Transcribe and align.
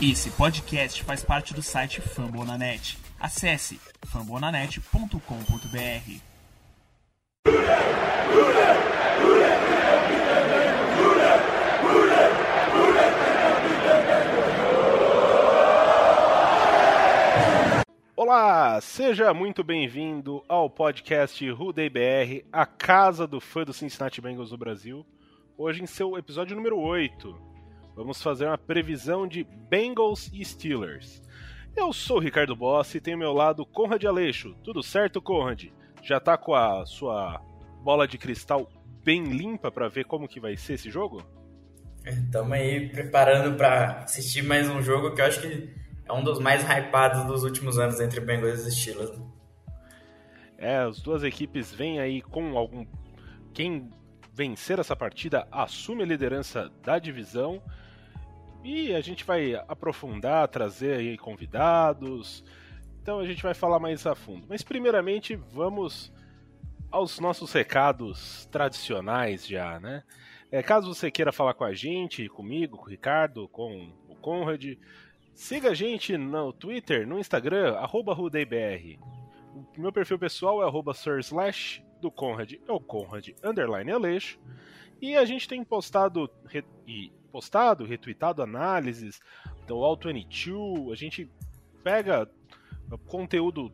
Esse 0.00 0.30
podcast 0.30 1.02
faz 1.02 1.24
parte 1.24 1.52
do 1.52 1.60
site 1.60 2.00
Fambonanet. 2.00 2.96
Acesse 3.18 3.80
fambonanet.com.br. 4.06 5.18
Olá, 18.14 18.80
seja 18.80 19.34
muito 19.34 19.64
bem-vindo 19.64 20.44
ao 20.48 20.70
podcast 20.70 21.50
Rudei 21.50 21.90
BR, 21.90 22.46
a 22.52 22.64
casa 22.64 23.26
do 23.26 23.40
fã 23.40 23.64
do 23.64 23.72
Cincinnati 23.72 24.20
Bengals 24.20 24.50
do 24.50 24.56
Brasil. 24.56 25.04
Hoje 25.56 25.82
em 25.82 25.86
seu 25.86 26.16
episódio 26.16 26.54
número 26.54 26.78
8. 26.78 27.47
Vamos 27.98 28.22
fazer 28.22 28.46
uma 28.46 28.56
previsão 28.56 29.26
de 29.26 29.42
Bengals 29.42 30.30
e 30.32 30.44
Steelers. 30.44 31.20
Eu 31.74 31.92
sou 31.92 32.18
o 32.18 32.20
Ricardo 32.20 32.54
Boss 32.54 32.94
e 32.94 33.00
tenho 33.00 33.16
ao 33.16 33.18
meu 33.18 33.32
lado 33.32 33.66
Conrad 33.66 34.04
Aleixo. 34.04 34.54
Tudo 34.62 34.84
certo, 34.84 35.20
Conrad? 35.20 35.64
Já 36.00 36.20
tá 36.20 36.38
com 36.38 36.54
a 36.54 36.86
sua 36.86 37.42
bola 37.82 38.06
de 38.06 38.16
cristal 38.16 38.70
bem 39.02 39.24
limpa 39.24 39.68
para 39.72 39.88
ver 39.88 40.04
como 40.04 40.28
que 40.28 40.38
vai 40.38 40.56
ser 40.56 40.74
esse 40.74 40.88
jogo? 40.88 41.24
Estamos 42.06 42.52
aí 42.52 42.88
preparando 42.88 43.56
para 43.56 44.04
assistir 44.04 44.42
mais 44.42 44.70
um 44.70 44.80
jogo 44.80 45.12
que 45.12 45.20
eu 45.20 45.26
acho 45.26 45.40
que 45.40 45.74
é 46.06 46.12
um 46.12 46.22
dos 46.22 46.38
mais 46.38 46.62
hypados 46.62 47.24
dos 47.24 47.42
últimos 47.42 47.80
anos 47.80 47.98
entre 47.98 48.20
Bengals 48.20 48.64
e 48.64 48.70
Steelers. 48.70 49.20
É, 50.56 50.76
as 50.76 51.00
duas 51.00 51.24
equipes 51.24 51.72
vêm 51.72 51.98
aí 51.98 52.22
com 52.22 52.56
algum. 52.56 52.86
Quem 53.52 53.90
vencer 54.32 54.78
essa 54.78 54.94
partida 54.94 55.48
assume 55.50 56.04
a 56.04 56.06
liderança 56.06 56.70
da 56.84 57.00
divisão 57.00 57.60
e 58.68 58.94
a 58.94 59.00
gente 59.00 59.24
vai 59.24 59.54
aprofundar, 59.54 60.46
trazer 60.48 60.98
aí 60.98 61.16
convidados. 61.16 62.44
Então 63.00 63.18
a 63.18 63.26
gente 63.26 63.42
vai 63.42 63.54
falar 63.54 63.78
mais 63.78 64.06
a 64.06 64.14
fundo. 64.14 64.44
Mas 64.46 64.62
primeiramente 64.62 65.34
vamos 65.34 66.12
aos 66.90 67.18
nossos 67.18 67.50
recados 67.50 68.46
tradicionais 68.52 69.46
já, 69.46 69.80
né? 69.80 70.02
É, 70.52 70.62
caso 70.62 70.94
você 70.94 71.10
queira 71.10 71.32
falar 71.32 71.54
com 71.54 71.64
a 71.64 71.72
gente, 71.72 72.28
comigo, 72.28 72.76
com 72.76 72.84
o 72.84 72.88
Ricardo, 72.88 73.48
com 73.48 73.90
o 74.06 74.14
Conrad, 74.16 74.76
siga 75.32 75.70
a 75.70 75.74
gente 75.74 76.18
no 76.18 76.52
Twitter, 76.52 77.06
no 77.06 77.18
Instagram, 77.18 77.74
arroba 77.76 78.12
RudeiBR. 78.12 78.98
O 79.76 79.80
meu 79.80 79.92
perfil 79.92 80.18
pessoal 80.18 80.62
é 80.62 80.66
arroba 80.66 80.92
Slash, 80.92 81.82
do 82.02 82.10
Conrad 82.10 82.52
é 82.52 82.72
o 82.72 82.80
Conrad 82.80 83.30
underline 83.42 83.90
Aleixo. 83.90 84.38
E 85.00 85.16
a 85.16 85.24
gente 85.24 85.48
tem 85.48 85.62
postado 85.64 86.30
e 86.86 87.12
postado, 87.30 87.84
retweetado 87.84 88.42
análises 88.42 89.20
do 89.66 89.76
All22, 89.76 90.92
a 90.92 90.96
gente 90.96 91.30
pega 91.84 92.28
conteúdo 93.06 93.72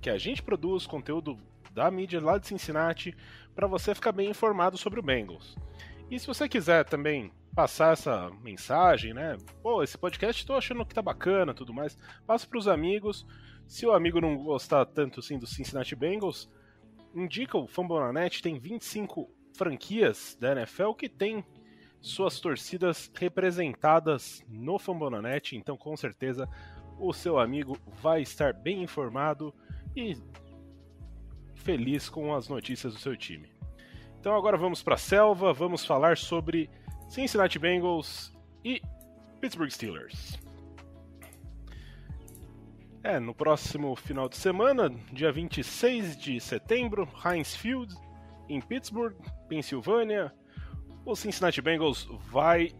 que 0.00 0.10
a 0.10 0.18
gente 0.18 0.42
produz, 0.42 0.86
conteúdo 0.86 1.38
da 1.70 1.90
mídia 1.90 2.20
lá 2.20 2.38
de 2.38 2.46
Cincinnati, 2.46 3.14
para 3.54 3.66
você 3.66 3.94
ficar 3.94 4.12
bem 4.12 4.30
informado 4.30 4.76
sobre 4.76 4.98
o 4.98 5.02
Bengals. 5.02 5.56
E 6.10 6.18
se 6.18 6.26
você 6.26 6.48
quiser 6.48 6.84
também 6.84 7.30
passar 7.54 7.92
essa 7.92 8.30
mensagem, 8.42 9.14
né? 9.14 9.36
Pô, 9.62 9.82
esse 9.82 9.96
podcast 9.96 10.42
estou 10.42 10.56
achando 10.56 10.84
que 10.84 10.94
tá 10.94 11.02
bacana, 11.02 11.54
tudo 11.54 11.72
mais. 11.72 11.96
Passa 12.26 12.46
para 12.46 12.58
os 12.58 12.68
amigos. 12.68 13.26
Se 13.66 13.86
o 13.86 13.92
amigo 13.92 14.20
não 14.20 14.36
gostar 14.36 14.84
tanto 14.86 15.20
assim 15.20 15.38
do 15.38 15.46
Cincinnati 15.46 15.96
Bengals, 15.96 16.50
indica 17.14 17.56
o 17.56 17.66
Fambonanet, 17.66 18.42
tem 18.42 18.58
25 18.58 19.30
franquias 19.56 20.36
da 20.40 20.52
NFL 20.52 20.92
que 20.92 21.08
tem 21.08 21.44
suas 22.00 22.38
torcidas 22.38 23.10
representadas 23.14 24.44
no 24.48 24.78
Fambonanet, 24.78 25.56
então 25.56 25.76
com 25.76 25.96
certeza 25.96 26.48
o 26.98 27.12
seu 27.12 27.38
amigo 27.38 27.76
vai 28.00 28.22
estar 28.22 28.52
bem 28.52 28.82
informado 28.82 29.52
e 29.94 30.16
feliz 31.54 32.08
com 32.08 32.34
as 32.34 32.48
notícias 32.48 32.94
do 32.94 33.00
seu 33.00 33.16
time. 33.16 33.50
Então 34.20 34.36
agora 34.36 34.56
vamos 34.56 34.82
para 34.82 34.94
a 34.94 34.98
selva, 34.98 35.52
vamos 35.52 35.84
falar 35.84 36.16
sobre 36.16 36.70
Cincinnati 37.08 37.58
Bengals 37.58 38.32
e 38.64 38.80
Pittsburgh 39.40 39.70
Steelers. 39.70 40.38
É, 43.02 43.20
no 43.20 43.32
próximo 43.32 43.94
final 43.94 44.28
de 44.28 44.36
semana, 44.36 44.90
dia 45.12 45.30
26 45.30 46.16
de 46.16 46.40
setembro, 46.40 47.08
Heinz 47.24 47.54
Field, 47.54 47.94
em 48.48 48.60
Pittsburgh, 48.60 49.14
Pensilvânia, 49.48 50.32
o 51.04 51.14
Cincinnati 51.14 51.62
Bengals 51.62 52.08
vai 52.30 52.72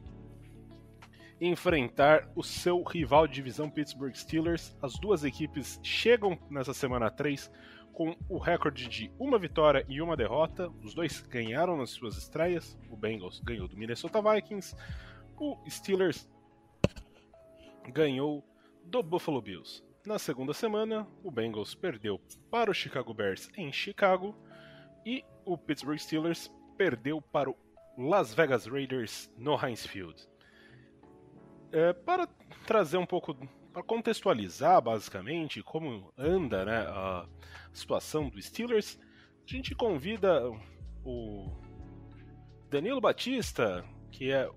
enfrentar 1.41 2.28
o 2.34 2.43
seu 2.43 2.82
rival 2.82 3.27
de 3.27 3.34
divisão 3.34 3.71
Pittsburgh 3.71 4.15
Steelers. 4.15 4.76
As 4.82 4.94
duas 4.94 5.22
equipes 5.22 5.78
chegam 5.82 6.38
nessa 6.50 6.75
semana 6.75 7.10
3 7.10 7.50
com 7.93 8.16
o 8.28 8.38
recorde 8.38 8.88
de 8.88 9.12
uma 9.19 9.38
vitória 9.38 9.84
e 9.88 10.03
uma 10.03 10.16
derrota. 10.16 10.69
Os 10.82 10.94
dois 10.94 11.21
ganharam 11.22 11.76
nas 11.76 11.91
suas 11.91 12.16
estreias. 12.16 12.76
O 12.91 12.97
Bengals 12.97 13.41
ganhou 13.41 13.69
do 13.69 13.76
Minnesota 13.76 14.21
Vikings. 14.21 14.75
O 15.38 15.56
Steelers 15.69 16.28
ganhou 17.93 18.44
do 18.84 19.03
Buffalo 19.03 19.41
Bills. 19.41 19.84
Na 20.05 20.19
segunda 20.19 20.53
semana, 20.53 21.06
o 21.22 21.31
Bengals 21.31 21.75
perdeu 21.75 22.21
para 22.50 22.71
o 22.71 22.75
Chicago 22.75 23.12
Bears 23.12 23.49
em 23.56 23.72
Chicago 23.72 24.37
e 25.06 25.25
o 25.44 25.56
Pittsburgh 25.56 25.99
Steelers 25.99 26.53
perdeu 26.77 27.22
para 27.22 27.49
o 27.49 27.56
Las 27.97 28.34
Vegas 28.34 28.67
Raiders 28.67 29.33
no 29.39 29.56
Heinz 29.56 29.87
Field. 29.87 30.21
É, 31.72 31.93
para 31.93 32.27
trazer 32.67 32.99
um 32.99 33.06
pouco, 33.06 33.34
para 33.72 33.83
contextualizar 33.84 34.83
basicamente 34.83 35.62
como 35.62 36.12
anda 36.19 36.65
né, 36.65 36.78
a 36.89 37.27
situação 37.72 38.28
do 38.28 38.43
Steelers, 38.43 38.99
a 39.47 39.50
gente 39.50 39.75
convida 39.75 40.43
o 41.05 41.53
Danilo 42.69 43.00
Batista, 43.00 43.84
que 44.11 44.33
é 44.33 44.50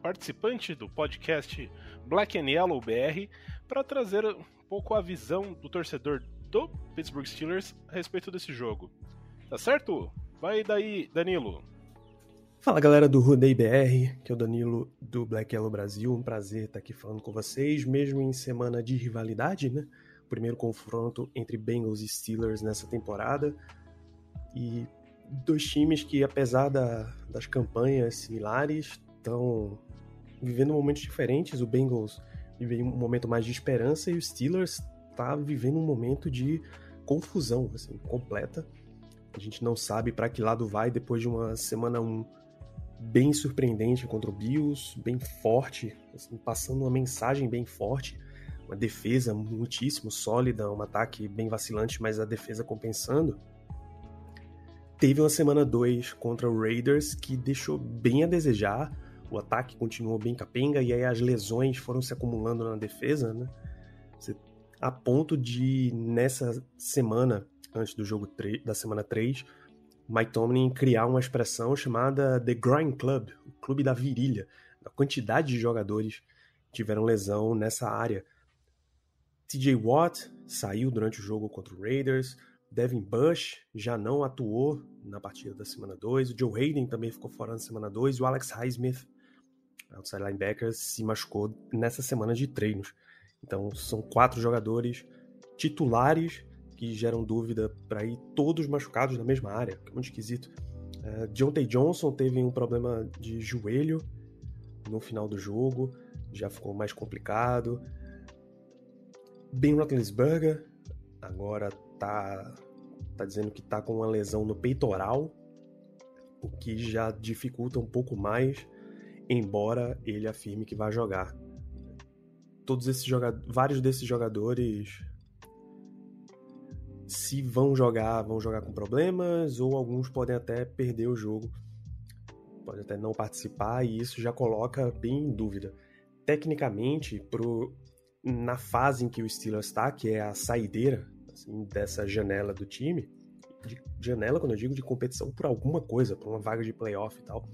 participante 0.00 0.74
do 0.74 0.88
podcast 0.88 1.70
Black 2.06 2.38
and 2.38 2.48
Yellow 2.48 2.80
BR, 2.80 3.28
para 3.66 3.82
trazer 3.82 4.24
um 4.24 4.44
pouco 4.68 4.94
a 4.94 5.00
visão 5.00 5.52
do 5.52 5.68
torcedor 5.68 6.22
do 6.48 6.68
Pittsburgh 6.94 7.26
Steelers 7.26 7.74
a 7.88 7.92
respeito 7.92 8.30
desse 8.30 8.52
jogo. 8.52 8.90
Tá 9.50 9.58
certo? 9.58 10.08
Vai 10.40 10.62
daí, 10.62 11.10
Danilo. 11.12 11.60
Fala 12.60 12.78
galera 12.78 13.08
do 13.08 13.18
Rudei 13.18 13.52
BR, 13.52 14.16
que 14.22 14.30
é 14.30 14.32
o 14.32 14.38
Danilo 14.38 14.88
do 15.00 15.26
Black 15.26 15.52
Yellow 15.52 15.68
Brasil. 15.68 16.14
Um 16.14 16.22
prazer 16.22 16.66
estar 16.66 16.78
aqui 16.78 16.92
falando 16.92 17.20
com 17.20 17.32
vocês, 17.32 17.84
mesmo 17.84 18.20
em 18.20 18.32
semana 18.32 18.80
de 18.80 18.96
rivalidade, 18.96 19.68
né? 19.68 19.88
Primeiro 20.28 20.56
confronto 20.56 21.28
entre 21.34 21.56
Bengals 21.56 22.00
e 22.00 22.06
Steelers 22.06 22.62
nessa 22.62 22.86
temporada. 22.86 23.52
E 24.54 24.86
dois 25.44 25.64
times 25.64 26.04
que, 26.04 26.22
apesar 26.22 26.68
da, 26.68 27.12
das 27.28 27.48
campanhas 27.48 28.14
similares, 28.18 29.00
estão 29.16 29.80
vivendo 30.40 30.72
momentos 30.72 31.02
diferentes. 31.02 31.60
O 31.60 31.66
Bengals 31.66 32.22
vive 32.56 32.84
um 32.84 32.96
momento 32.96 33.26
mais 33.26 33.44
de 33.44 33.50
esperança 33.50 34.12
e 34.12 34.14
o 34.14 34.22
Steelers 34.22 34.80
está 35.10 35.34
vivendo 35.34 35.76
um 35.76 35.84
momento 35.84 36.30
de 36.30 36.62
confusão, 37.04 37.68
assim, 37.74 37.98
completa. 37.98 38.64
A 39.32 39.38
gente 39.38 39.62
não 39.62 39.76
sabe 39.76 40.12
para 40.12 40.28
que 40.28 40.42
lado 40.42 40.66
vai 40.66 40.90
depois 40.90 41.20
de 41.20 41.28
uma 41.28 41.56
semana 41.56 42.00
1 42.00 42.24
bem 43.00 43.32
surpreendente 43.32 44.06
contra 44.06 44.30
o 44.30 44.32
Bills, 44.32 45.00
bem 45.00 45.18
forte, 45.42 45.96
assim, 46.14 46.36
passando 46.36 46.82
uma 46.82 46.90
mensagem 46.90 47.48
bem 47.48 47.64
forte, 47.64 48.18
uma 48.66 48.76
defesa 48.76 49.32
muitíssimo 49.32 50.10
sólida, 50.10 50.70
um 50.70 50.82
ataque 50.82 51.26
bem 51.26 51.48
vacilante, 51.48 52.00
mas 52.02 52.20
a 52.20 52.24
defesa 52.24 52.62
compensando. 52.62 53.40
Teve 54.98 55.22
uma 55.22 55.30
semana 55.30 55.64
2 55.64 56.12
contra 56.12 56.48
o 56.48 56.60
Raiders 56.60 57.14
que 57.14 57.36
deixou 57.36 57.78
bem 57.78 58.22
a 58.22 58.26
desejar, 58.26 58.92
o 59.30 59.38
ataque 59.38 59.76
continuou 59.76 60.18
bem 60.18 60.34
capenga 60.34 60.82
e 60.82 60.92
aí 60.92 61.04
as 61.04 61.20
lesões 61.20 61.78
foram 61.78 62.02
se 62.02 62.12
acumulando 62.12 62.64
na 62.64 62.76
defesa, 62.76 63.32
né? 63.32 63.48
A 64.80 64.90
ponto 64.90 65.36
de, 65.36 65.92
nessa 65.94 66.64
semana, 66.76 67.46
antes 67.74 67.94
do 67.94 68.04
jogo 68.04 68.28
da 68.64 68.74
semana 68.74 69.02
3, 69.02 69.44
Mike 70.08 70.32
Tomlin 70.32 70.70
criar 70.70 71.06
uma 71.06 71.20
expressão 71.20 71.76
chamada 71.76 72.40
The 72.40 72.54
Grind 72.54 72.96
Club, 72.96 73.30
o 73.46 73.52
clube 73.52 73.82
da 73.82 73.92
virilha. 73.92 74.48
A 74.84 74.90
quantidade 74.90 75.52
de 75.52 75.58
jogadores 75.58 76.22
tiveram 76.72 77.04
lesão 77.04 77.54
nessa 77.54 77.88
área. 77.88 78.24
TJ 79.46 79.76
Watt 79.76 80.30
saiu 80.46 80.90
durante 80.90 81.20
o 81.20 81.22
jogo 81.22 81.48
contra 81.48 81.74
o 81.74 81.80
Raiders. 81.80 82.36
Devin 82.70 83.00
Bush 83.00 83.60
já 83.74 83.98
não 83.98 84.22
atuou 84.22 84.82
na 85.04 85.20
partida 85.20 85.54
da 85.54 85.64
semana 85.64 85.96
2. 85.96 86.30
O 86.30 86.38
Joe 86.38 86.60
Hayden 86.60 86.86
também 86.86 87.10
ficou 87.10 87.30
fora 87.30 87.52
na 87.52 87.58
semana 87.58 87.90
2. 87.90 88.16
E 88.16 88.22
o 88.22 88.26
Alex 88.26 88.50
Highsmith, 88.50 89.06
outside 89.92 90.22
linebacker, 90.22 90.72
se 90.72 91.02
machucou 91.02 91.52
nessa 91.72 92.02
semana 92.02 92.34
de 92.34 92.46
treinos. 92.46 92.94
Então 93.42 93.74
são 93.74 94.00
quatro 94.02 94.40
jogadores 94.40 95.04
titulares 95.56 96.44
que 96.80 96.94
geram 96.94 97.22
dúvida 97.22 97.68
para 97.86 98.02
ir 98.06 98.16
todos 98.34 98.66
machucados 98.66 99.18
na 99.18 99.22
mesma 99.22 99.52
área, 99.52 99.76
que 99.76 99.90
é 99.90 99.92
muito 99.92 100.06
esquisito. 100.06 100.50
Uh, 100.96 101.52
T. 101.52 101.66
Johnson 101.66 102.10
teve 102.10 102.42
um 102.42 102.50
problema 102.50 103.06
de 103.20 103.38
joelho 103.38 104.02
no 104.88 104.98
final 104.98 105.28
do 105.28 105.36
jogo. 105.36 105.92
já 106.32 106.48
ficou 106.48 106.72
mais 106.72 106.90
complicado. 106.90 107.82
Ben 109.52 109.74
Roethlisberger 109.74 110.64
agora 111.20 111.68
tá, 111.98 112.54
tá 113.14 113.26
dizendo 113.26 113.50
que 113.50 113.60
tá 113.60 113.82
com 113.82 113.96
uma 113.96 114.06
lesão 114.06 114.46
no 114.46 114.56
peitoral, 114.56 115.30
o 116.40 116.48
que 116.48 116.78
já 116.78 117.10
dificulta 117.10 117.78
um 117.78 117.84
pouco 117.84 118.16
mais, 118.16 118.66
embora 119.28 120.00
ele 120.02 120.26
afirme 120.26 120.64
que 120.64 120.74
vai 120.74 120.90
jogar. 120.90 121.36
Todos 122.64 122.86
esses 122.86 123.04
jogadores, 123.04 123.46
vários 123.52 123.82
desses 123.82 124.08
jogadores 124.08 125.09
se 127.10 127.42
vão 127.42 127.74
jogar, 127.74 128.22
vão 128.22 128.40
jogar 128.40 128.62
com 128.62 128.72
problemas, 128.72 129.58
ou 129.58 129.76
alguns 129.76 130.08
podem 130.08 130.36
até 130.36 130.64
perder 130.64 131.08
o 131.08 131.16
jogo, 131.16 131.50
podem 132.64 132.82
até 132.82 132.96
não 132.96 133.10
participar, 133.12 133.84
e 133.84 133.98
isso 133.98 134.22
já 134.22 134.32
coloca 134.32 134.92
bem 134.92 135.24
em 135.24 135.32
dúvida. 135.32 135.74
Tecnicamente, 136.24 137.18
pro, 137.18 137.74
na 138.22 138.56
fase 138.56 139.04
em 139.04 139.08
que 139.08 139.24
o 139.24 139.28
Steelers 139.28 139.66
está, 139.66 139.90
que 139.90 140.10
é 140.10 140.20
a 140.20 140.34
saideira 140.34 141.04
assim, 141.32 141.64
dessa 141.64 142.06
janela 142.06 142.54
do 142.54 142.64
time, 142.64 143.10
de 143.66 143.76
janela 144.00 144.38
quando 144.38 144.52
eu 144.52 144.58
digo 144.58 144.74
de 144.74 144.82
competição 144.82 145.32
por 145.32 145.46
alguma 145.46 145.80
coisa, 145.80 146.14
por 146.14 146.28
uma 146.28 146.38
vaga 146.38 146.62
de 146.62 146.72
playoff 146.72 147.18
e 147.18 147.24
tal, 147.24 147.44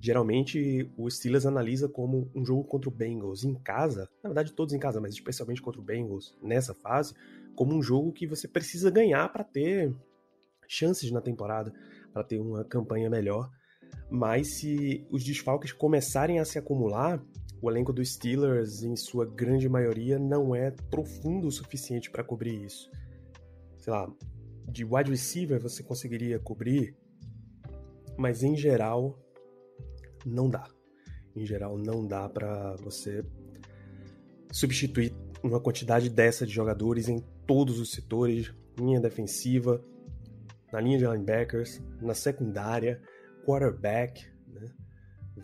geralmente 0.00 0.92
o 0.96 1.08
Steelers 1.08 1.46
analisa 1.46 1.88
como 1.88 2.28
um 2.34 2.44
jogo 2.44 2.64
contra 2.64 2.90
o 2.90 2.92
Bengals 2.92 3.44
em 3.44 3.54
casa, 3.54 4.08
na 4.20 4.30
verdade 4.30 4.52
todos 4.52 4.74
em 4.74 4.80
casa, 4.80 5.00
mas 5.00 5.14
especialmente 5.14 5.62
contra 5.62 5.80
o 5.80 5.84
Bengals 5.84 6.36
nessa 6.42 6.74
fase, 6.74 7.14
como 7.54 7.74
um 7.74 7.82
jogo 7.82 8.12
que 8.12 8.26
você 8.26 8.46
precisa 8.48 8.90
ganhar 8.90 9.28
para 9.32 9.44
ter 9.44 9.94
chances 10.66 11.10
na 11.10 11.20
temporada, 11.20 11.72
para 12.12 12.24
ter 12.24 12.38
uma 12.38 12.64
campanha 12.64 13.08
melhor. 13.10 13.50
Mas 14.10 14.58
se 14.58 15.06
os 15.10 15.24
desfalques 15.24 15.72
começarem 15.72 16.38
a 16.38 16.44
se 16.44 16.58
acumular, 16.58 17.22
o 17.60 17.70
elenco 17.70 17.92
dos 17.92 18.12
Steelers, 18.12 18.82
em 18.82 18.96
sua 18.96 19.24
grande 19.24 19.68
maioria, 19.68 20.18
não 20.18 20.54
é 20.54 20.70
profundo 20.70 21.46
o 21.46 21.52
suficiente 21.52 22.10
para 22.10 22.22
cobrir 22.22 22.64
isso. 22.64 22.90
Sei 23.78 23.92
lá, 23.92 24.10
de 24.68 24.84
wide 24.84 25.10
receiver 25.10 25.60
você 25.60 25.82
conseguiria 25.82 26.38
cobrir, 26.38 26.96
mas 28.16 28.42
em 28.42 28.56
geral 28.56 29.18
não 30.26 30.48
dá. 30.48 30.68
Em 31.34 31.44
geral 31.44 31.78
não 31.78 32.06
dá 32.06 32.28
para 32.28 32.76
você 32.76 33.24
substituir 34.52 35.12
uma 35.44 35.60
quantidade 35.60 36.08
dessa 36.08 36.46
de 36.46 36.52
jogadores 36.52 37.06
em 37.06 37.18
todos 37.46 37.78
os 37.78 37.92
setores, 37.92 38.52
linha 38.78 38.98
defensiva, 38.98 39.84
na 40.72 40.80
linha 40.80 40.96
de 40.96 41.04
linebackers, 41.04 41.82
na 42.00 42.14
secundária, 42.14 43.00
quarterback, 43.44 44.26
né? 44.48 44.72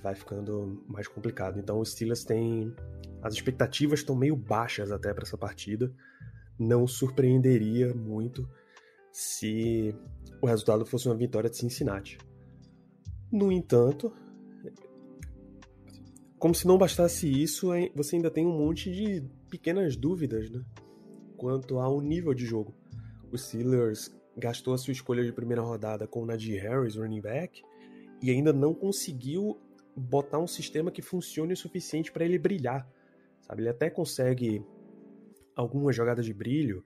vai 0.03 0.15
ficando 0.15 0.83
mais 0.89 1.07
complicado. 1.07 1.59
Então 1.61 1.79
o 1.79 1.85
Steelers 1.85 2.25
tem 2.25 2.75
as 3.23 3.35
expectativas 3.35 4.01
estão 4.01 4.17
meio 4.17 4.35
baixas 4.35 4.91
até 4.91 5.13
para 5.13 5.25
essa 5.25 5.37
partida. 5.37 5.93
Não 6.59 6.87
surpreenderia 6.87 7.95
muito 7.95 8.49
se 9.13 9.95
o 10.41 10.47
resultado 10.47 10.87
fosse 10.87 11.07
uma 11.09 11.17
vitória 11.17 11.51
de 11.51 11.59
Cincinnati. 11.59 12.17
No 13.31 13.53
entanto, 13.53 14.11
como 16.39 16.55
se 16.55 16.67
não 16.67 16.79
bastasse 16.79 17.31
isso, 17.31 17.69
você 17.95 18.17
ainda 18.17 18.31
tem 18.31 18.47
um 18.47 18.57
monte 18.57 18.91
de 18.91 19.29
pequenas 19.51 19.97
dúvidas, 19.97 20.51
né? 20.51 20.63
Quanto 21.37 21.79
ao 21.79 22.01
nível 22.01 22.33
de 22.33 22.45
jogo. 22.47 22.75
O 23.31 23.37
Steelers 23.37 24.11
gastou 24.37 24.75
a 24.75 24.79
sua 24.79 24.93
escolha 24.93 25.25
de 25.25 25.33
primeira 25.33 25.63
rodada 25.63 26.07
com 26.07 26.23
o 26.23 26.27
Najee 26.27 26.59
Harris, 26.59 26.97
running 26.97 27.21
back, 27.21 27.63
e 28.23 28.31
ainda 28.31 28.53
não 28.53 28.75
conseguiu 28.75 29.61
botar 29.97 30.39
um 30.39 30.47
sistema 30.47 30.91
que 30.91 31.03
funcione 31.03 31.53
o 31.53 31.57
suficiente 31.57 32.13
para 32.13 32.25
ele 32.25 32.39
brilhar. 32.39 32.89
Sabe? 33.43 33.63
Ele 33.63 33.69
até 33.69 33.91
consegue 33.91 34.65
algumas 35.55 35.95
jogadas 35.95 36.25
de 36.25 36.33
brilho, 36.33 36.85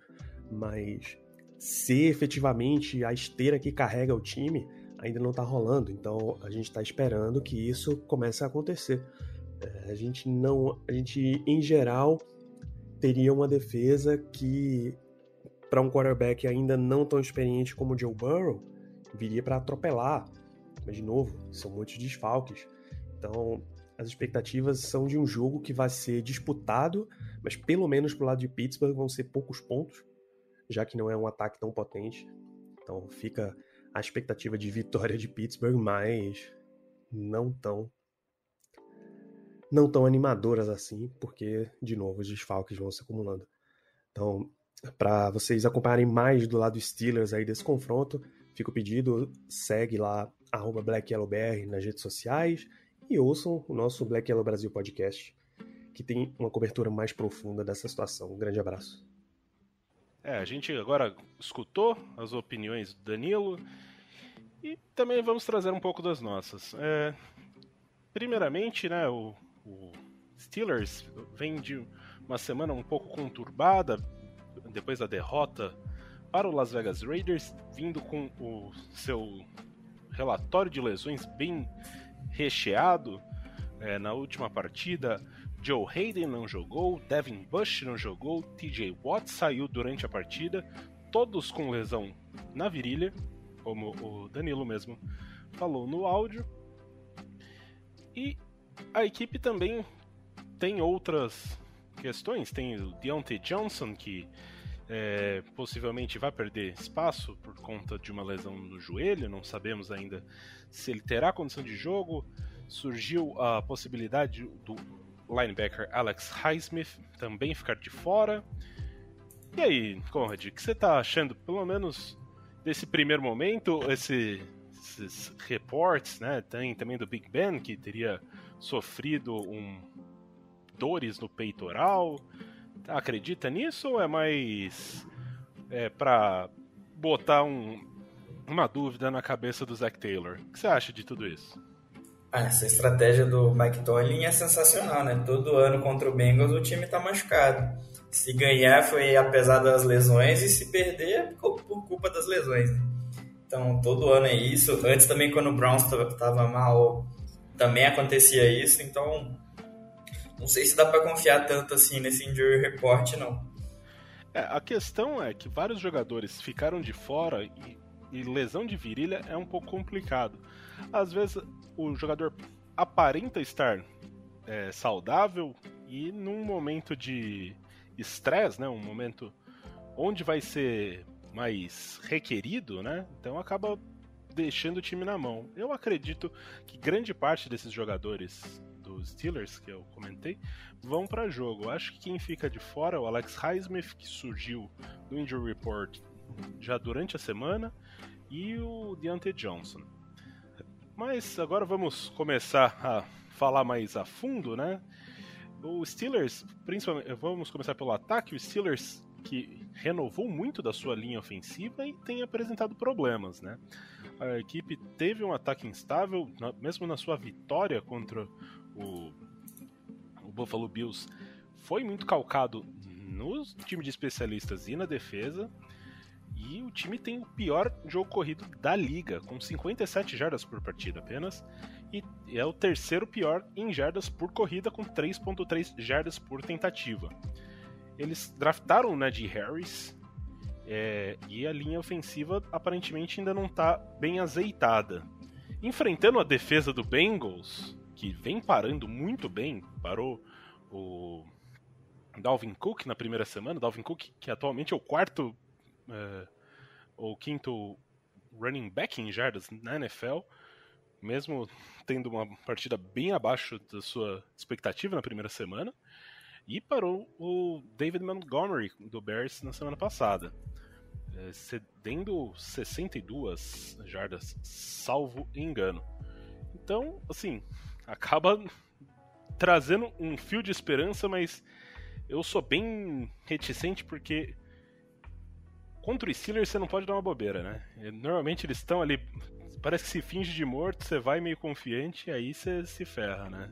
mas 0.51 1.19
ser 1.59 2.11
efetivamente 2.11 3.05
a 3.05 3.13
esteira 3.13 3.59
que 3.59 3.73
carrega 3.73 4.15
o 4.15 4.21
time 4.21 4.67
ainda 4.99 5.21
não 5.21 5.31
está 5.31 5.43
rolando. 5.43 5.91
Então 5.91 6.39
a 6.43 6.51
gente 6.51 6.65
está 6.65 6.83
esperando 6.83 7.41
que 7.41 7.69
isso 7.69 7.97
comece 8.07 8.43
a 8.43 8.47
acontecer. 8.47 9.03
É, 9.61 9.91
a 9.91 9.95
gente 9.95 10.29
não, 10.29 10.81
a 10.89 10.93
gente 10.93 11.43
em 11.47 11.61
geral 11.61 12.19
teria 13.05 13.35
uma 13.35 13.47
defesa 13.47 14.17
que 14.17 14.97
para 15.69 15.83
um 15.83 15.91
quarterback 15.91 16.47
ainda 16.47 16.75
não 16.75 17.05
tão 17.05 17.21
experiente 17.21 17.77
como 17.77 17.93
o 17.93 17.99
Joe 17.99 18.15
Burrow 18.15 18.63
viria 19.13 19.43
para 19.43 19.57
atropelar. 19.57 20.25
Mas 20.87 20.97
de 20.97 21.03
novo, 21.03 21.39
são 21.53 21.71
muitos 21.71 21.99
desfalques. 21.99 22.67
Então, 23.19 23.63
as 23.99 24.09
expectativas 24.09 24.81
são 24.81 25.07
de 25.07 25.19
um 25.19 25.27
jogo 25.27 25.61
que 25.61 25.71
vai 25.71 25.91
ser 25.91 26.23
disputado, 26.23 27.07
mas 27.43 27.55
pelo 27.55 27.87
menos 27.87 28.15
pro 28.15 28.25
lado 28.25 28.39
de 28.39 28.49
Pittsburgh 28.49 28.97
vão 28.97 29.07
ser 29.07 29.25
poucos 29.25 29.61
pontos, 29.61 30.03
já 30.71 30.87
que 30.87 30.97
não 30.97 31.11
é 31.11 31.17
um 31.17 31.27
ataque 31.27 31.61
tão 31.61 31.71
potente. 31.71 32.27
Então 32.83 33.07
fica 33.11 33.55
a 33.93 34.01
expectativa 34.01 34.57
de 34.57 34.71
vitória 34.71 35.19
de 35.19 35.29
Pittsburgh, 35.29 35.77
mas 35.77 36.51
não 37.13 37.53
tão 37.53 37.91
não 39.75 39.91
tão 39.91 40.07
animadoras 40.07 40.69
assim, 40.69 41.11
porque, 41.19 41.69
de 41.83 41.97
novo, 41.97 42.21
os 42.21 42.29
desfalques 42.29 42.79
vão 42.79 42.93
se 42.93 43.03
acumulando. 43.03 43.45
Então, 44.13 44.49
para 44.97 45.31
vocês 45.31 45.67
acompanharem 45.67 46.07
mais 46.07 46.47
do 46.47 46.57
lado 46.57 46.81
Steelers 46.81 47.35
aí 47.35 47.45
desse 47.45 47.65
confronto, 47.65 48.23
fica 48.55 48.71
o 48.71 48.73
pedido, 48.73 49.33
segue 49.49 49.99
lá, 49.99 50.31
BlackYellowBR 50.85 51.67
nas 51.67 51.85
redes 51.85 52.01
sociais 52.01 52.69
e 53.11 53.19
ouçam 53.19 53.65
o 53.67 53.75
nosso 53.75 54.05
Black 54.05 54.31
Yellow 54.31 54.45
Brasil 54.45 54.71
Podcast, 54.71 55.37
que 55.93 56.05
tem 56.05 56.33
uma 56.39 56.49
cobertura 56.49 56.89
mais 56.89 57.13
profunda 57.13 57.65
dessa 57.65 57.89
situação. 57.89 58.33
Um 58.33 58.39
grande 58.39 58.61
abraço. 58.61 59.05
É, 60.23 60.39
a 60.39 60.45
gente 60.45 60.73
agora 60.73 61.17
escutou 61.41 61.99
as 62.17 62.33
opiniões 62.33 62.95
do 62.95 63.03
Danilo 63.03 63.59
e 64.63 64.79
também 64.95 65.21
vamos 65.21 65.45
trazer 65.45 65.73
um 65.73 65.81
pouco 65.81 66.01
das 66.01 66.21
nossas. 66.21 66.75
É, 66.79 67.13
primeiramente, 68.13 68.89
né, 68.89 69.09
o 69.09 69.35
o 69.65 69.93
Steelers 70.39 71.09
vem 71.35 71.61
de 71.61 71.87
uma 72.27 72.39
semana 72.39 72.73
um 72.73 72.83
pouco 72.83 73.09
conturbada 73.09 73.97
depois 74.73 74.99
da 74.99 75.07
derrota 75.07 75.75
para 76.31 76.49
o 76.49 76.55
Las 76.55 76.73
Vegas 76.73 77.03
Raiders, 77.03 77.55
vindo 77.75 78.01
com 78.01 78.31
o 78.39 78.73
seu 78.91 79.45
relatório 80.11 80.71
de 80.71 80.81
lesões 80.81 81.27
bem 81.37 81.69
recheado. 82.31 83.21
É, 83.81 83.99
na 83.99 84.13
última 84.13 84.49
partida, 84.49 85.21
Joe 85.63 85.87
Hayden 85.87 86.27
não 86.27 86.49
jogou, 86.49 87.01
Devin 87.09 87.45
Bush 87.45 87.83
não 87.83 87.97
jogou, 87.97 88.43
TJ 88.43 88.97
Watt 89.05 89.31
saiu 89.31 89.69
durante 89.69 90.05
a 90.07 90.09
partida, 90.09 90.63
todos 91.13 91.51
com 91.51 91.71
lesão 91.71 92.15
na 92.55 92.69
virilha, 92.69 93.13
como 93.63 93.95
o 94.03 94.29
Danilo 94.29 94.65
mesmo 94.65 94.99
falou 95.53 95.87
no 95.87 96.05
áudio. 96.07 96.45
E 98.15 98.37
a 98.93 99.05
equipe 99.05 99.39
também 99.39 99.85
tem 100.59 100.81
outras 100.81 101.59
questões. 102.01 102.51
Tem 102.51 102.77
o 102.77 102.93
Deontay 103.01 103.39
Johnson, 103.39 103.95
que 103.95 104.29
é, 104.89 105.43
possivelmente 105.57 106.19
vai 106.19 106.31
perder 106.31 106.75
espaço 106.75 107.37
por 107.43 107.55
conta 107.57 107.99
de 107.99 108.13
uma 108.13 108.23
lesão 108.23 108.57
no 108.57 108.79
joelho. 108.79 109.29
Não 109.29 109.43
sabemos 109.43 109.91
ainda 109.91 110.23
se 110.71 110.91
ele 110.91 111.01
terá 111.01 111.33
condição 111.33 111.63
de 111.63 111.77
jogo. 111.77 112.25
Surgiu 112.69 113.41
a 113.41 113.63
possibilidade 113.63 114.49
do 114.65 114.77
linebacker 115.29 115.89
Alex 115.93 116.31
Highsmith 116.31 116.99
também 117.19 117.55
ficar 117.55 117.77
de 117.77 117.91
fora. 117.91 118.45
E 119.57 119.61
aí, 119.61 120.03
Conrad, 120.11 120.45
o 120.45 120.51
que 120.51 120.63
você 120.63 120.73
está 120.73 120.99
achando, 120.99 121.35
pelo 121.35 121.65
menos 121.65 122.19
desse 122.65 122.87
primeiro 122.87 123.23
momento, 123.23 123.81
esse, 123.91 124.43
esses 124.73 125.33
reportes, 125.47 126.19
né? 126.19 126.43
Tem 126.43 126.75
também 126.75 126.99
do 126.99 127.07
Big 127.07 127.29
Ben, 127.29 127.61
que 127.61 127.77
teria 127.77 128.21
sofrido 128.59 129.35
um 129.35 129.81
dores 130.79 131.19
no 131.19 131.29
peitoral. 131.29 132.19
Acredita 132.89 133.49
nisso 133.49 133.89
ou 133.89 134.01
é 134.01 134.07
mais 134.07 135.07
é, 135.71 135.89
para 135.89 136.49
botar 136.97 137.43
um, 137.43 137.81
uma 138.47 138.67
dúvida 138.67 139.11
na 139.11 139.23
cabeça 139.23 139.65
do 139.65 139.75
Zac 139.75 139.99
Taylor? 139.99 140.39
O 140.41 140.53
que 140.53 140.59
você 140.59 140.67
acha 140.67 140.93
de 140.93 141.05
tudo 141.05 141.27
isso? 141.27 141.59
Ah, 142.31 142.43
essa 142.43 142.67
estratégia 142.67 143.25
do 143.25 143.55
Mike 143.55 143.85
Tomlin 143.85 144.25
é 144.25 144.33
sensacional, 144.33 145.05
né? 145.05 145.23
Todo 145.25 145.57
ano 145.57 145.81
contra 145.81 146.11
o 146.11 146.15
Bengals 146.15 146.51
o 146.51 146.61
time 146.61 146.85
tá 146.85 146.99
machucado. 146.99 147.79
Se 148.11 148.33
ganhar 148.33 148.83
foi 148.83 149.17
apesar 149.17 149.61
das 149.61 149.85
lesões 149.85 150.43
e 150.43 150.49
se 150.49 150.71
perder 150.71 151.13
é 151.13 151.23
por 151.41 151.87
culpa 151.87 152.11
das 152.11 152.27
lesões. 152.27 152.73
Né? 152.73 152.81
Então 153.47 153.81
todo 153.81 154.13
ano 154.13 154.27
é 154.27 154.35
isso. 154.35 154.85
Antes 154.85 155.07
também 155.07 155.31
quando 155.31 155.51
o 155.51 155.57
Browns 155.57 155.85
tava 156.19 156.49
mal 156.49 157.07
também 157.57 157.87
acontecia 157.87 158.47
isso, 158.63 158.83
então 158.83 159.37
não 160.39 160.47
sei 160.47 160.65
se 160.65 160.77
dá 160.77 160.87
para 160.87 161.03
confiar 161.03 161.47
tanto 161.47 161.75
assim 161.75 162.01
nesse 162.01 162.29
injury 162.29 162.61
report, 162.61 163.17
não. 163.17 163.43
É, 164.33 164.41
a 164.41 164.61
questão 164.61 165.23
é 165.23 165.33
que 165.33 165.49
vários 165.49 165.81
jogadores 165.81 166.41
ficaram 166.41 166.81
de 166.81 166.93
fora 166.93 167.45
e, 167.45 167.79
e 168.13 168.23
lesão 168.23 168.67
de 168.67 168.77
virilha 168.77 169.21
é 169.29 169.37
um 169.37 169.47
pouco 169.47 169.69
complicado. 169.69 170.39
Às 170.93 171.13
vezes 171.13 171.39
o 171.77 171.95
jogador 171.95 172.35
aparenta 172.77 173.41
estar 173.41 173.85
é, 174.47 174.73
saudável 174.73 175.55
e 175.87 176.11
num 176.11 176.45
momento 176.45 176.97
de 176.97 177.55
estresse, 177.97 178.61
né? 178.61 178.69
Um 178.69 178.79
momento 178.79 179.33
onde 179.97 180.25
vai 180.25 180.41
ser 180.41 181.07
mais 181.33 182.01
requerido, 182.03 182.83
né? 182.83 183.07
Então 183.21 183.39
acaba 183.39 183.79
deixando 184.35 184.79
o 184.79 184.83
time 184.83 185.05
na 185.05 185.17
mão. 185.17 185.51
Eu 185.55 185.73
acredito 185.73 186.31
que 186.67 186.77
grande 186.77 187.15
parte 187.15 187.49
desses 187.49 187.73
jogadores 187.73 188.61
dos 188.83 189.11
Steelers 189.11 189.59
que 189.59 189.71
eu 189.71 189.85
comentei 189.95 190.39
vão 190.83 191.07
para 191.07 191.31
jogo. 191.31 191.71
Acho 191.71 191.93
que 191.93 192.01
quem 192.01 192.19
fica 192.19 192.51
de 192.51 192.59
fora 192.59 192.97
é 192.97 193.01
o 193.01 193.07
Alex 193.07 193.37
Highsmith, 193.37 193.95
que 193.97 194.07
surgiu 194.07 194.71
no 195.11 195.19
Injury 195.19 195.47
Report 195.47 195.99
já 196.61 196.77
durante 196.77 197.17
a 197.17 197.19
semana, 197.19 197.73
e 198.31 198.59
o 198.59 198.97
Deontay 198.97 199.33
Johnson. 199.33 199.81
Mas 200.97 201.39
agora 201.39 201.65
vamos 201.65 202.11
começar 202.11 202.79
a 202.83 203.03
falar 203.31 203.65
mais 203.65 203.97
a 203.97 204.05
fundo, 204.05 204.57
né? 204.57 204.81
O 205.63 205.85
Steelers, 205.85 206.45
principalmente, 206.67 207.13
vamos 207.15 207.51
começar 207.51 207.75
pelo 207.75 207.93
ataque. 207.93 208.35
O 208.35 208.41
Steelers 208.41 209.03
que 209.25 209.67
renovou 209.73 210.29
muito 210.29 210.63
da 210.63 210.73
sua 210.73 210.95
linha 210.95 211.19
ofensiva 211.19 211.87
e 211.87 211.95
tem 212.05 212.23
apresentado 212.23 212.75
problemas, 212.75 213.41
né? 213.41 213.59
A 214.21 214.39
equipe 214.39 214.77
teve 214.97 215.25
um 215.25 215.33
ataque 215.33 215.67
instável, 215.67 216.29
mesmo 216.61 216.87
na 216.87 216.97
sua 216.97 217.17
vitória 217.17 217.83
contra 217.83 218.27
o, 218.77 219.13
o 220.23 220.33
Buffalo 220.33 220.69
Bills, 220.69 221.09
foi 221.57 221.83
muito 221.83 222.07
calcado 222.07 222.65
no 222.87 223.45
time 223.65 223.83
de 223.83 223.91
especialistas 223.91 224.69
e 224.69 224.77
na 224.77 224.87
defesa. 224.87 225.51
E 226.37 226.63
o 226.63 226.71
time 226.71 226.99
tem 226.99 227.19
o 227.19 227.27
pior 227.27 227.73
jogo 227.87 228.11
corrido 228.11 228.45
da 228.61 228.77
liga, 228.77 229.21
com 229.21 229.41
57 229.41 230.17
jardas 230.17 230.45
por 230.45 230.61
partida 230.61 231.01
apenas. 231.01 231.45
E 231.93 232.03
é 232.37 232.45
o 232.45 232.53
terceiro 232.53 233.07
pior 233.07 233.47
em 233.57 233.73
jardas 233.73 234.09
por 234.09 234.33
corrida, 234.33 234.71
com 234.71 234.85
3,3 234.85 235.75
jardas 235.79 236.19
por 236.19 236.43
tentativa. 236.43 237.09
Eles 237.97 238.35
draftaram 238.37 238.91
o 238.91 238.97
Najee 238.97 239.29
Harris, 239.29 239.97
é, 240.67 241.17
e 241.29 241.47
a 241.47 241.53
linha 241.53 241.79
ofensiva 241.79 242.43
aparentemente 242.51 243.21
ainda 243.21 243.35
não 243.35 243.47
está 243.47 243.77
bem 243.99 244.21
azeitada. 244.21 245.03
Enfrentando 245.63 246.19
a 246.19 246.25
defesa 246.25 246.73
do 246.73 246.85
Bengals, 246.85 247.77
que 247.95 248.13
vem 248.13 248.41
parando 248.41 248.89
muito 248.89 249.29
bem, 249.29 249.63
parou 249.83 250.23
o 250.71 251.25
Dalvin 252.19 252.55
Cook 252.55 252.87
na 252.87 252.95
primeira 252.95 253.25
semana. 253.25 253.61
Dalvin 253.61 253.83
Cook, 253.83 254.09
que 254.21 254.31
atualmente 254.31 254.73
é 254.73 254.77
o 254.77 254.81
quarto 254.81 255.35
é, 255.89 256.29
ou 256.97 257.17
quinto 257.17 257.77
running 258.39 258.69
back 258.69 259.01
em 259.01 259.13
jardas 259.13 259.49
na 259.51 259.77
NFL, 259.77 260.21
mesmo 261.01 261.49
tendo 261.87 262.09
uma 262.09 262.27
partida 262.45 262.77
bem 262.77 263.13
abaixo 263.13 263.59
da 263.73 263.81
sua 263.81 264.25
expectativa 264.37 264.97
na 264.97 265.03
primeira 265.03 265.29
semana. 265.29 265.73
E 266.47 266.61
parou 266.61 267.09
o 267.19 267.63
David 267.77 268.05
Montgomery 268.05 268.71
do 268.79 269.01
Bears 269.01 269.43
na 269.43 269.53
semana 269.53 269.77
passada, 269.77 270.33
é, 271.17 271.33
cedendo 271.33 272.33
62 272.37 273.79
jardas, 273.85 274.37
salvo 274.43 275.27
engano. 275.35 275.83
Então, 276.55 277.01
assim, 277.09 277.43
acaba 277.87 278.39
trazendo 279.39 279.91
um 279.99 280.17
fio 280.19 280.43
de 280.43 280.51
esperança, 280.51 281.09
mas 281.09 281.43
eu 282.09 282.23
sou 282.23 282.43
bem 282.43 283.11
reticente 283.25 283.83
porque 283.83 284.35
contra 285.81 286.11
o 286.11 286.15
Steelers 286.15 286.51
você 286.51 286.59
não 286.59 286.67
pode 286.67 286.87
dar 286.87 286.93
uma 286.93 287.03
bobeira, 287.03 287.43
né? 287.43 287.91
Normalmente 287.91 288.45
eles 288.45 288.59
estão 288.59 288.83
ali, 288.83 288.99
parece 289.63 289.85
que 289.85 289.91
se 289.91 290.03
finge 290.03 290.33
de 290.35 290.45
morto, 290.45 290.85
você 290.85 290.99
vai 290.99 291.21
meio 291.21 291.39
confiante 291.39 292.11
e 292.11 292.13
aí 292.13 292.35
você 292.35 292.67
se 292.67 292.85
ferra, 292.85 293.31
né? 293.31 293.51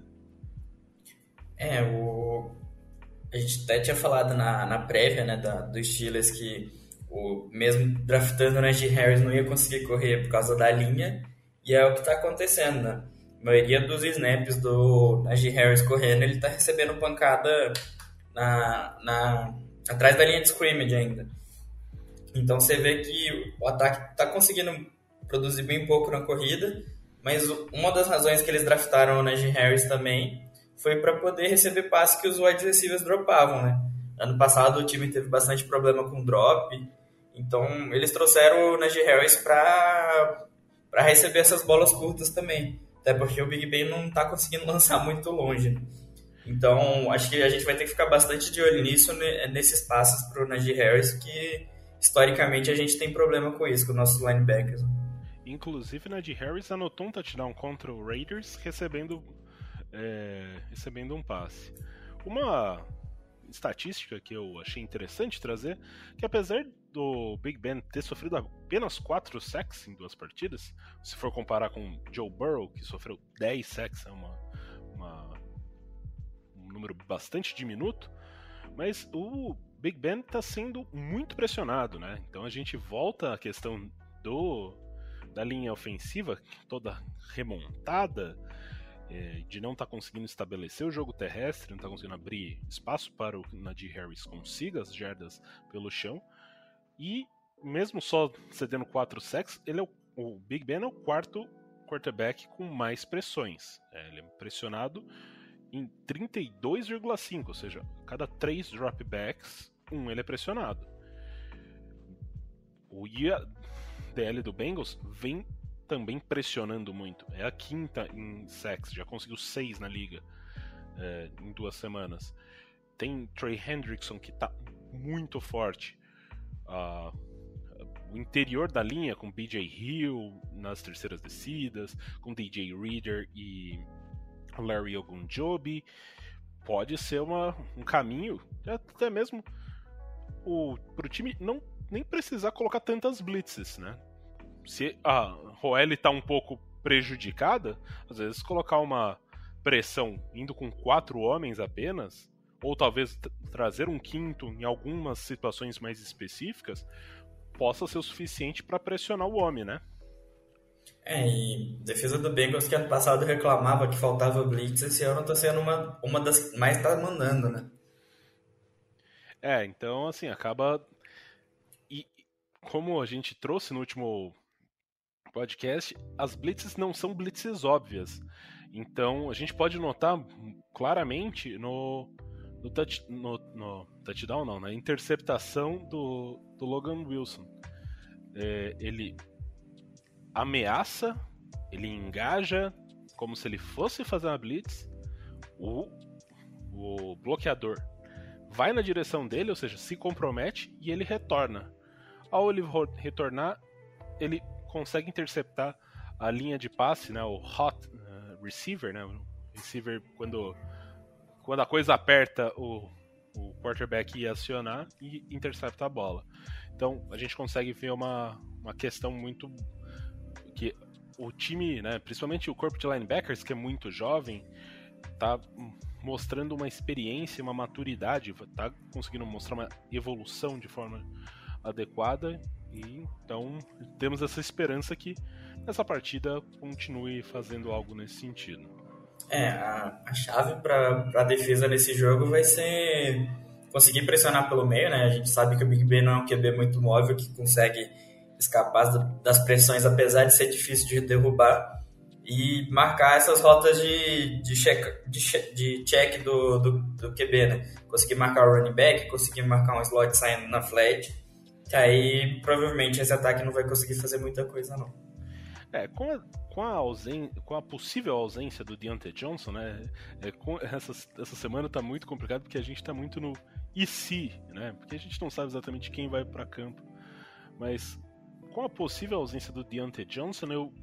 É, 1.56 1.82
o 1.82 2.56
a 3.32 3.38
gente 3.38 3.64
até 3.64 3.80
tinha 3.80 3.96
falado 3.96 4.34
na, 4.34 4.66
na 4.66 4.78
prévia 4.80 5.24
né, 5.24 5.36
da, 5.36 5.62
do 5.62 5.82
Steelers 5.82 6.30
que 6.30 6.70
o, 7.10 7.48
mesmo 7.50 7.98
draftando 8.04 8.58
o 8.58 8.62
Najee 8.62 8.88
Harris 8.88 9.20
não 9.20 9.32
ia 9.32 9.44
conseguir 9.44 9.86
correr 9.86 10.22
por 10.22 10.30
causa 10.30 10.56
da 10.56 10.70
linha, 10.70 11.22
e 11.64 11.74
é 11.74 11.84
o 11.86 11.94
que 11.94 12.00
está 12.00 12.12
acontecendo, 12.12 12.82
né? 12.82 13.02
A 13.40 13.44
maioria 13.44 13.80
dos 13.80 14.04
snaps 14.04 14.56
do 14.56 15.22
Najee 15.24 15.50
Harris 15.50 15.82
correndo, 15.82 16.22
ele 16.22 16.34
está 16.34 16.48
recebendo 16.48 16.94
pancada 16.98 17.72
na, 18.34 18.98
na, 19.04 19.54
atrás 19.88 20.16
da 20.16 20.24
linha 20.24 20.40
de 20.40 20.48
scrimmage 20.48 20.94
ainda. 20.94 21.28
Então 22.34 22.60
você 22.60 22.76
vê 22.76 22.98
que 22.98 23.54
o 23.60 23.68
ataque 23.68 24.12
está 24.12 24.26
conseguindo 24.26 24.86
produzir 25.28 25.62
bem 25.62 25.86
pouco 25.86 26.10
na 26.10 26.22
corrida, 26.22 26.82
mas 27.22 27.48
uma 27.72 27.90
das 27.92 28.08
razões 28.08 28.42
que 28.42 28.50
eles 28.50 28.64
draftaram 28.64 29.20
o 29.20 29.22
Najee 29.22 29.50
Harris 29.50 29.84
também 29.84 30.42
foi 30.82 30.96
para 30.96 31.16
poder 31.16 31.48
receber 31.48 31.84
passe 31.84 32.20
que 32.20 32.28
os 32.28 32.38
wide 32.38 32.64
receivers 32.64 33.02
dropavam, 33.02 33.62
né? 33.62 33.80
Ano 34.18 34.36
passado 34.36 34.80
o 34.80 34.84
time 34.84 35.08
teve 35.08 35.28
bastante 35.28 35.64
problema 35.64 36.08
com 36.08 36.24
drop, 36.24 36.74
então 37.34 37.64
eles 37.92 38.10
trouxeram 38.10 38.74
o 38.74 38.78
Najee 38.78 39.02
Harris 39.04 39.36
para 39.36 40.46
para 40.90 41.02
receber 41.02 41.38
essas 41.38 41.64
bolas 41.64 41.90
curtas 41.90 42.28
também, 42.28 42.78
até 43.00 43.14
porque 43.14 43.40
o 43.40 43.46
Big 43.46 43.64
Ben 43.64 43.88
não 43.88 44.08
está 44.08 44.28
conseguindo 44.28 44.66
lançar 44.70 45.02
muito 45.02 45.30
longe. 45.30 45.78
Então 46.44 47.10
acho 47.10 47.30
que 47.30 47.42
a 47.42 47.48
gente 47.48 47.64
vai 47.64 47.74
ter 47.74 47.84
que 47.84 47.90
ficar 47.90 48.06
bastante 48.06 48.52
de 48.52 48.60
olho 48.60 48.82
nisso 48.82 49.12
né, 49.14 49.46
nesses 49.46 49.86
passes 49.86 50.28
para 50.30 50.44
o 50.44 50.48
Najee 50.48 50.74
Harris, 50.74 51.12
que 51.14 51.66
historicamente 52.00 52.70
a 52.70 52.74
gente 52.74 52.98
tem 52.98 53.12
problema 53.12 53.52
com 53.52 53.66
isso 53.66 53.86
com 53.86 53.92
nossos 53.92 54.20
linebackers. 54.20 54.82
Inclusive, 55.46 56.08
Najee 56.08 56.34
Harris 56.34 56.70
anotou 56.70 57.06
um 57.06 57.12
touchdown 57.12 57.52
contra 57.54 57.92
o 57.92 58.04
Raiders, 58.04 58.56
recebendo 58.56 59.22
é, 59.92 60.62
recebendo 60.70 61.14
um 61.14 61.22
passe. 61.22 61.72
Uma 62.24 62.84
estatística 63.48 64.20
que 64.20 64.34
eu 64.34 64.58
achei 64.60 64.82
interessante 64.82 65.40
trazer, 65.40 65.78
que 66.16 66.24
apesar 66.24 66.64
do 66.92 67.36
Big 67.38 67.58
Ben 67.58 67.80
ter 67.92 68.02
sofrido 68.02 68.36
apenas 68.36 68.98
4 68.98 69.40
sacks 69.40 69.88
em 69.88 69.94
duas 69.94 70.14
partidas, 70.14 70.74
se 71.02 71.16
for 71.16 71.32
comparar 71.32 71.70
com 71.70 72.00
Joe 72.10 72.30
Burrow, 72.30 72.68
que 72.68 72.84
sofreu 72.84 73.18
10 73.38 73.66
sacks, 73.66 74.06
é 74.06 74.10
uma, 74.10 74.38
uma, 74.94 75.30
um 76.56 76.72
número 76.72 76.94
bastante 77.06 77.54
diminuto, 77.54 78.10
mas 78.76 79.08
o 79.12 79.54
Big 79.78 79.98
Ben 79.98 80.20
está 80.20 80.40
sendo 80.40 80.86
muito 80.92 81.34
pressionado, 81.34 81.98
né? 81.98 82.22
Então 82.28 82.44
a 82.44 82.50
gente 82.50 82.76
volta 82.76 83.34
à 83.34 83.38
questão 83.38 83.90
do 84.22 84.78
da 85.34 85.42
linha 85.42 85.72
ofensiva 85.72 86.38
toda 86.68 87.02
remontada, 87.30 88.36
é, 89.12 89.44
de 89.46 89.60
não 89.60 89.72
estar 89.72 89.84
tá 89.84 89.90
conseguindo 89.90 90.24
estabelecer 90.24 90.86
o 90.86 90.90
jogo 90.90 91.12
terrestre, 91.12 91.70
não 91.70 91.76
estar 91.76 91.88
tá 91.88 91.90
conseguindo 91.90 92.14
abrir 92.14 92.58
espaço 92.66 93.12
para 93.12 93.38
o 93.38 93.44
Najee 93.52 93.88
Harris 93.88 94.24
consiga 94.24 94.80
as 94.80 94.94
jardas 94.94 95.42
pelo 95.70 95.90
chão. 95.90 96.20
E 96.98 97.26
mesmo 97.62 98.00
só 98.00 98.32
cedendo 98.50 98.86
4 98.86 99.20
sacks, 99.20 99.60
ele 99.66 99.80
é 99.80 99.82
o, 99.82 99.88
o, 100.16 100.38
Big 100.38 100.64
Ben 100.64 100.82
é 100.82 100.86
o 100.86 100.90
quarto 100.90 101.46
quarterback 101.86 102.48
com 102.48 102.64
mais 102.64 103.04
pressões. 103.04 103.78
É, 103.92 104.08
ele 104.08 104.20
é 104.20 104.22
pressionado 104.22 105.06
em 105.70 105.86
32,5, 106.06 107.48
ou 107.48 107.54
seja, 107.54 107.82
cada 108.06 108.26
3 108.26 108.70
dropbacks, 108.70 109.72
um 109.90 110.10
ele 110.10 110.20
é 110.20 110.24
pressionado. 110.24 110.86
O 112.90 113.06
IADL 113.06 114.42
do 114.42 114.52
Bengals 114.52 114.98
vem 115.12 115.46
também 115.92 116.18
pressionando 116.18 116.94
muito. 116.94 117.26
É 117.34 117.44
a 117.44 117.50
quinta 117.50 118.08
em 118.14 118.48
sacks, 118.48 118.90
já 118.90 119.04
conseguiu 119.04 119.36
seis 119.36 119.78
na 119.78 119.86
liga 119.86 120.22
é, 120.96 121.30
em 121.42 121.52
duas 121.52 121.74
semanas. 121.74 122.34
Tem 122.96 123.26
Trey 123.36 123.60
Hendrickson 123.68 124.18
que 124.18 124.30
está 124.30 124.50
muito 124.90 125.38
forte. 125.38 125.98
Uh, 126.66 127.14
o 128.10 128.16
interior 128.16 128.72
da 128.72 128.82
linha 128.82 129.14
com 129.14 129.30
BJ 129.30 129.60
Hill 129.60 130.40
nas 130.54 130.80
terceiras 130.80 131.20
descidas, 131.20 131.94
com 132.22 132.32
DJ 132.32 132.74
Reader 132.74 133.28
e 133.34 133.78
Larry 134.56 134.96
Ogunjobi. 134.96 135.84
Pode 136.64 136.96
ser 136.96 137.20
uma, 137.20 137.54
um 137.76 137.82
caminho, 137.82 138.40
até 138.66 139.10
mesmo 139.10 139.44
para 140.96 141.06
o 141.06 141.08
time 141.10 141.36
não 141.38 141.60
nem 141.90 142.02
precisar 142.02 142.50
colocar 142.52 142.80
tantas 142.80 143.20
blitzes, 143.20 143.76
né? 143.76 143.98
Se 144.66 144.96
a 145.02 145.36
Roel 145.60 145.92
está 145.92 146.10
um 146.10 146.20
pouco 146.20 146.58
prejudicada, 146.82 147.78
às 148.10 148.18
vezes 148.18 148.42
colocar 148.42 148.78
uma 148.78 149.18
pressão 149.62 150.20
indo 150.34 150.54
com 150.54 150.70
quatro 150.70 151.20
homens 151.20 151.60
apenas, 151.60 152.30
ou 152.62 152.76
talvez 152.76 153.18
trazer 153.50 153.88
um 153.88 153.98
quinto 153.98 154.46
em 154.48 154.64
algumas 154.64 155.18
situações 155.18 155.78
mais 155.78 156.00
específicas, 156.00 156.86
possa 157.56 157.86
ser 157.86 157.98
o 157.98 158.02
suficiente 158.02 158.62
para 158.62 158.78
pressionar 158.78 159.28
o 159.28 159.36
homem, 159.36 159.64
né? 159.64 159.80
É, 161.04 161.26
e 161.26 161.76
defesa 161.80 162.18
do 162.18 162.30
Bengals 162.30 162.68
que 162.68 162.74
ano 162.74 162.88
passado 162.88 163.24
reclamava 163.24 163.88
que 163.88 163.96
faltava 163.96 164.42
blitz, 164.44 164.82
esse 164.82 165.04
ano 165.04 165.20
está 165.20 165.34
sendo 165.34 165.60
uma, 165.60 165.98
uma 166.02 166.20
das 166.20 166.50
que 166.50 166.58
mais 166.58 166.76
está 166.76 166.96
mandando, 166.96 167.50
né? 167.50 167.70
É, 169.40 169.64
então 169.64 170.06
assim, 170.06 170.28
acaba. 170.28 170.84
E 171.90 172.06
como 172.60 173.00
a 173.00 173.06
gente 173.06 173.34
trouxe 173.34 173.72
no 173.74 173.80
último 173.80 174.32
podcast, 175.32 175.96
as 176.18 176.34
blitzes 176.34 176.76
não 176.76 176.92
são 176.92 177.14
blitzes 177.14 177.64
óbvias. 177.64 178.20
Então 178.72 179.30
a 179.30 179.34
gente 179.34 179.52
pode 179.54 179.78
notar 179.78 180.22
claramente 180.74 181.58
no, 181.58 182.08
no, 182.62 182.70
touch, 182.70 183.04
no, 183.08 183.38
no 183.54 183.86
touchdown, 184.04 184.44
não, 184.44 184.60
na 184.60 184.72
interceptação 184.72 185.78
do, 185.88 186.38
do 186.58 186.64
Logan 186.64 187.04
Wilson. 187.06 187.46
É, 188.34 188.76
ele 188.78 189.16
ameaça, 190.34 191.18
ele 191.70 191.88
engaja 191.88 192.72
como 193.16 193.36
se 193.36 193.46
ele 193.46 193.58
fosse 193.58 194.04
fazer 194.04 194.26
uma 194.26 194.38
blitz, 194.38 194.90
o, 195.58 195.86
o 196.72 197.16
bloqueador 197.16 197.76
vai 198.50 198.72
na 198.72 198.82
direção 198.82 199.26
dele, 199.26 199.50
ou 199.50 199.56
seja, 199.56 199.76
se 199.76 199.96
compromete 199.96 200.74
e 200.80 200.90
ele 200.90 201.04
retorna. 201.04 201.72
Ao 202.30 202.50
ele 202.50 202.62
retornar, 202.96 203.60
ele 204.18 204.40
consegue 204.72 205.10
interceptar 205.10 205.76
a 206.18 206.30
linha 206.30 206.58
de 206.58 206.68
passe, 206.68 207.12
né, 207.12 207.22
o 207.22 207.36
hot 207.36 207.76
uh, 207.88 208.42
receiver, 208.42 208.92
né, 208.92 209.04
o 209.04 209.20
receiver 209.54 210.02
quando 210.16 210.56
quando 211.42 211.60
a 211.60 211.66
coisa 211.66 211.92
aperta 211.92 212.52
o, 212.56 212.88
o 213.36 213.52
quarterback 213.60 214.16
ia 214.16 214.30
acionar 214.30 214.86
e 215.00 215.26
intercepta 215.28 215.84
a 215.84 215.88
bola. 215.88 216.24
Então 216.74 217.06
a 217.10 217.18
gente 217.18 217.36
consegue 217.36 217.72
ver 217.72 217.92
uma, 217.92 218.40
uma 218.60 218.72
questão 218.72 219.10
muito 219.10 219.52
que 220.54 220.72
o 221.18 221.32
time, 221.32 221.82
né, 221.82 221.98
principalmente 221.98 222.48
o 222.48 222.54
corpo 222.54 222.78
de 222.78 222.86
linebackers 222.86 223.42
que 223.42 223.52
é 223.52 223.56
muito 223.56 223.90
jovem, 223.90 224.46
tá 225.18 225.38
mostrando 226.00 226.54
uma 226.54 226.68
experiência, 226.68 227.42
uma 227.42 227.52
maturidade, 227.52 228.32
tá 228.54 228.72
conseguindo 228.92 229.26
mostrar 229.26 229.54
uma 229.54 229.68
evolução 229.90 230.58
de 230.58 230.68
forma 230.68 231.04
adequada 231.62 232.40
e 232.72 233.06
então 233.24 233.58
temos 233.98 234.22
essa 234.22 234.40
esperança 234.40 234.94
que 234.96 235.14
essa 235.66 235.84
partida 235.84 236.40
continue 236.60 237.22
fazendo 237.22 237.70
algo 237.70 237.94
nesse 237.94 238.14
sentido. 238.14 238.68
É, 239.30 239.48
a, 239.48 240.02
a 240.06 240.14
chave 240.14 240.60
para 240.60 241.10
a 241.14 241.24
defesa 241.24 241.68
nesse 241.68 241.94
jogo 241.94 242.26
vai 242.26 242.44
ser 242.44 243.28
conseguir 243.72 244.02
pressionar 244.04 244.48
pelo 244.48 244.66
meio, 244.66 244.90
né? 244.90 245.04
A 245.04 245.10
gente 245.10 245.30
sabe 245.30 245.56
que 245.56 245.64
o 245.64 245.66
Big 245.66 245.84
Ben 245.84 246.02
não 246.02 246.12
é 246.12 246.16
um 246.16 246.26
QB 246.26 246.56
muito 246.56 246.80
móvel 246.80 247.16
que 247.16 247.28
consegue 247.34 247.88
escapar 248.38 248.90
das 249.22 249.38
pressões, 249.44 249.86
apesar 249.86 250.24
de 250.24 250.34
ser 250.36 250.48
difícil 250.50 250.88
de 250.88 251.00
derrubar, 251.00 251.80
e 252.24 252.68
marcar 252.70 253.16
essas 253.16 253.40
rotas 253.40 253.80
de, 253.80 254.42
de, 254.42 254.54
check, 254.54 255.08
de, 255.08 255.54
de 255.54 255.84
check 255.84 256.22
do, 256.22 256.58
do, 256.58 256.70
do 256.80 257.14
QB, 257.14 257.46
né? 257.46 257.74
Conseguir 257.88 258.14
marcar 258.14 258.46
o 258.46 258.54
running 258.54 258.74
back, 258.74 259.08
conseguir 259.08 259.42
marcar 259.42 259.76
um 259.76 259.82
slot 259.82 260.16
saindo 260.16 260.48
na 260.48 260.62
flat, 260.62 261.12
aí 261.72 262.40
provavelmente 262.40 263.00
esse 263.00 263.12
ataque 263.12 263.44
não 263.44 263.52
vai 263.52 263.64
conseguir 263.64 263.94
fazer 263.94 264.18
muita 264.18 264.44
coisa, 264.44 264.76
não. 264.76 264.92
É, 265.72 265.88
com 265.88 266.10
a, 266.10 266.18
com 266.50 266.62
a, 266.62 266.68
ausen 266.68 267.30
com 267.46 267.54
a 267.54 267.62
possível 267.62 268.14
ausência 268.14 268.62
do 268.62 268.76
Deontay 268.76 269.12
Johnson, 269.12 269.52
né? 269.52 269.88
É, 270.20 270.30
com 270.30 270.58
essa, 270.60 270.92
essa 271.18 271.36
semana 271.36 271.68
tá 271.68 271.80
muito 271.80 272.06
complicado 272.06 272.42
porque 272.42 272.58
a 272.58 272.62
gente 272.62 272.82
tá 272.82 272.92
muito 272.92 273.20
no 273.20 273.32
e 273.74 273.86
se, 273.86 274.38
né? 274.50 274.74
Porque 274.78 274.96
a 274.96 274.98
gente 274.98 275.20
não 275.20 275.30
sabe 275.30 275.48
exatamente 275.48 275.90
quem 275.90 276.08
vai 276.08 276.24
para 276.24 276.44
campo. 276.44 276.82
Mas 277.58 277.98
com 278.52 278.62
a 278.62 278.68
possível 278.68 279.18
ausência 279.18 279.52
do 279.52 279.64
Deontay 279.64 280.04
Johnson, 280.04 280.52
eu, 280.52 280.74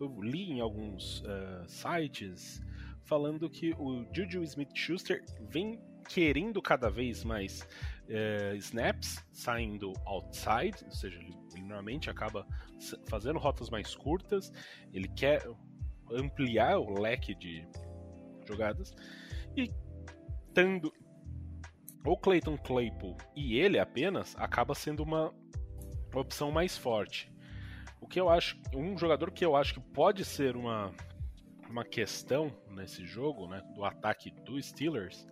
eu 0.00 0.20
li 0.22 0.50
em 0.50 0.60
alguns 0.60 1.20
uh, 1.20 1.68
sites 1.68 2.62
falando 3.04 3.50
que 3.50 3.74
o 3.78 4.06
Juju 4.14 4.42
Smith-Schuster 4.42 5.22
vem 5.48 5.78
querendo 6.10 6.60
cada 6.60 6.90
vez 6.90 7.22
mais 7.22 7.62
uh, 8.08 8.56
snaps 8.56 9.24
saindo 9.32 9.92
outside, 10.04 10.84
ou 10.84 10.90
seja, 10.90 11.16
ele, 11.20 11.36
ele 11.54 11.62
normalmente 11.62 12.10
acaba 12.10 12.44
fazendo 13.08 13.38
rotas 13.38 13.70
mais 13.70 13.94
curtas, 13.94 14.52
ele 14.92 15.06
quer 15.06 15.48
ampliar 16.12 16.78
o 16.78 17.00
leque 17.00 17.32
de 17.32 17.64
jogadas 18.44 18.92
e 19.56 19.70
tendo 20.52 20.92
o 22.04 22.16
Clayton 22.16 22.58
Claypool 22.58 23.16
e 23.36 23.56
ele 23.56 23.78
apenas 23.78 24.34
acaba 24.36 24.74
sendo 24.74 25.04
uma 25.04 25.32
opção 26.12 26.50
mais 26.50 26.76
forte. 26.76 27.32
O 28.00 28.08
que 28.08 28.18
eu 28.18 28.28
acho, 28.28 28.60
um 28.74 28.98
jogador 28.98 29.30
que 29.30 29.44
eu 29.44 29.54
acho 29.54 29.74
que 29.74 29.80
pode 29.80 30.24
ser 30.24 30.56
uma, 30.56 30.92
uma 31.68 31.84
questão 31.84 32.50
nesse 32.68 33.06
jogo, 33.06 33.46
né, 33.46 33.62
do 33.76 33.84
ataque 33.84 34.32
do 34.44 34.60
Steelers, 34.60 35.24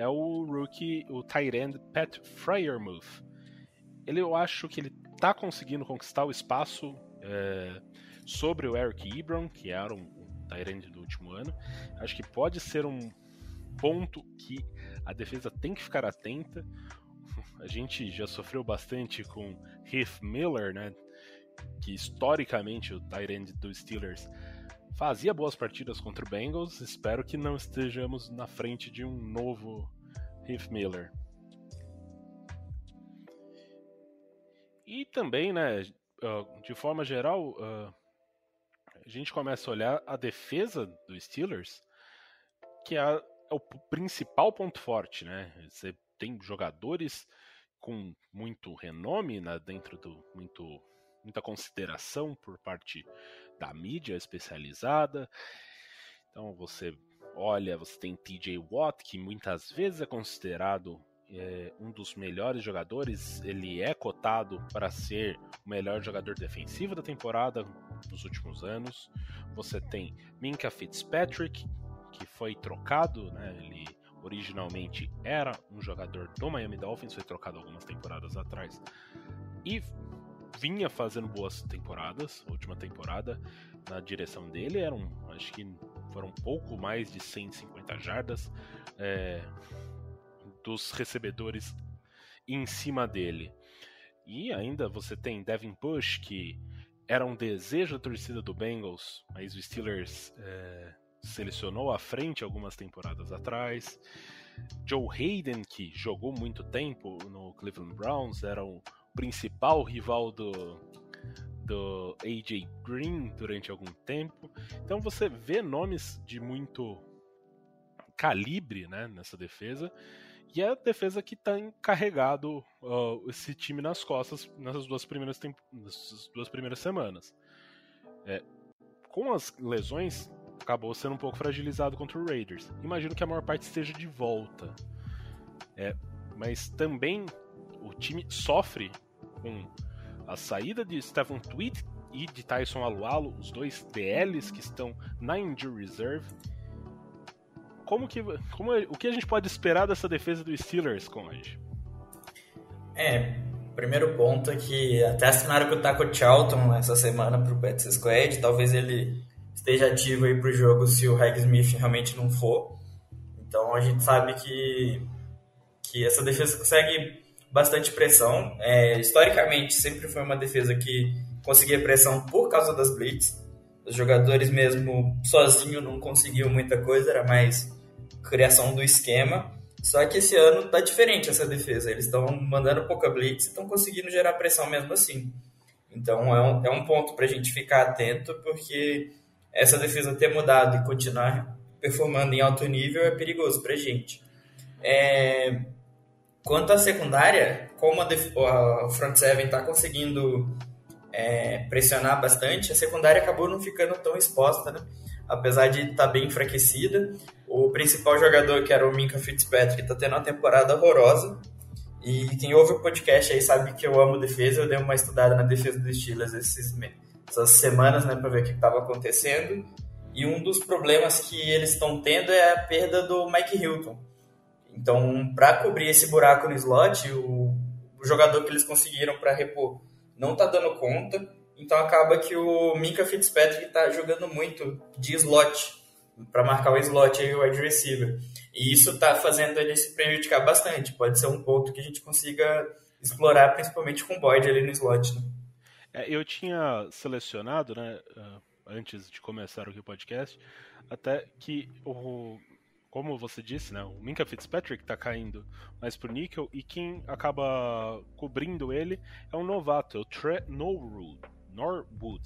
é 0.00 0.08
o 0.08 0.46
rookie, 0.46 1.04
o 1.10 1.22
tight 1.22 1.54
end 1.54 1.78
Pat 1.92 2.18
Fryermuth. 2.36 3.22
Ele 4.06 4.20
eu 4.20 4.34
acho 4.34 4.66
que 4.66 4.80
ele 4.80 4.90
tá 5.18 5.34
conseguindo 5.34 5.84
conquistar 5.84 6.24
o 6.24 6.30
espaço 6.30 6.96
é, 7.20 7.82
sobre 8.24 8.66
o 8.66 8.76
Eric 8.76 9.18
Ebron, 9.18 9.46
que 9.46 9.70
era 9.70 9.94
um, 9.94 10.00
um 10.00 10.46
tight 10.48 10.70
end 10.70 10.90
do 10.90 11.00
último 11.00 11.32
ano. 11.32 11.52
Acho 11.98 12.16
que 12.16 12.22
pode 12.22 12.58
ser 12.60 12.86
um 12.86 13.10
ponto 13.78 14.22
que 14.38 14.64
a 15.04 15.12
defesa 15.12 15.50
tem 15.50 15.74
que 15.74 15.82
ficar 15.82 16.04
atenta. 16.06 16.64
A 17.60 17.66
gente 17.66 18.10
já 18.10 18.26
sofreu 18.26 18.64
bastante 18.64 19.22
com 19.22 19.54
Heath 19.84 20.22
Miller, 20.22 20.72
né? 20.72 20.94
Que 21.82 21.92
historicamente 21.92 22.94
o 22.94 23.00
Tyrant 23.00 23.50
dos 23.60 23.76
Steelers 23.76 24.26
fazia 25.00 25.32
boas 25.32 25.54
partidas 25.54 25.98
contra 25.98 26.22
o 26.22 26.28
Bengals. 26.28 26.82
Espero 26.82 27.24
que 27.24 27.38
não 27.38 27.56
estejamos 27.56 28.28
na 28.28 28.46
frente 28.46 28.90
de 28.90 29.02
um 29.02 29.16
novo 29.16 29.90
Heath 30.46 30.70
Miller. 30.70 31.10
E 34.86 35.06
também, 35.06 35.54
né, 35.54 35.84
de 36.62 36.74
forma 36.74 37.02
geral, 37.02 37.56
a 37.62 39.08
gente 39.08 39.32
começa 39.32 39.70
a 39.70 39.72
olhar 39.72 40.02
a 40.06 40.18
defesa 40.18 40.84
dos 41.08 41.24
Steelers, 41.24 41.82
que 42.86 42.94
é, 42.94 43.00
é 43.00 43.54
o 43.54 43.60
principal 43.88 44.52
ponto 44.52 44.78
forte, 44.78 45.24
né? 45.24 45.50
Você 45.70 45.96
tem 46.18 46.38
jogadores 46.42 47.26
com 47.80 48.14
muito 48.34 48.74
renome 48.74 49.40
né, 49.40 49.58
dentro 49.60 49.96
do 49.96 50.22
muito 50.34 50.62
muita 51.24 51.42
consideração 51.42 52.34
por 52.36 52.58
parte 52.58 53.04
da 53.60 53.72
mídia 53.72 54.16
especializada. 54.16 55.28
Então 56.30 56.54
você 56.54 56.96
olha, 57.36 57.76
você 57.76 57.98
tem 57.98 58.16
TJ 58.16 58.58
Watt, 58.70 59.04
que 59.04 59.18
muitas 59.18 59.70
vezes 59.70 60.00
é 60.00 60.06
considerado 60.06 61.00
é, 61.28 61.72
um 61.78 61.92
dos 61.92 62.14
melhores 62.14 62.62
jogadores, 62.62 63.40
ele 63.42 63.80
é 63.80 63.94
cotado 63.94 64.60
para 64.72 64.90
ser 64.90 65.38
o 65.64 65.68
melhor 65.68 66.02
jogador 66.02 66.34
defensivo 66.34 66.94
da 66.94 67.02
temporada 67.02 67.64
nos 68.10 68.24
últimos 68.24 68.64
anos. 68.64 69.08
Você 69.54 69.80
tem 69.80 70.16
Minka 70.40 70.70
Fitzpatrick, 70.70 71.64
que 72.12 72.26
foi 72.26 72.54
trocado, 72.54 73.30
né, 73.30 73.56
ele 73.62 73.84
originalmente 74.22 75.10
era 75.24 75.52
um 75.70 75.80
jogador 75.80 76.30
do 76.38 76.50
Miami 76.50 76.76
Dolphins, 76.76 77.14
foi 77.14 77.24
trocado 77.24 77.58
algumas 77.58 77.84
temporadas 77.84 78.36
atrás 78.36 78.82
e 79.64 79.82
vinha 80.58 80.88
fazendo 80.88 81.28
boas 81.28 81.62
temporadas. 81.62 82.44
A 82.48 82.52
última 82.52 82.76
temporada 82.76 83.40
na 83.88 84.00
direção 84.00 84.48
dele 84.50 84.78
eram, 84.78 85.10
acho 85.30 85.52
que 85.52 85.66
foram 86.12 86.28
um 86.28 86.42
pouco 86.42 86.76
mais 86.76 87.12
de 87.12 87.20
150 87.20 87.98
jardas 87.98 88.50
é, 88.98 89.42
dos 90.64 90.90
recebedores 90.92 91.74
em 92.46 92.66
cima 92.66 93.06
dele. 93.06 93.52
E 94.26 94.52
ainda 94.52 94.88
você 94.88 95.16
tem 95.16 95.42
Devin 95.42 95.76
Bush, 95.80 96.18
que 96.18 96.58
era 97.08 97.26
um 97.26 97.34
desejo 97.34 97.96
da 97.96 98.02
torcida 98.02 98.40
do 98.40 98.54
Bengals, 98.54 99.24
mas 99.34 99.54
o 99.54 99.62
Steelers 99.62 100.32
é, 100.38 100.94
selecionou 101.22 101.92
à 101.92 101.98
frente 101.98 102.44
algumas 102.44 102.76
temporadas 102.76 103.32
atrás. 103.32 103.98
Joe 104.84 105.08
Hayden, 105.08 105.62
que 105.62 105.90
jogou 105.94 106.32
muito 106.32 106.62
tempo 106.62 107.18
no 107.28 107.54
Cleveland 107.54 107.94
Browns, 107.94 108.44
era 108.44 108.64
o 108.64 108.82
principal 109.14 109.82
rival 109.82 110.30
do, 110.32 110.80
do 111.64 112.16
AJ 112.22 112.66
Green 112.84 113.28
durante 113.36 113.70
algum 113.70 113.90
tempo. 114.04 114.50
Então 114.84 115.00
você 115.00 115.28
vê 115.28 115.62
nomes 115.62 116.20
de 116.26 116.40
muito 116.40 116.98
calibre 118.16 118.86
né, 118.86 119.08
nessa 119.08 119.36
defesa. 119.36 119.90
E 120.54 120.60
é 120.60 120.68
a 120.68 120.74
defesa 120.74 121.22
que 121.22 121.34
está 121.34 121.58
encarregado 121.58 122.64
uh, 122.82 123.30
esse 123.30 123.54
time 123.54 123.80
nas 123.80 124.02
costas 124.02 124.50
nessas 124.58 124.84
duas 124.84 125.04
primeiras, 125.04 125.40
nessas 125.72 126.28
duas 126.34 126.48
primeiras 126.48 126.80
semanas. 126.80 127.32
É, 128.26 128.42
com 129.08 129.32
as 129.32 129.54
lesões, 129.58 130.30
acabou 130.60 130.92
sendo 130.94 131.14
um 131.14 131.18
pouco 131.18 131.36
fragilizado 131.36 131.96
contra 131.96 132.18
o 132.18 132.26
Raiders. 132.26 132.72
Imagino 132.82 133.14
que 133.14 133.22
a 133.22 133.26
maior 133.26 133.42
parte 133.42 133.62
esteja 133.62 133.92
de 133.92 134.06
volta. 134.06 134.74
É, 135.76 135.94
mas 136.36 136.68
também 136.70 137.26
o 137.80 137.94
time 137.94 138.24
sofre 138.28 138.90
com 139.42 139.66
a 140.26 140.36
saída 140.36 140.84
de 140.84 141.00
Stephen 141.02 141.40
Tweed 141.40 141.84
e 142.12 142.26
de 142.26 142.44
Tyson 142.44 142.82
Alualo, 142.82 143.34
os 143.38 143.50
dois 143.50 143.86
DLs 143.92 144.52
que 144.52 144.60
estão 144.60 144.94
na 145.20 145.38
injury 145.38 145.84
reserve. 145.84 146.26
Como 147.84 148.06
que, 148.06 148.22
como, 148.56 148.72
o 148.88 148.96
que 148.96 149.08
a 149.08 149.12
gente 149.12 149.26
pode 149.26 149.46
esperar 149.46 149.86
dessa 149.86 150.08
defesa 150.08 150.44
do 150.44 150.56
Steelers, 150.56 151.08
Conrad? 151.08 151.48
É, 152.94 153.34
primeiro 153.74 154.16
ponto 154.16 154.50
é 154.50 154.56
que 154.56 155.02
até 155.04 155.26
assinaram 155.26 155.68
com 155.68 155.76
o 155.76 155.80
Taco 155.80 156.14
Charlton 156.14 156.74
essa 156.74 156.94
semana 156.94 157.38
pro 157.42 157.56
Pets 157.56 157.94
Squad, 157.94 158.38
talvez 158.38 158.74
ele 158.74 159.24
esteja 159.54 159.86
ativo 159.86 160.26
aí 160.26 160.38
para 160.38 160.50
o 160.50 160.52
jogo 160.52 160.86
se 160.86 161.08
o 161.08 161.16
Reg 161.16 161.38
Smith 161.38 161.76
realmente 161.76 162.16
não 162.16 162.30
for. 162.30 162.78
Então 163.38 163.74
a 163.74 163.80
gente 163.80 164.02
sabe 164.02 164.34
que, 164.34 165.02
que 165.82 166.06
essa 166.06 166.22
defesa 166.22 166.56
consegue 166.56 167.20
bastante 167.50 167.90
pressão. 167.92 168.56
É, 168.60 168.98
historicamente, 168.98 169.74
sempre 169.74 170.08
foi 170.08 170.22
uma 170.22 170.36
defesa 170.36 170.74
que 170.74 171.12
conseguia 171.44 171.82
pressão 171.82 172.26
por 172.26 172.48
causa 172.48 172.74
das 172.74 172.94
blitz. 172.94 173.38
Os 173.84 173.94
jogadores 173.96 174.50
mesmo 174.50 175.16
sozinho 175.24 175.80
não 175.80 175.98
conseguiam 175.98 176.48
muita 176.48 176.78
coisa, 176.78 177.10
era 177.10 177.24
mais 177.24 177.70
criação 178.22 178.74
do 178.74 178.82
esquema. 178.82 179.52
Só 179.82 180.04
que 180.06 180.18
esse 180.18 180.36
ano 180.36 180.68
tá 180.68 180.80
diferente 180.80 181.30
essa 181.30 181.46
defesa. 181.46 181.90
Eles 181.90 182.04
estão 182.04 182.26
mandando 182.40 182.86
pouca 182.86 183.08
blitz 183.08 183.46
e 183.46 183.48
estão 183.48 183.66
conseguindo 183.66 184.10
gerar 184.10 184.34
pressão 184.34 184.68
mesmo 184.68 184.92
assim. 184.92 185.32
Então 185.90 186.34
é 186.34 186.42
um, 186.42 186.66
é 186.66 186.70
um 186.70 186.84
ponto 186.84 187.14
para 187.14 187.24
a 187.24 187.28
gente 187.28 187.52
ficar 187.52 187.82
atento, 187.82 188.34
porque 188.42 189.10
essa 189.52 189.78
defesa 189.78 190.14
ter 190.14 190.32
mudado 190.32 190.76
e 190.76 190.86
continuar 190.86 191.58
performando 191.80 192.34
em 192.34 192.40
alto 192.40 192.66
nível 192.66 193.02
é 193.02 193.10
perigoso 193.10 193.62
para 193.62 193.72
a 193.72 193.76
gente. 193.76 194.22
É... 194.82 195.62
Quanto 196.44 196.72
à 196.72 196.78
secundária, 196.78 197.70
como 197.78 198.00
a, 198.00 198.04
def... 198.04 198.36
a 198.36 198.88
front 198.90 199.16
seven 199.16 199.44
está 199.44 199.62
conseguindo 199.62 200.48
é, 201.12 201.66
pressionar 201.68 202.20
bastante, 202.20 202.72
a 202.72 202.74
secundária 202.74 203.22
acabou 203.22 203.48
não 203.48 203.60
ficando 203.60 203.94
tão 203.94 204.16
exposta, 204.16 204.72
né? 204.72 204.80
apesar 205.30 205.68
de 205.68 205.82
estar 205.82 206.06
tá 206.06 206.12
bem 206.12 206.26
enfraquecida. 206.26 207.12
O 207.46 207.70
principal 207.70 208.18
jogador, 208.18 208.64
que 208.64 208.72
era 208.72 208.86
o 208.86 208.92
Minka 208.92 209.18
Fitzpatrick, 209.18 209.80
está 209.80 209.94
tendo 209.94 210.16
uma 210.16 210.22
temporada 210.22 210.74
horrorosa. 210.74 211.38
E 212.02 212.26
quem 212.36 212.52
ouve 212.54 212.72
o 212.72 212.80
podcast 212.80 213.32
aí 213.32 213.40
sabe 213.40 213.74
que 213.74 213.86
eu 213.86 214.00
amo 214.00 214.18
defesa. 214.18 214.62
Eu 214.62 214.68
dei 214.68 214.78
uma 214.78 214.94
estudada 214.94 215.36
na 215.36 215.42
defesa 215.42 215.78
dos 215.78 216.00
Steelers 216.02 216.34
esses, 216.34 216.74
essas 217.28 217.50
semanas, 217.50 218.04
né, 218.04 218.16
para 218.16 218.28
ver 218.28 218.42
o 218.42 218.44
que 218.44 218.52
estava 218.52 218.78
acontecendo. 218.78 219.64
E 220.12 220.26
um 220.26 220.42
dos 220.42 220.58
problemas 220.58 221.20
que 221.20 221.40
eles 221.50 221.74
estão 221.74 222.02
tendo 222.02 222.32
é 222.32 222.52
a 222.52 222.62
perda 222.62 223.02
do 223.06 223.30
Mike 223.30 223.56
Hilton. 223.56 224.09
Então, 224.74 225.32
para 225.34 225.56
cobrir 225.58 225.88
esse 225.88 226.10
buraco 226.10 226.48
no 226.48 226.54
slot, 226.54 227.10
o, 227.12 227.54
o 227.98 228.04
jogador 228.04 228.44
que 228.44 228.50
eles 228.50 228.64
conseguiram 228.64 229.18
para 229.18 229.34
repor 229.34 229.80
não 230.16 230.32
está 230.32 230.46
dando 230.46 230.74
conta. 230.76 231.28
Então 231.56 231.78
acaba 231.78 232.18
que 232.18 232.34
o 232.34 232.74
Minka 232.76 233.04
Fitzpatrick 233.04 233.64
está 233.64 233.90
jogando 233.90 234.26
muito 234.28 234.80
de 234.96 235.14
slot 235.14 235.80
para 236.32 236.44
marcar 236.44 236.72
o 236.72 236.78
slot 236.78 237.20
aí 237.20 237.34
o 237.34 237.42
wide 237.42 237.60
receiver. 237.60 238.18
E 238.54 238.72
isso 238.72 238.90
está 238.90 239.14
fazendo 239.14 239.58
ele 239.58 239.76
se 239.76 239.94
prejudicar 239.94 240.44
bastante. 240.44 240.92
Pode 240.92 241.18
ser 241.18 241.26
um 241.26 241.42
ponto 241.42 241.72
que 241.72 241.80
a 241.80 241.82
gente 241.82 242.00
consiga 242.00 242.66
explorar, 243.00 243.54
principalmente 243.54 244.04
com 244.04 244.14
o 244.14 244.20
Boyd 244.20 244.48
ali 244.48 244.62
no 244.62 244.72
slot. 244.72 245.14
Né? 245.14 245.22
É, 245.92 246.14
eu 246.14 246.24
tinha 246.24 246.86
selecionado, 246.90 247.74
né, 247.74 247.98
ah, 248.16 248.40
antes 248.66 249.10
de 249.10 249.20
começar 249.20 249.68
o 249.68 249.82
podcast, 249.82 250.38
até 250.88 251.24
que 251.38 251.68
o 251.84 252.38
como 252.90 253.16
você 253.16 253.40
disse, 253.40 253.72
né, 253.72 253.84
o 253.84 254.00
Minka 254.00 254.26
Fitzpatrick 254.26 254.82
está 254.82 254.96
caindo 254.96 255.46
mais 255.80 255.96
pro 255.96 256.12
níquel 256.12 256.48
e 256.52 256.60
quem 256.62 257.04
acaba 257.06 258.02
cobrindo 258.16 258.72
ele 258.72 258.98
é 259.32 259.36
um 259.36 259.44
novato, 259.44 259.96
é 259.96 260.00
o 260.00 260.04
Tre 260.04 260.42
Norwood. 260.48 261.20
Norwood. 261.54 262.22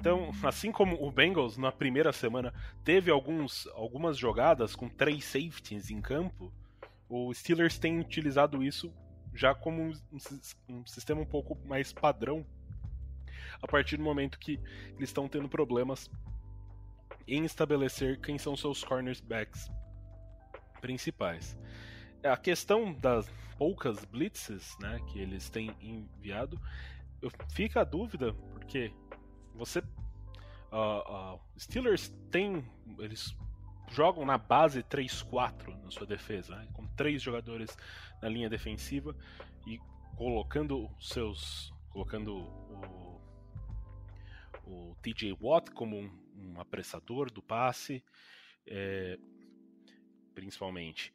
Então, 0.00 0.30
assim 0.42 0.72
como 0.72 0.96
o 0.96 1.12
Bengals 1.12 1.58
na 1.58 1.70
primeira 1.70 2.10
semana 2.10 2.54
teve 2.82 3.10
alguns, 3.10 3.66
algumas 3.74 4.16
jogadas 4.16 4.74
com 4.74 4.88
três 4.88 5.24
safeties 5.24 5.90
em 5.90 6.00
campo, 6.00 6.50
o 7.06 7.32
Steelers 7.34 7.78
tem 7.78 8.00
utilizado 8.00 8.62
isso 8.62 8.90
já 9.34 9.54
como 9.54 9.82
um, 9.82 9.92
um 10.70 10.86
sistema 10.86 11.20
um 11.20 11.26
pouco 11.26 11.54
mais 11.66 11.92
padrão 11.92 12.46
a 13.60 13.66
partir 13.66 13.98
do 13.98 14.02
momento 14.02 14.38
que 14.38 14.58
eles 14.96 15.10
estão 15.10 15.28
tendo 15.28 15.48
problemas 15.48 16.10
em 17.28 17.44
estabelecer 17.44 18.18
quem 18.20 18.38
são 18.38 18.56
seus 18.56 18.82
cornerbacks 18.82 19.70
principais. 20.82 21.56
A 22.22 22.36
questão 22.36 22.92
das 22.92 23.26
poucas 23.56 24.04
blitzes 24.04 24.76
né, 24.80 25.00
que 25.06 25.20
eles 25.20 25.48
têm 25.48 25.74
enviado, 25.80 26.60
fica 27.54 27.80
a 27.80 27.84
dúvida, 27.84 28.34
porque 28.52 28.92
você. 29.54 29.78
Uh, 30.72 31.34
uh, 31.36 31.40
Steelers 31.58 32.12
tem. 32.30 32.64
Eles 32.98 33.36
jogam 33.90 34.24
na 34.24 34.36
base 34.36 34.82
3-4 34.82 35.80
na 35.82 35.90
sua 35.90 36.06
defesa, 36.06 36.56
né? 36.56 36.66
com 36.72 36.86
três 36.88 37.22
jogadores 37.22 37.76
na 38.20 38.28
linha 38.28 38.48
defensiva 38.48 39.14
e 39.66 39.78
colocando 40.16 40.90
seus. 40.98 41.72
colocando 41.90 42.34
o, 42.36 43.20
o 44.64 44.96
TJ 45.02 45.36
Watt 45.40 45.70
como 45.70 45.96
um, 45.98 46.10
um 46.34 46.60
apressador 46.60 47.30
do 47.30 47.42
passe, 47.42 48.02
é, 48.66 49.18
principalmente. 50.32 51.14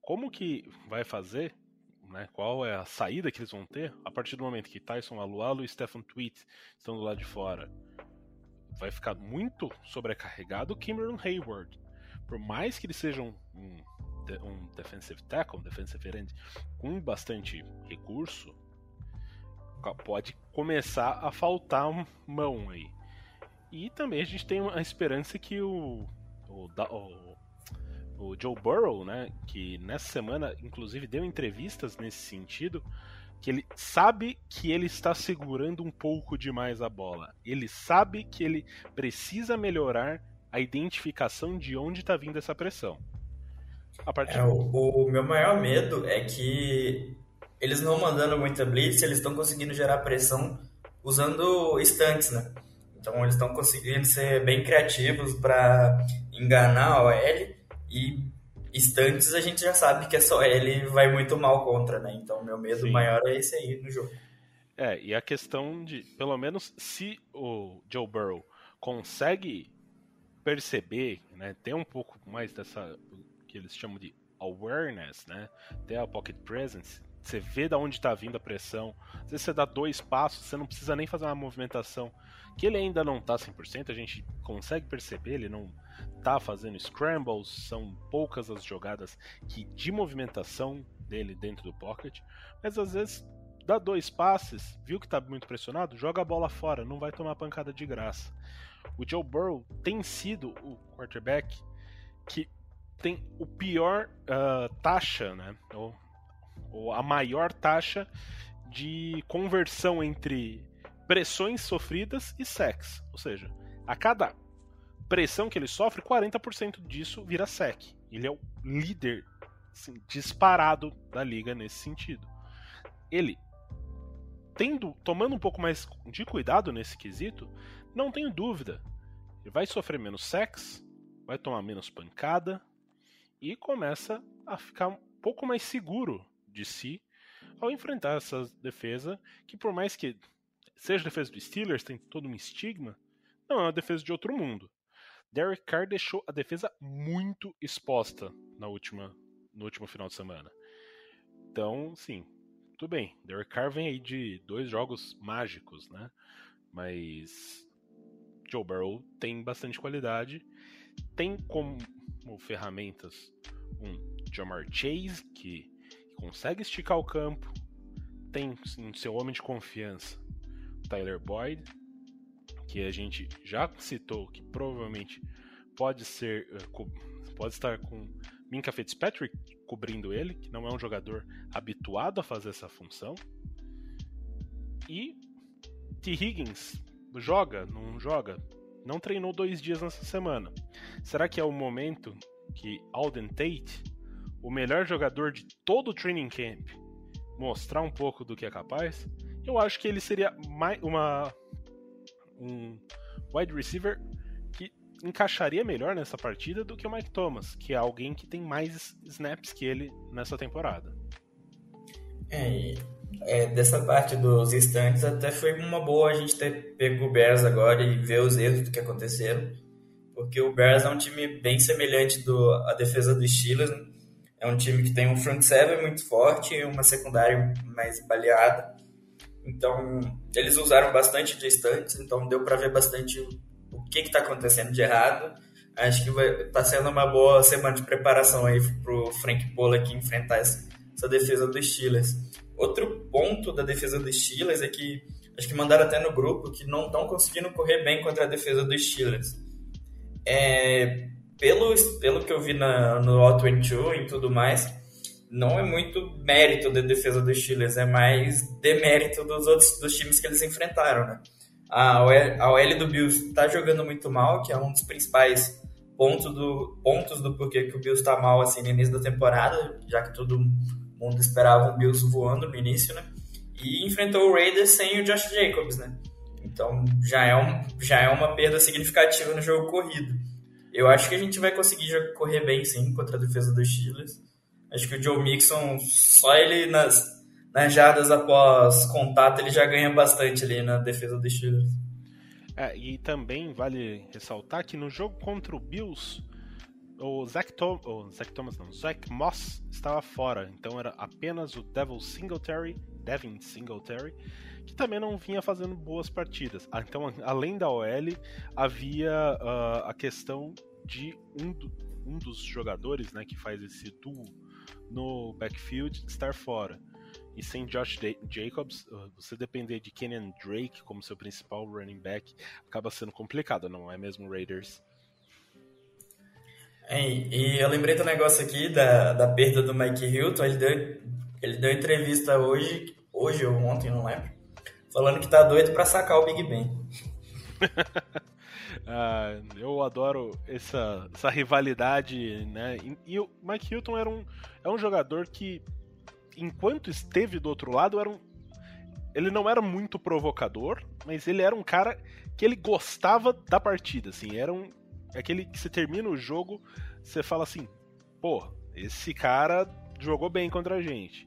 Como 0.00 0.30
que 0.30 0.70
vai 0.88 1.04
fazer 1.04 1.54
né, 2.08 2.28
qual 2.32 2.64
é 2.64 2.74
a 2.74 2.84
saída 2.84 3.30
que 3.30 3.40
eles 3.40 3.50
vão 3.50 3.66
ter 3.66 3.94
a 4.04 4.10
partir 4.10 4.36
do 4.36 4.44
momento 4.44 4.68
que 4.68 4.80
Tyson 4.80 5.20
Alualo 5.20 5.64
e 5.64 5.68
Stephen 5.68 6.02
Tweet 6.02 6.46
estão 6.76 6.96
do 6.96 7.02
lado 7.02 7.18
de 7.18 7.24
fora. 7.24 7.70
Vai 8.78 8.90
ficar 8.90 9.14
muito 9.14 9.70
sobrecarregado 9.84 10.72
o 10.72 10.76
Cameron 10.76 11.18
Hayward. 11.22 11.80
Por 12.26 12.38
mais 12.38 12.78
que 12.78 12.86
eles 12.86 12.96
sejam 12.96 13.34
um, 13.54 13.76
um 14.42 14.66
defensive 14.74 15.22
tackle, 15.24 15.60
um 15.60 15.62
defensive 15.62 16.08
end 16.16 16.34
com 16.78 17.00
bastante 17.00 17.64
recurso, 17.88 18.54
pode 20.04 20.34
começar 20.52 21.18
a 21.22 21.30
faltar 21.30 22.06
mão 22.26 22.70
aí. 22.70 22.90
E 23.70 23.90
também 23.90 24.22
a 24.22 24.24
gente 24.24 24.46
tem 24.46 24.60
a 24.70 24.80
esperança 24.80 25.38
que 25.38 25.60
o, 25.60 26.08
o, 26.48 26.66
o 26.66 27.36
o 28.18 28.34
Joe 28.40 28.54
Burrow, 28.54 29.04
né, 29.04 29.28
que 29.46 29.78
nessa 29.78 30.10
semana 30.10 30.54
inclusive 30.62 31.06
deu 31.06 31.24
entrevistas 31.24 31.96
nesse 31.96 32.18
sentido, 32.18 32.82
que 33.40 33.50
ele 33.50 33.66
sabe 33.76 34.38
que 34.48 34.72
ele 34.72 34.86
está 34.86 35.14
segurando 35.14 35.82
um 35.82 35.90
pouco 35.90 36.38
demais 36.38 36.80
a 36.80 36.88
bola. 36.88 37.34
Ele 37.44 37.68
sabe 37.68 38.24
que 38.24 38.42
ele 38.42 38.64
precisa 38.94 39.56
melhorar 39.56 40.22
a 40.50 40.60
identificação 40.60 41.58
de 41.58 41.76
onde 41.76 42.00
está 42.00 42.16
vindo 42.16 42.38
essa 42.38 42.54
pressão. 42.54 42.98
Partir... 44.14 44.38
É, 44.38 44.44
o, 44.44 44.54
o, 44.54 45.10
meu 45.10 45.22
maior 45.22 45.60
medo 45.60 46.06
é 46.06 46.24
que 46.24 47.16
eles 47.60 47.80
não 47.80 48.00
mandando 48.00 48.38
muita 48.38 48.64
blitz, 48.64 49.02
eles 49.02 49.18
estão 49.18 49.34
conseguindo 49.34 49.74
gerar 49.74 49.98
pressão 49.98 50.58
usando 51.02 51.78
estantes, 51.80 52.30
né? 52.30 52.50
Então 52.98 53.20
eles 53.22 53.34
estão 53.34 53.52
conseguindo 53.54 54.06
ser 54.06 54.44
bem 54.44 54.64
criativos 54.64 55.34
para 55.34 55.98
enganar 56.32 56.92
a 56.92 57.04
OL 57.04 57.53
e 57.94 58.32
estantes 58.72 59.32
a 59.32 59.40
gente 59.40 59.60
já 59.60 59.72
sabe 59.72 60.08
que 60.08 60.16
a 60.16 60.20
só 60.20 60.42
ele 60.42 60.86
vai 60.86 61.10
muito 61.12 61.36
mal 61.36 61.64
contra, 61.64 62.00
né? 62.00 62.12
Então 62.14 62.44
meu 62.44 62.58
medo 62.58 62.80
Sim. 62.80 62.90
maior 62.90 63.20
é 63.24 63.36
esse 63.36 63.54
aí 63.54 63.80
no 63.80 63.90
jogo. 63.90 64.10
É, 64.76 65.00
e 65.00 65.14
a 65.14 65.22
questão 65.22 65.84
de, 65.84 66.02
pelo 66.18 66.36
menos 66.36 66.74
se 66.76 67.20
o 67.32 67.80
Joe 67.88 68.06
Burrow 68.08 68.44
consegue 68.80 69.72
perceber, 70.42 71.22
né, 71.30 71.54
ter 71.62 71.74
um 71.74 71.84
pouco 71.84 72.18
mais 72.26 72.52
dessa 72.52 72.98
que 73.46 73.56
eles 73.56 73.74
chamam 73.74 73.98
de 73.98 74.12
awareness, 74.40 75.24
né, 75.26 75.48
ter 75.86 75.96
a 75.96 76.06
pocket 76.06 76.36
presence, 76.44 77.00
você 77.22 77.40
vê 77.40 77.68
da 77.68 77.78
onde 77.78 77.94
está 77.96 78.12
vindo 78.14 78.36
a 78.36 78.40
pressão. 78.40 78.94
Às 79.14 79.30
vezes 79.30 79.46
você 79.46 79.52
dá 79.52 79.64
dois 79.64 80.00
passos, 80.00 80.44
você 80.44 80.56
não 80.56 80.66
precisa 80.66 80.94
nem 80.94 81.06
fazer 81.06 81.24
uma 81.24 81.34
movimentação. 81.34 82.12
Que 82.58 82.66
ele 82.66 82.76
ainda 82.76 83.02
não 83.02 83.16
está 83.16 83.36
100%, 83.36 83.90
a 83.90 83.94
gente 83.94 84.24
consegue 84.42 84.86
perceber, 84.86 85.34
ele 85.34 85.48
não 85.48 85.72
tá 86.24 86.40
fazendo 86.40 86.78
scrambles, 86.78 87.48
são 87.48 87.94
poucas 88.10 88.50
as 88.50 88.64
jogadas 88.64 89.18
que 89.46 89.64
de 89.66 89.92
movimentação 89.92 90.84
dele 91.00 91.34
dentro 91.34 91.62
do 91.64 91.72
pocket, 91.74 92.20
mas 92.62 92.78
às 92.78 92.94
vezes 92.94 93.24
dá 93.66 93.78
dois 93.78 94.08
passes, 94.08 94.80
viu 94.86 94.98
que 94.98 95.06
tá 95.06 95.20
muito 95.20 95.46
pressionado, 95.46 95.98
joga 95.98 96.22
a 96.22 96.24
bola 96.24 96.48
fora, 96.48 96.82
não 96.82 96.98
vai 96.98 97.12
tomar 97.12 97.36
pancada 97.36 97.74
de 97.74 97.84
graça. 97.84 98.32
O 98.96 99.04
Joe 99.06 99.22
Burrow 99.22 99.64
tem 99.82 100.02
sido 100.02 100.48
o 100.62 100.78
quarterback 100.96 101.62
que 102.26 102.48
tem 102.98 103.22
o 103.38 103.44
pior 103.44 104.08
uh, 104.22 104.74
taxa, 104.76 105.34
né? 105.34 105.54
Ou, 105.74 105.94
ou 106.70 106.92
a 106.92 107.02
maior 107.02 107.52
taxa 107.52 108.06
de 108.70 109.22
conversão 109.28 110.02
entre 110.02 110.64
pressões 111.06 111.60
sofridas 111.60 112.34
e 112.38 112.46
sacks. 112.46 113.02
Ou 113.12 113.18
seja, 113.18 113.50
a 113.86 113.94
cada 113.94 114.34
pressão 115.08 115.48
que 115.48 115.58
ele 115.58 115.66
sofre, 115.66 116.02
40% 116.02 116.86
disso 116.86 117.24
vira 117.24 117.46
sec. 117.46 117.94
Ele 118.10 118.26
é 118.26 118.30
o 118.30 118.38
líder 118.64 119.24
assim, 119.72 120.00
disparado 120.08 120.90
da 121.10 121.22
liga 121.22 121.54
nesse 121.54 121.76
sentido. 121.76 122.26
Ele 123.10 123.36
tendo, 124.56 124.94
tomando 125.02 125.34
um 125.34 125.38
pouco 125.38 125.60
mais 125.60 125.86
de 126.06 126.24
cuidado 126.24 126.72
nesse 126.72 126.96
quesito, 126.96 127.48
não 127.94 128.10
tenho 128.10 128.30
dúvida. 128.30 128.80
Ele 129.42 129.50
vai 129.50 129.66
sofrer 129.66 129.98
menos 129.98 130.24
sex, 130.24 130.84
vai 131.26 131.36
tomar 131.38 131.62
menos 131.62 131.90
pancada 131.90 132.62
e 133.40 133.56
começa 133.56 134.22
a 134.46 134.56
ficar 134.56 134.88
um 134.88 134.98
pouco 135.20 135.44
mais 135.44 135.62
seguro 135.62 136.24
de 136.48 136.64
si 136.64 137.02
ao 137.60 137.70
enfrentar 137.70 138.16
essa 138.16 138.44
defesa 138.62 139.18
que 139.46 139.56
por 139.56 139.72
mais 139.72 139.96
que 139.96 140.16
seja 140.76 141.04
defesa 141.04 141.30
do 141.30 141.40
Steelers 141.40 141.82
tem 141.82 141.98
todo 141.98 142.28
um 142.28 142.34
estigma, 142.34 142.96
não 143.48 143.60
é 143.60 143.62
uma 143.64 143.72
defesa 143.72 144.04
de 144.04 144.12
outro 144.12 144.36
mundo. 144.36 144.70
Derek 145.34 145.64
Carr 145.64 145.84
deixou 145.84 146.22
a 146.28 146.32
defesa 146.32 146.70
muito 146.80 147.52
exposta 147.60 148.32
na 148.56 148.68
última, 148.68 149.12
no 149.52 149.64
último 149.64 149.84
final 149.84 150.06
de 150.06 150.14
semana. 150.14 150.48
Então, 151.50 151.92
sim, 151.96 152.24
tudo 152.78 152.90
bem. 152.90 153.16
Derek 153.24 153.50
Carr 153.50 153.68
vem 153.68 153.88
aí 153.88 153.98
de 153.98 154.40
dois 154.46 154.70
jogos 154.70 155.18
mágicos, 155.20 155.90
né? 155.90 156.08
Mas 156.72 157.66
Joe 158.48 158.62
Burrow 158.62 159.02
tem 159.18 159.42
bastante 159.42 159.80
qualidade, 159.80 160.40
tem 161.16 161.36
como 161.36 161.78
ferramentas 162.38 163.32
um 163.80 163.92
Jamar 164.32 164.64
Chase 164.70 165.24
que 165.34 165.68
consegue 166.14 166.62
esticar 166.62 166.96
o 166.96 167.04
campo, 167.04 167.52
tem 168.30 168.54
no 168.78 168.96
seu 168.96 169.12
homem 169.14 169.34
de 169.34 169.42
confiança 169.42 170.16
Tyler 170.88 171.18
Boyd, 171.18 171.64
que 172.74 172.84
a 172.84 172.90
gente 172.90 173.28
já 173.44 173.70
citou 173.78 174.26
que 174.26 174.42
provavelmente 174.42 175.22
pode 175.76 176.04
ser 176.04 176.48
eh, 176.50 176.84
pode 177.36 177.54
estar 177.54 177.78
com 177.78 178.08
Minka 178.50 178.72
Fitzpatrick 178.72 179.32
cobrindo 179.64 180.12
ele, 180.12 180.34
que 180.34 180.50
não 180.50 180.66
é 180.66 180.74
um 180.74 180.78
jogador 180.78 181.24
habituado 181.54 182.18
a 182.18 182.24
fazer 182.24 182.48
essa 182.48 182.68
função. 182.68 183.14
E 184.88 185.14
T. 186.02 186.10
Higgins 186.10 186.82
joga, 187.14 187.64
não 187.64 188.00
joga? 188.00 188.42
Não 188.84 188.98
treinou 188.98 189.32
dois 189.32 189.62
dias 189.62 189.80
nessa 189.80 190.04
semana. 190.04 190.52
Será 191.04 191.28
que 191.28 191.40
é 191.40 191.44
o 191.44 191.52
momento 191.52 192.12
que 192.56 192.80
Alden 192.92 193.28
Tate, 193.28 193.84
o 194.42 194.50
melhor 194.50 194.84
jogador 194.84 195.30
de 195.30 195.46
todo 195.64 195.92
o 195.92 195.94
training 195.94 196.28
camp, 196.28 196.66
mostrar 197.38 197.82
um 197.82 197.90
pouco 197.90 198.24
do 198.24 198.34
que 198.34 198.44
é 198.44 198.50
capaz? 198.50 199.06
Eu 199.46 199.60
acho 199.60 199.78
que 199.78 199.86
ele 199.86 200.00
seria 200.00 200.36
mais 200.48 200.82
uma 200.82 201.32
um 202.40 202.78
wide 203.34 203.52
receiver 203.52 203.98
encaixaria 205.04 205.62
melhor 205.62 205.94
nessa 205.94 206.16
partida 206.16 206.64
do 206.64 206.76
que 206.76 206.86
o 206.86 206.90
Mike 206.90 207.10
Thomas, 207.10 207.54
que 207.54 207.74
é 207.74 207.76
alguém 207.76 208.14
que 208.14 208.26
tem 208.26 208.40
mais 208.40 208.96
snaps 209.04 209.52
que 209.52 209.66
ele 209.66 209.92
nessa 210.10 210.36
temporada. 210.38 210.90
É, 212.30 212.74
é, 213.20 213.46
dessa 213.46 213.84
parte 213.84 214.16
dos 214.16 214.52
estantes 214.54 215.04
até 215.04 215.30
foi 215.30 215.60
uma 215.60 215.84
boa 215.84 216.10
a 216.10 216.14
gente 216.14 216.36
ter 216.36 216.74
pego 216.76 217.04
o 217.04 217.12
Bears 217.12 217.44
agora 217.44 217.82
e 217.82 217.98
ver 217.98 218.22
os 218.22 218.38
erros 218.38 218.70
que 218.70 218.80
aconteceram, 218.80 219.52
porque 220.14 220.40
o 220.40 220.54
Bears 220.54 220.84
é 220.84 220.88
um 220.88 220.96
time 220.96 221.38
bem 221.40 221.58
semelhante 221.58 222.24
do, 222.24 222.52
à 222.66 222.72
defesa 222.72 223.14
dos 223.14 223.30
Steelers, 223.30 223.70
né? 223.70 223.84
é 224.40 224.46
um 224.46 224.56
time 224.56 224.82
que 224.82 224.94
tem 224.94 225.06
um 225.06 225.16
front 225.16 225.42
seven 225.42 225.82
muito 225.82 226.06
forte 226.08 226.54
e 226.54 226.64
uma 226.64 226.82
secundária 226.82 227.52
mais 227.66 228.04
baleada, 228.06 228.74
então 229.44 230.00
eles 230.34 230.56
usaram 230.56 230.92
bastante 230.92 231.36
de 231.36 231.46
estantes, 231.46 231.98
então 232.00 232.28
deu 232.28 232.44
para 232.44 232.56
ver 232.56 232.72
bastante 232.72 233.20
o 233.70 233.84
que 233.84 234.00
está 234.00 234.20
acontecendo 234.20 234.72
de 234.72 234.82
errado. 234.82 235.34
Acho 235.76 236.04
que 236.04 236.20
está 236.20 236.64
sendo 236.64 236.88
uma 236.88 237.06
boa 237.06 237.42
semana 237.42 237.74
de 237.74 237.82
preparação 237.82 238.46
aí 238.46 238.60
para 238.82 238.94
o 238.94 239.12
Frank 239.12 239.54
Pollack 239.54 239.92
enfrentar 239.92 240.38
essa, 240.38 240.68
essa 240.96 241.08
defesa 241.08 241.46
dos 241.46 241.74
Steelers. 241.74 242.14
Outro 242.56 243.08
ponto 243.10 243.52
da 243.52 243.62
defesa 243.62 243.98
dos 243.98 244.24
Steelers 244.24 244.62
é 244.62 244.68
que 244.68 245.02
acho 245.36 245.48
que 245.48 245.54
mandaram 245.54 245.84
até 245.84 245.98
no 245.98 246.12
grupo 246.12 246.52
que 246.52 246.64
não 246.64 246.86
estão 246.86 247.08
conseguindo 247.08 247.50
correr 247.50 247.82
bem 247.82 248.00
contra 248.02 248.24
a 248.24 248.28
defesa 248.28 248.64
dos 248.64 248.92
Steelers. 248.92 249.34
É, 250.26 251.08
pelo, 251.38 251.74
pelo 251.98 252.24
que 252.24 252.32
eu 252.32 252.40
vi 252.40 252.54
na, 252.54 253.00
no 253.00 253.18
All 253.20 253.38
22 253.38 254.02
e 254.02 254.06
tudo 254.06 254.30
mais, 254.30 254.72
não 255.34 255.58
é 255.58 255.64
muito 255.64 256.16
mérito 256.18 256.70
da 256.70 256.80
defesa 256.80 257.20
dos 257.20 257.42
Steelers, 257.42 257.76
é 257.76 257.84
mais 257.84 258.48
demérito 258.60 259.24
dos 259.24 259.48
outros 259.48 259.80
dos 259.80 259.96
times 259.96 260.20
que 260.20 260.28
eles 260.28 260.40
enfrentaram, 260.42 261.04
né? 261.08 261.20
A 261.68 262.04
OL, 262.04 262.78
do 262.78 262.86
Bills 262.86 263.26
está 263.26 263.48
jogando 263.48 263.84
muito 263.84 264.08
mal, 264.08 264.44
que 264.44 264.52
é 264.52 264.56
um 264.56 264.70
dos 264.70 264.82
principais 264.82 265.60
pontos 265.98 266.32
do, 266.32 266.78
pontos 266.84 267.20
do 267.20 267.36
porquê 267.36 267.64
que 267.64 267.76
o 267.76 267.80
Bills 267.80 268.00
está 268.00 268.20
mal 268.20 268.40
assim, 268.42 268.62
no 268.62 268.68
início 268.68 268.92
da 268.92 269.00
temporada, 269.00 269.80
já 269.88 270.02
que 270.02 270.14
todo 270.14 270.38
mundo 270.38 271.20
esperava 271.20 271.72
um 271.72 271.78
Bills 271.78 272.08
voando 272.08 272.48
no 272.48 272.54
início, 272.54 272.94
né? 272.94 273.02
E 273.60 273.84
enfrentou 273.84 274.30
o 274.30 274.34
Raiders 274.34 274.70
sem 274.70 275.00
o 275.00 275.04
Josh 275.04 275.30
Jacobs, 275.32 275.78
né? 275.78 275.98
Então 276.44 276.84
já 277.02 277.24
é, 277.24 277.34
um, 277.34 277.80
já 277.80 278.00
é 278.02 278.08
uma 278.08 278.36
perda 278.36 278.60
significativa 278.60 279.34
no 279.34 279.42
jogo 279.42 279.68
corrido. 279.68 280.14
Eu 280.72 280.86
acho 280.86 281.08
que 281.08 281.16
a 281.16 281.18
gente 281.18 281.40
vai 281.40 281.50
conseguir 281.50 282.14
correr 282.14 282.46
bem 282.46 282.64
sim 282.64 282.94
contra 282.94 283.16
a 283.16 283.20
defesa 283.20 283.52
dos 283.52 283.68
Steelers. 283.68 284.22
Acho 284.74 284.88
que 284.88 284.96
o 284.96 285.02
Joe 285.02 285.22
Mixon, 285.22 285.78
só 285.78 286.34
ele 286.36 286.66
nas 286.66 287.14
nas 287.54 287.72
jardas 287.72 288.10
após 288.10 288.84
contato, 288.86 289.40
ele 289.40 289.50
já 289.50 289.64
ganha 289.64 289.88
bastante 289.88 290.44
ali 290.44 290.60
na 290.60 290.78
defesa 290.78 291.16
do 291.16 291.30
Steelers. 291.30 291.70
É, 292.56 292.76
e 292.76 292.98
também 292.98 293.52
vale 293.52 294.08
ressaltar 294.12 294.66
que 294.66 294.76
no 294.76 294.90
jogo 294.90 295.16
contra 295.20 295.54
o 295.54 295.60
Bills, 295.60 296.20
o 296.98 297.24
Zach, 297.26 297.52
Tom, 297.52 297.80
o 297.84 298.10
Zach 298.10 298.32
Thomas 298.32 298.58
não, 298.58 298.72
Zach 298.72 299.10
Moss 299.10 299.62
estava 299.70 300.02
fora, 300.02 300.50
então 300.52 300.80
era 300.80 300.90
apenas 300.98 301.54
o 301.54 301.62
Devil 301.62 302.00
Singletary, 302.00 302.76
Devin 303.04 303.40
Singletary, 303.40 304.14
que 304.66 304.74
também 304.74 304.98
não 304.98 305.16
vinha 305.16 305.40
fazendo 305.40 305.76
boas 305.76 306.10
partidas. 306.10 306.68
Ah, 306.72 306.80
então, 306.80 307.12
além 307.22 307.56
da 307.56 307.70
OL, 307.70 307.86
havia 308.56 309.38
uh, 309.40 309.88
a 309.88 309.94
questão 309.94 310.52
de 310.84 311.16
um, 311.40 311.52
do, 311.52 311.70
um 312.04 312.18
dos 312.18 312.38
jogadores 312.38 313.12
né, 313.12 313.24
que 313.24 313.36
faz 313.36 313.62
esse 313.62 313.92
duo 314.00 314.24
no 314.94 315.34
backfield 315.34 316.04
estar 316.06 316.32
fora. 316.32 316.78
E 317.36 317.42
sem 317.42 317.66
Josh 317.66 317.98
Jacobs, 318.30 318.86
uh, 318.86 319.10
você 319.16 319.36
depender 319.36 319.80
de 319.80 319.90
Kenyan 319.90 320.32
Drake 320.42 320.82
como 320.84 321.02
seu 321.02 321.16
principal 321.16 321.66
running 321.66 321.98
back 321.98 322.32
acaba 322.68 322.90
sendo 322.90 323.10
complicado, 323.10 323.68
não 323.68 323.90
é 323.90 323.98
mesmo, 323.98 324.30
Raiders? 324.30 324.80
É, 326.86 327.08
e 327.08 327.58
eu 327.60 327.68
lembrei 327.68 327.94
do 327.94 328.04
negócio 328.04 328.44
aqui 328.44 328.68
da, 328.68 329.14
da 329.14 329.28
perda 329.28 329.62
do 329.62 329.74
Mike 329.74 330.04
Hilton. 330.04 330.44
Ele 330.44 330.56
deu, 330.56 331.02
ele 331.42 331.56
deu 331.56 331.72
entrevista 331.72 332.38
hoje, 332.38 332.94
hoje 333.12 333.44
ou 333.44 333.54
ontem, 333.54 333.90
não 333.90 334.04
lembro, 334.04 334.30
falando 334.92 335.18
que 335.18 335.28
tá 335.28 335.42
doido 335.42 335.72
para 335.72 335.84
sacar 335.84 336.18
o 336.18 336.26
Big 336.26 336.42
Ben. 336.44 336.70
ah, 338.86 339.40
eu 339.56 339.82
adoro 339.82 340.30
essa, 340.46 341.08
essa 341.12 341.30
rivalidade, 341.30 342.44
né? 342.46 342.76
E, 342.76 342.98
e 343.06 343.20
o 343.20 343.28
Mike 343.42 343.72
Hilton 343.72 343.96
era 343.96 344.08
um, 344.08 344.24
é 344.62 344.68
um 344.68 344.78
jogador 344.78 345.26
que 345.26 345.62
enquanto 346.36 346.90
esteve 346.90 347.38
do 347.38 347.48
outro 347.48 347.70
lado, 347.72 347.98
era 347.98 348.08
um, 348.08 348.18
ele 349.14 349.30
não 349.30 349.48
era 349.48 349.62
muito 349.62 349.98
provocador, 349.98 350.82
mas 351.06 351.26
ele 351.26 351.42
era 351.42 351.54
um 351.54 351.62
cara 351.62 351.96
que 352.36 352.44
ele 352.44 352.56
gostava 352.56 353.32
da 353.32 353.60
partida, 353.60 354.10
assim, 354.10 354.36
era 354.36 354.52
um 354.52 354.70
aquele 355.14 355.44
que 355.44 355.58
você 355.58 355.68
termina 355.68 356.08
o 356.08 356.16
jogo, 356.16 356.60
você 357.02 357.22
fala 357.22 357.44
assim, 357.44 357.68
pô, 358.20 358.52
esse 358.74 359.14
cara 359.14 359.68
jogou 360.00 360.28
bem 360.28 360.50
contra 360.50 360.76
a 360.76 360.82
gente. 360.82 361.26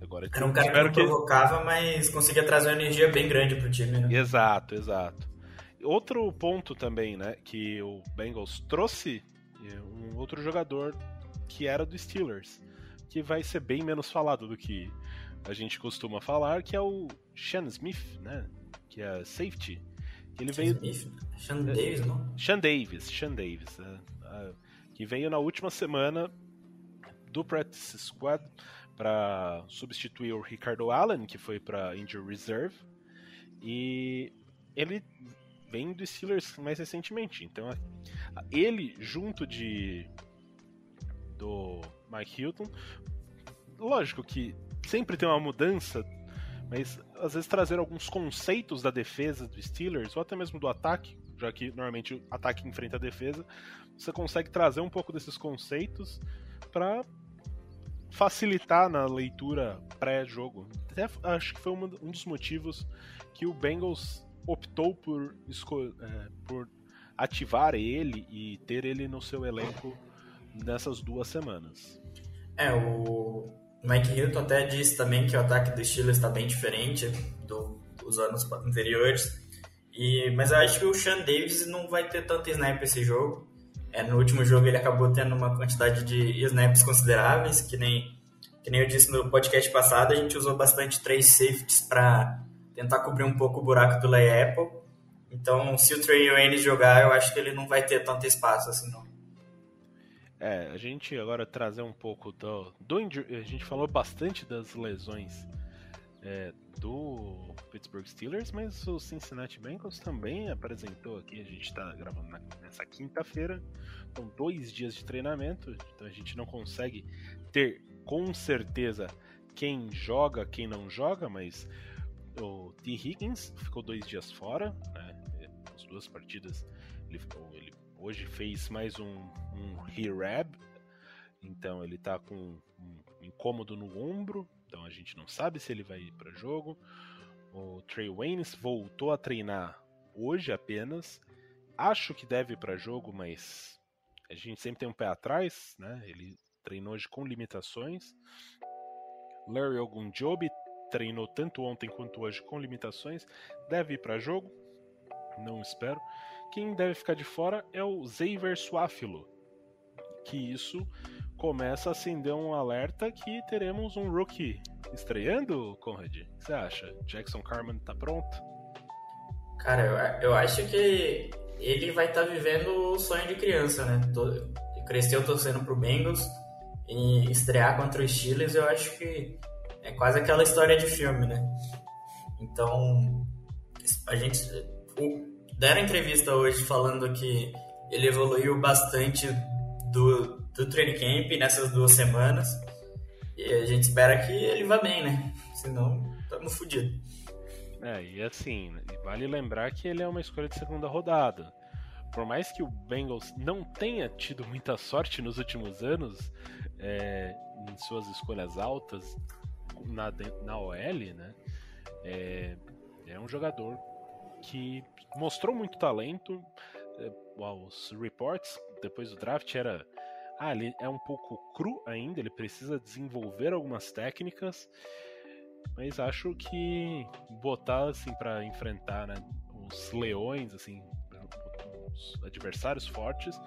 Agora, 0.00 0.28
era 0.32 0.46
um 0.46 0.52
cara 0.52 0.70
que 0.70 0.82
não 0.82 0.90
que... 0.92 1.04
provocava, 1.04 1.62
mas 1.64 2.08
conseguia 2.08 2.44
trazer 2.44 2.68
uma 2.70 2.80
energia 2.80 3.10
bem 3.10 3.28
grande 3.28 3.56
pro 3.56 3.70
time, 3.70 3.98
né? 3.98 4.08
Exato, 4.16 4.74
exato. 4.74 5.28
Outro 5.82 6.32
ponto 6.32 6.74
também, 6.74 7.16
né, 7.16 7.36
que 7.44 7.80
o 7.82 8.02
Bengals 8.16 8.60
trouxe 8.68 9.22
é, 9.64 9.80
um 9.80 10.16
outro 10.16 10.42
jogador 10.42 10.96
que 11.48 11.66
era 11.66 11.86
do 11.86 11.96
Steelers, 11.96 12.60
que 13.08 13.22
vai 13.22 13.42
ser 13.42 13.60
bem 13.60 13.82
menos 13.82 14.10
falado 14.10 14.46
do 14.46 14.56
que 14.56 14.90
a 15.44 15.52
gente 15.52 15.78
costuma 15.78 16.20
falar, 16.20 16.62
que 16.62 16.76
é 16.76 16.80
o 16.80 17.08
Sean 17.34 17.64
Smith, 17.66 18.20
né? 18.20 18.48
Que 18.88 19.00
é 19.00 19.24
safety. 19.24 19.80
Ele 20.38 20.52
Sean 20.52 20.64
veio. 20.64 20.92
Smith? 20.92 21.12
Sean 21.38 21.62
Davis, 21.62 22.06
não? 22.06 22.38
Sean 22.38 22.58
Davis, 22.58 23.04
Sean 23.04 23.34
Davis. 23.34 23.78
É, 23.80 24.52
que 24.94 25.06
veio 25.06 25.30
na 25.30 25.38
última 25.38 25.70
semana 25.70 26.30
do 27.32 27.44
Practice 27.44 27.98
Squad 27.98 28.42
para 28.96 29.64
substituir 29.68 30.32
o 30.32 30.40
Ricardo 30.40 30.90
Allen, 30.90 31.24
que 31.24 31.38
foi 31.38 31.60
para 31.60 31.96
Injury 31.96 32.26
Reserve. 32.26 32.76
E 33.62 34.32
ele 34.74 35.02
vem 35.70 35.92
do 35.92 36.06
Steelers 36.06 36.56
mais 36.58 36.78
recentemente. 36.78 37.44
Então, 37.44 37.70
ele 38.50 38.94
junto 38.98 39.46
de 39.46 40.08
do 41.36 41.80
Mike 42.10 42.42
Hilton. 42.42 42.68
Lógico 43.78 44.24
que 44.24 44.54
sempre 44.86 45.16
tem 45.16 45.28
uma 45.28 45.38
mudança, 45.38 46.04
mas 46.68 46.98
às 47.16 47.34
vezes 47.34 47.46
trazer 47.46 47.78
alguns 47.78 48.08
conceitos 48.08 48.82
da 48.82 48.90
defesa 48.90 49.46
do 49.46 49.62
Steelers, 49.62 50.16
ou 50.16 50.22
até 50.22 50.34
mesmo 50.34 50.58
do 50.58 50.66
ataque, 50.66 51.16
já 51.36 51.52
que 51.52 51.68
normalmente 51.68 52.14
o 52.14 52.22
ataque 52.30 52.66
enfrenta 52.66 52.96
a 52.96 52.98
defesa, 52.98 53.46
você 53.96 54.12
consegue 54.12 54.50
trazer 54.50 54.80
um 54.80 54.90
pouco 54.90 55.12
desses 55.12 55.36
conceitos 55.36 56.20
para 56.72 57.04
facilitar 58.10 58.88
na 58.88 59.06
leitura 59.06 59.80
pré-jogo. 59.98 60.68
Acho 61.22 61.54
que 61.54 61.60
foi 61.60 61.72
um 61.72 62.10
dos 62.10 62.24
motivos 62.24 62.86
que 63.34 63.46
o 63.46 63.54
Bengals 63.54 64.26
optou 64.48 64.94
por, 64.94 65.36
é, 66.00 66.28
por 66.46 66.66
ativar 67.16 67.74
ele 67.74 68.26
e 68.30 68.58
ter 68.66 68.86
ele 68.86 69.06
no 69.06 69.20
seu 69.20 69.44
elenco 69.44 69.96
nessas 70.64 71.02
duas 71.02 71.28
semanas. 71.28 72.00
É, 72.56 72.72
o 72.72 73.52
Mike 73.84 74.10
Hilton 74.10 74.40
até 74.40 74.66
disse 74.66 74.96
também 74.96 75.26
que 75.26 75.36
o 75.36 75.40
ataque 75.40 75.76
do 75.76 75.84
Steelers 75.84 76.16
está 76.16 76.30
bem 76.30 76.46
diferente 76.46 77.08
do, 77.46 77.78
dos 77.98 78.18
anos 78.18 78.50
anteriores. 78.66 79.46
E, 79.92 80.30
mas 80.30 80.50
eu 80.50 80.58
acho 80.58 80.80
que 80.80 80.86
o 80.86 80.94
Sean 80.94 81.18
Davis 81.18 81.66
não 81.66 81.88
vai 81.88 82.08
ter 82.08 82.24
tanto 82.24 82.48
snap 82.48 82.82
esse 82.82 83.04
jogo. 83.04 83.46
É, 83.92 84.02
no 84.02 84.16
último 84.16 84.44
jogo 84.44 84.66
ele 84.66 84.76
acabou 84.78 85.12
tendo 85.12 85.34
uma 85.34 85.56
quantidade 85.56 86.04
de 86.04 86.42
snaps 86.44 86.82
consideráveis, 86.82 87.60
que 87.60 87.76
nem, 87.76 88.18
que 88.64 88.70
nem 88.70 88.80
eu 88.80 88.86
disse 88.86 89.10
no 89.10 89.30
podcast 89.30 89.70
passado, 89.70 90.12
a 90.12 90.16
gente 90.16 90.38
usou 90.38 90.56
bastante 90.56 91.00
três 91.00 91.26
safeties 91.26 91.82
para 91.82 92.47
tentar 92.78 93.00
cobrir 93.00 93.24
um 93.24 93.36
pouco 93.36 93.58
o 93.58 93.64
buraco 93.64 94.00
do 94.00 94.06
Lay 94.06 94.42
Apple. 94.42 94.68
Então, 95.32 95.76
se 95.76 95.92
o 95.94 96.00
Trey 96.00 96.30
Wayne 96.30 96.58
jogar, 96.58 97.02
eu 97.02 97.12
acho 97.12 97.34
que 97.34 97.40
ele 97.40 97.52
não 97.52 97.66
vai 97.66 97.84
ter 97.84 98.04
tanto 98.04 98.24
espaço 98.24 98.70
assim, 98.70 98.88
não. 98.92 99.04
É, 100.38 100.68
a 100.68 100.76
gente 100.76 101.18
agora 101.18 101.44
trazer 101.44 101.82
um 101.82 101.92
pouco 101.92 102.30
do, 102.30 102.72
do 102.80 102.98
a 102.98 103.40
gente 103.40 103.64
falou 103.64 103.88
bastante 103.88 104.46
das 104.46 104.76
lesões 104.76 105.44
é, 106.22 106.52
do 106.78 107.52
Pittsburgh 107.72 108.06
Steelers, 108.06 108.52
mas 108.52 108.86
o 108.86 109.00
Cincinnati 109.00 109.58
Bengals 109.58 109.98
também 109.98 110.48
apresentou 110.48 111.18
aqui. 111.18 111.40
A 111.40 111.44
gente 111.44 111.64
está 111.64 111.92
gravando 111.94 112.28
nessa 112.62 112.86
quinta-feira, 112.86 113.60
com 114.14 114.28
dois 114.36 114.72
dias 114.72 114.94
de 114.94 115.04
treinamento, 115.04 115.76
então 115.96 116.06
a 116.06 116.10
gente 116.10 116.36
não 116.36 116.46
consegue 116.46 117.04
ter 117.50 117.82
com 118.04 118.32
certeza 118.32 119.08
quem 119.56 119.90
joga, 119.90 120.46
quem 120.46 120.68
não 120.68 120.88
joga, 120.88 121.28
mas 121.28 121.66
o 122.40 122.72
T. 122.82 122.92
Higgins 122.92 123.52
ficou 123.56 123.82
dois 123.82 124.06
dias 124.06 124.30
fora, 124.30 124.70
né? 124.94 125.14
As 125.74 125.84
duas 125.84 126.08
partidas 126.08 126.66
ele, 127.08 127.20
ele 127.52 127.72
hoje 127.98 128.26
fez 128.26 128.68
mais 128.68 128.98
um, 128.98 129.30
um 129.54 129.76
rehab, 129.86 130.50
então 131.42 131.82
ele 131.82 131.96
tá 131.96 132.18
com 132.18 132.58
um 132.78 133.00
incômodo 133.20 133.76
no 133.76 133.98
ombro, 133.98 134.48
então 134.66 134.84
a 134.84 134.90
gente 134.90 135.16
não 135.16 135.26
sabe 135.26 135.58
se 135.58 135.72
ele 135.72 135.82
vai 135.82 136.00
ir 136.00 136.12
para 136.12 136.30
jogo. 136.32 136.78
O 137.52 137.80
Trey 137.82 138.10
Waynes 138.10 138.54
voltou 138.54 139.10
a 139.10 139.18
treinar 139.18 139.82
hoje 140.14 140.52
apenas. 140.52 141.20
Acho 141.76 142.14
que 142.14 142.26
deve 142.26 142.54
ir 142.54 142.58
para 142.58 142.76
jogo, 142.76 143.12
mas 143.12 143.80
a 144.30 144.34
gente 144.34 144.60
sempre 144.60 144.80
tem 144.80 144.88
um 144.88 144.92
pé 144.92 145.06
atrás, 145.06 145.74
né? 145.78 146.02
Ele 146.06 146.36
treinou 146.62 146.92
hoje 146.92 147.08
com 147.08 147.24
limitações. 147.24 148.14
Larry 149.48 149.78
Ogunjobi 149.78 150.50
treinou 150.90 151.26
tanto 151.26 151.62
ontem 151.62 151.88
quanto 151.88 152.22
hoje 152.22 152.42
com 152.42 152.58
limitações, 152.58 153.26
deve 153.68 153.94
ir 153.94 153.98
para 153.98 154.18
jogo. 154.18 154.50
Não 155.38 155.60
espero. 155.60 156.00
Quem 156.52 156.74
deve 156.74 156.94
ficar 156.94 157.14
de 157.14 157.24
fora 157.24 157.64
é 157.72 157.82
o 157.84 158.06
Xavier 158.06 158.56
Swafilo, 158.56 159.28
que 160.24 160.36
isso 160.36 160.86
começa 161.36 161.90
a 161.90 161.92
acender 161.92 162.34
um 162.34 162.52
alerta 162.52 163.12
que 163.12 163.40
teremos 163.48 163.96
um 163.96 164.10
rookie 164.10 164.60
estreando, 164.92 165.76
Conrad? 165.80 166.08
O 166.08 166.10
que 166.10 166.44
você 166.44 166.52
acha? 166.52 166.94
Jackson 167.06 167.42
Carman 167.42 167.78
tá 167.78 167.94
pronto? 167.94 168.36
Cara, 169.60 170.20
eu, 170.22 170.30
eu 170.30 170.34
acho 170.34 170.66
que 170.68 171.30
ele 171.58 171.90
vai 171.92 172.06
estar 172.06 172.24
tá 172.24 172.32
vivendo 172.32 172.92
o 172.92 172.98
sonho 172.98 173.26
de 173.28 173.34
criança, 173.34 173.84
né? 173.84 174.00
cresceu 174.86 175.24
torcendo 175.24 175.64
pro 175.64 175.76
Bengals 175.76 176.26
e 176.88 177.30
estrear 177.30 177.76
contra 177.76 178.02
os 178.02 178.10
Steelers, 178.10 178.54
eu 178.54 178.64
acho 178.64 178.96
que 178.96 179.38
é 179.88 179.92
quase 179.92 180.18
aquela 180.18 180.42
história 180.42 180.76
de 180.76 180.86
filme, 180.86 181.26
né? 181.26 181.42
Então, 182.40 183.26
a 184.06 184.14
gente 184.14 184.40
deram 185.58 185.82
entrevista 185.82 186.34
hoje 186.34 186.62
falando 186.62 187.10
que 187.14 187.52
ele 187.90 188.08
evoluiu 188.08 188.60
bastante 188.60 189.26
do, 189.90 190.38
do 190.54 190.68
training 190.68 190.94
camp 190.94 191.38
nessas 191.38 191.72
duas 191.72 191.92
semanas. 191.92 192.48
E 193.36 193.44
a 193.44 193.66
gente 193.66 193.84
espera 193.84 194.26
que 194.26 194.32
ele 194.32 194.64
vá 194.64 194.78
bem, 194.78 195.02
né? 195.02 195.32
Senão, 195.54 196.02
estamos 196.20 196.54
fodidos. 196.56 196.92
É, 197.80 198.02
e 198.02 198.22
assim, 198.22 198.76
vale 199.04 199.26
lembrar 199.26 199.72
que 199.72 199.88
ele 199.88 200.02
é 200.02 200.08
uma 200.08 200.20
escolha 200.20 200.48
de 200.48 200.58
segunda 200.58 200.86
rodada. 200.86 201.50
Por 202.12 202.26
mais 202.26 202.52
que 202.52 202.62
o 202.62 202.66
Bengals 202.66 203.32
não 203.38 203.64
tenha 203.64 204.08
tido 204.08 204.44
muita 204.46 204.76
sorte 204.76 205.22
nos 205.22 205.38
últimos 205.38 205.82
anos 205.82 206.32
é, 206.78 207.34
em 207.70 207.76
suas 207.78 208.06
escolhas 208.08 208.58
altas 208.58 209.16
na, 209.86 210.12
na 210.44 210.58
OL, 210.58 210.74
né? 211.14 211.34
É, 212.04 212.56
é 213.06 213.20
um 213.20 213.28
jogador 213.28 213.78
que 214.42 214.82
mostrou 215.16 215.54
muito 215.54 215.78
talento. 215.78 216.42
É, 216.98 217.12
os 217.36 217.92
reports 217.92 218.58
depois 218.82 219.10
do 219.10 219.16
draft 219.16 219.54
era 219.54 219.86
ah, 220.38 220.52
ele 220.52 220.72
é 220.80 220.88
um 220.88 220.98
pouco 220.98 221.36
cru 221.52 221.82
ainda, 221.84 222.20
ele 222.20 222.30
precisa 222.30 222.78
desenvolver 222.78 223.52
algumas 223.52 223.90
técnicas, 223.90 224.68
mas 225.76 225.98
acho 225.98 226.32
que 226.36 227.04
botar 227.42 227.88
assim 227.88 228.14
para 228.14 228.44
enfrentar 228.44 229.08
né, 229.08 229.14
os 229.72 229.92
leões, 229.92 230.54
assim, 230.54 230.80
os 231.92 232.22
adversários 232.22 232.86
fortes, 232.86 233.38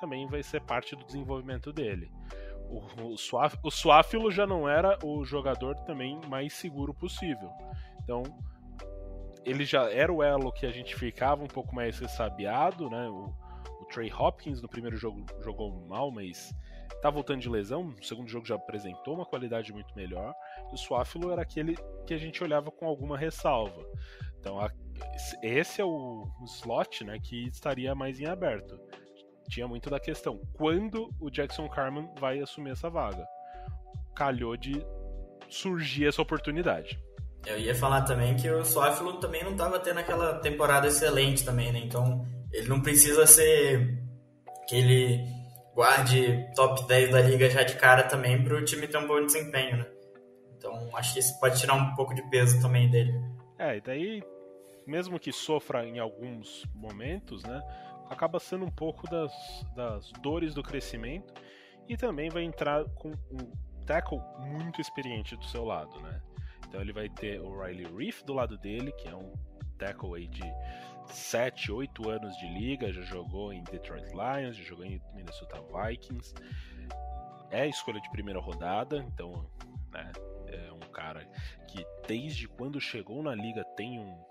também 0.00 0.26
vai 0.26 0.42
ser 0.42 0.60
parte 0.62 0.96
do 0.96 1.04
desenvolvimento 1.04 1.72
dele. 1.72 2.10
O, 2.70 2.78
o, 3.02 3.14
o 3.64 3.70
Suáfilo 3.70 4.30
já 4.30 4.46
não 4.46 4.68
era 4.68 4.96
o 5.04 5.24
jogador 5.24 5.74
também 5.80 6.20
mais 6.28 6.52
seguro 6.52 6.94
possível. 6.94 7.50
Então, 8.02 8.22
ele 9.44 9.64
já 9.64 9.90
era 9.90 10.12
o 10.12 10.22
elo 10.22 10.52
que 10.52 10.66
a 10.66 10.70
gente 10.70 10.94
ficava 10.94 11.42
um 11.42 11.48
pouco 11.48 11.74
mais 11.74 11.98
ressabiado, 11.98 12.88
né? 12.88 13.08
O, 13.08 13.34
o 13.80 13.84
Trey 13.86 14.12
Hopkins 14.12 14.62
no 14.62 14.68
primeiro 14.68 14.96
jogo 14.96 15.24
jogou 15.42 15.86
mal, 15.88 16.10
mas 16.10 16.54
tá 17.00 17.10
voltando 17.10 17.40
de 17.40 17.48
lesão. 17.48 17.84
No 17.84 18.04
segundo 18.04 18.28
jogo 18.28 18.46
já 18.46 18.54
apresentou 18.54 19.14
uma 19.14 19.26
qualidade 19.26 19.72
muito 19.72 19.94
melhor. 19.96 20.34
E 20.70 20.74
o 20.74 20.78
Swafilo 20.78 21.32
era 21.32 21.42
aquele 21.42 21.76
que 22.06 22.14
a 22.14 22.18
gente 22.18 22.42
olhava 22.42 22.70
com 22.70 22.86
alguma 22.86 23.16
ressalva. 23.16 23.84
Então, 24.38 24.60
a, 24.60 24.70
esse 25.42 25.80
é 25.80 25.84
o, 25.84 26.26
o 26.40 26.44
slot 26.44 27.04
né, 27.04 27.18
que 27.18 27.48
estaria 27.48 27.94
mais 27.94 28.20
em 28.20 28.26
aberto. 28.26 28.78
Tinha 29.50 29.66
muito 29.66 29.90
da 29.90 29.98
questão: 29.98 30.40
quando 30.54 31.10
o 31.20 31.28
Jackson 31.28 31.68
Carman 31.68 32.08
vai 32.18 32.38
assumir 32.38 32.70
essa 32.70 32.88
vaga? 32.88 33.26
Calhou 34.14 34.56
de 34.56 34.86
surgir 35.48 36.06
essa 36.06 36.22
oportunidade. 36.22 37.02
Eu 37.44 37.58
ia 37.58 37.74
falar 37.74 38.02
também 38.02 38.36
que 38.36 38.48
o 38.48 38.64
Swafilo 38.64 39.14
também 39.14 39.42
não 39.42 39.52
estava 39.52 39.80
tendo 39.80 39.98
aquela 39.98 40.38
temporada 40.38 40.86
excelente 40.86 41.44
também, 41.44 41.72
né? 41.72 41.80
Então 41.80 42.24
ele 42.52 42.68
não 42.68 42.80
precisa 42.80 43.26
ser 43.26 43.98
aquele 44.62 45.24
guarde 45.74 46.46
top 46.54 46.86
10 46.86 47.10
da 47.10 47.20
liga 47.20 47.48
já 47.50 47.62
de 47.62 47.74
cara 47.76 48.04
também 48.04 48.42
para 48.44 48.54
o 48.54 48.64
time 48.64 48.86
ter 48.86 48.98
um 48.98 49.06
bom 49.06 49.24
desempenho, 49.24 49.78
né? 49.78 49.86
Então 50.56 50.90
acho 50.94 51.14
que 51.14 51.20
isso 51.20 51.40
pode 51.40 51.58
tirar 51.58 51.74
um 51.74 51.94
pouco 51.94 52.14
de 52.14 52.22
peso 52.30 52.60
também 52.60 52.88
dele. 52.90 53.12
É, 53.58 53.78
e 53.78 53.80
daí, 53.80 54.22
mesmo 54.86 55.18
que 55.18 55.32
sofra 55.32 55.84
em 55.84 55.98
alguns 55.98 56.64
momentos, 56.74 57.42
né? 57.42 57.60
Acaba 58.10 58.38
sendo 58.38 58.64
um 58.64 58.70
pouco 58.70 59.08
das, 59.08 59.32
das 59.74 60.10
dores 60.20 60.52
do 60.52 60.62
crescimento 60.62 61.32
e 61.88 61.96
também 61.96 62.28
vai 62.28 62.42
entrar 62.42 62.84
com 62.90 63.10
um 63.10 63.84
tackle 63.86 64.20
muito 64.38 64.80
experiente 64.80 65.36
do 65.36 65.44
seu 65.44 65.64
lado, 65.64 65.98
né? 66.00 66.20
Então 66.68 66.80
ele 66.80 66.92
vai 66.92 67.08
ter 67.08 67.40
o 67.40 67.60
Riley 67.60 67.86
Reef 67.96 68.22
do 68.22 68.32
lado 68.32 68.58
dele, 68.58 68.92
que 68.92 69.08
é 69.08 69.14
um 69.14 69.32
tackle 69.78 70.14
aí 70.14 70.28
de 70.28 70.42
7, 71.06 71.72
8 71.72 72.08
anos 72.08 72.36
de 72.36 72.46
liga, 72.46 72.92
já 72.92 73.02
jogou 73.02 73.52
em 73.52 73.64
Detroit 73.64 74.06
Lions, 74.10 74.56
já 74.56 74.64
jogou 74.64 74.84
em 74.84 75.00
Minnesota 75.14 75.60
Vikings. 75.60 76.34
É 77.50 77.66
escolha 77.66 78.00
de 78.00 78.10
primeira 78.10 78.40
rodada, 78.40 78.98
então 78.98 79.50
né, 79.90 80.12
é 80.46 80.72
um 80.72 80.92
cara 80.92 81.24
que 81.66 81.84
desde 82.06 82.46
quando 82.46 82.80
chegou 82.80 83.22
na 83.22 83.34
liga 83.34 83.64
tem 83.76 83.98
um, 83.98 84.24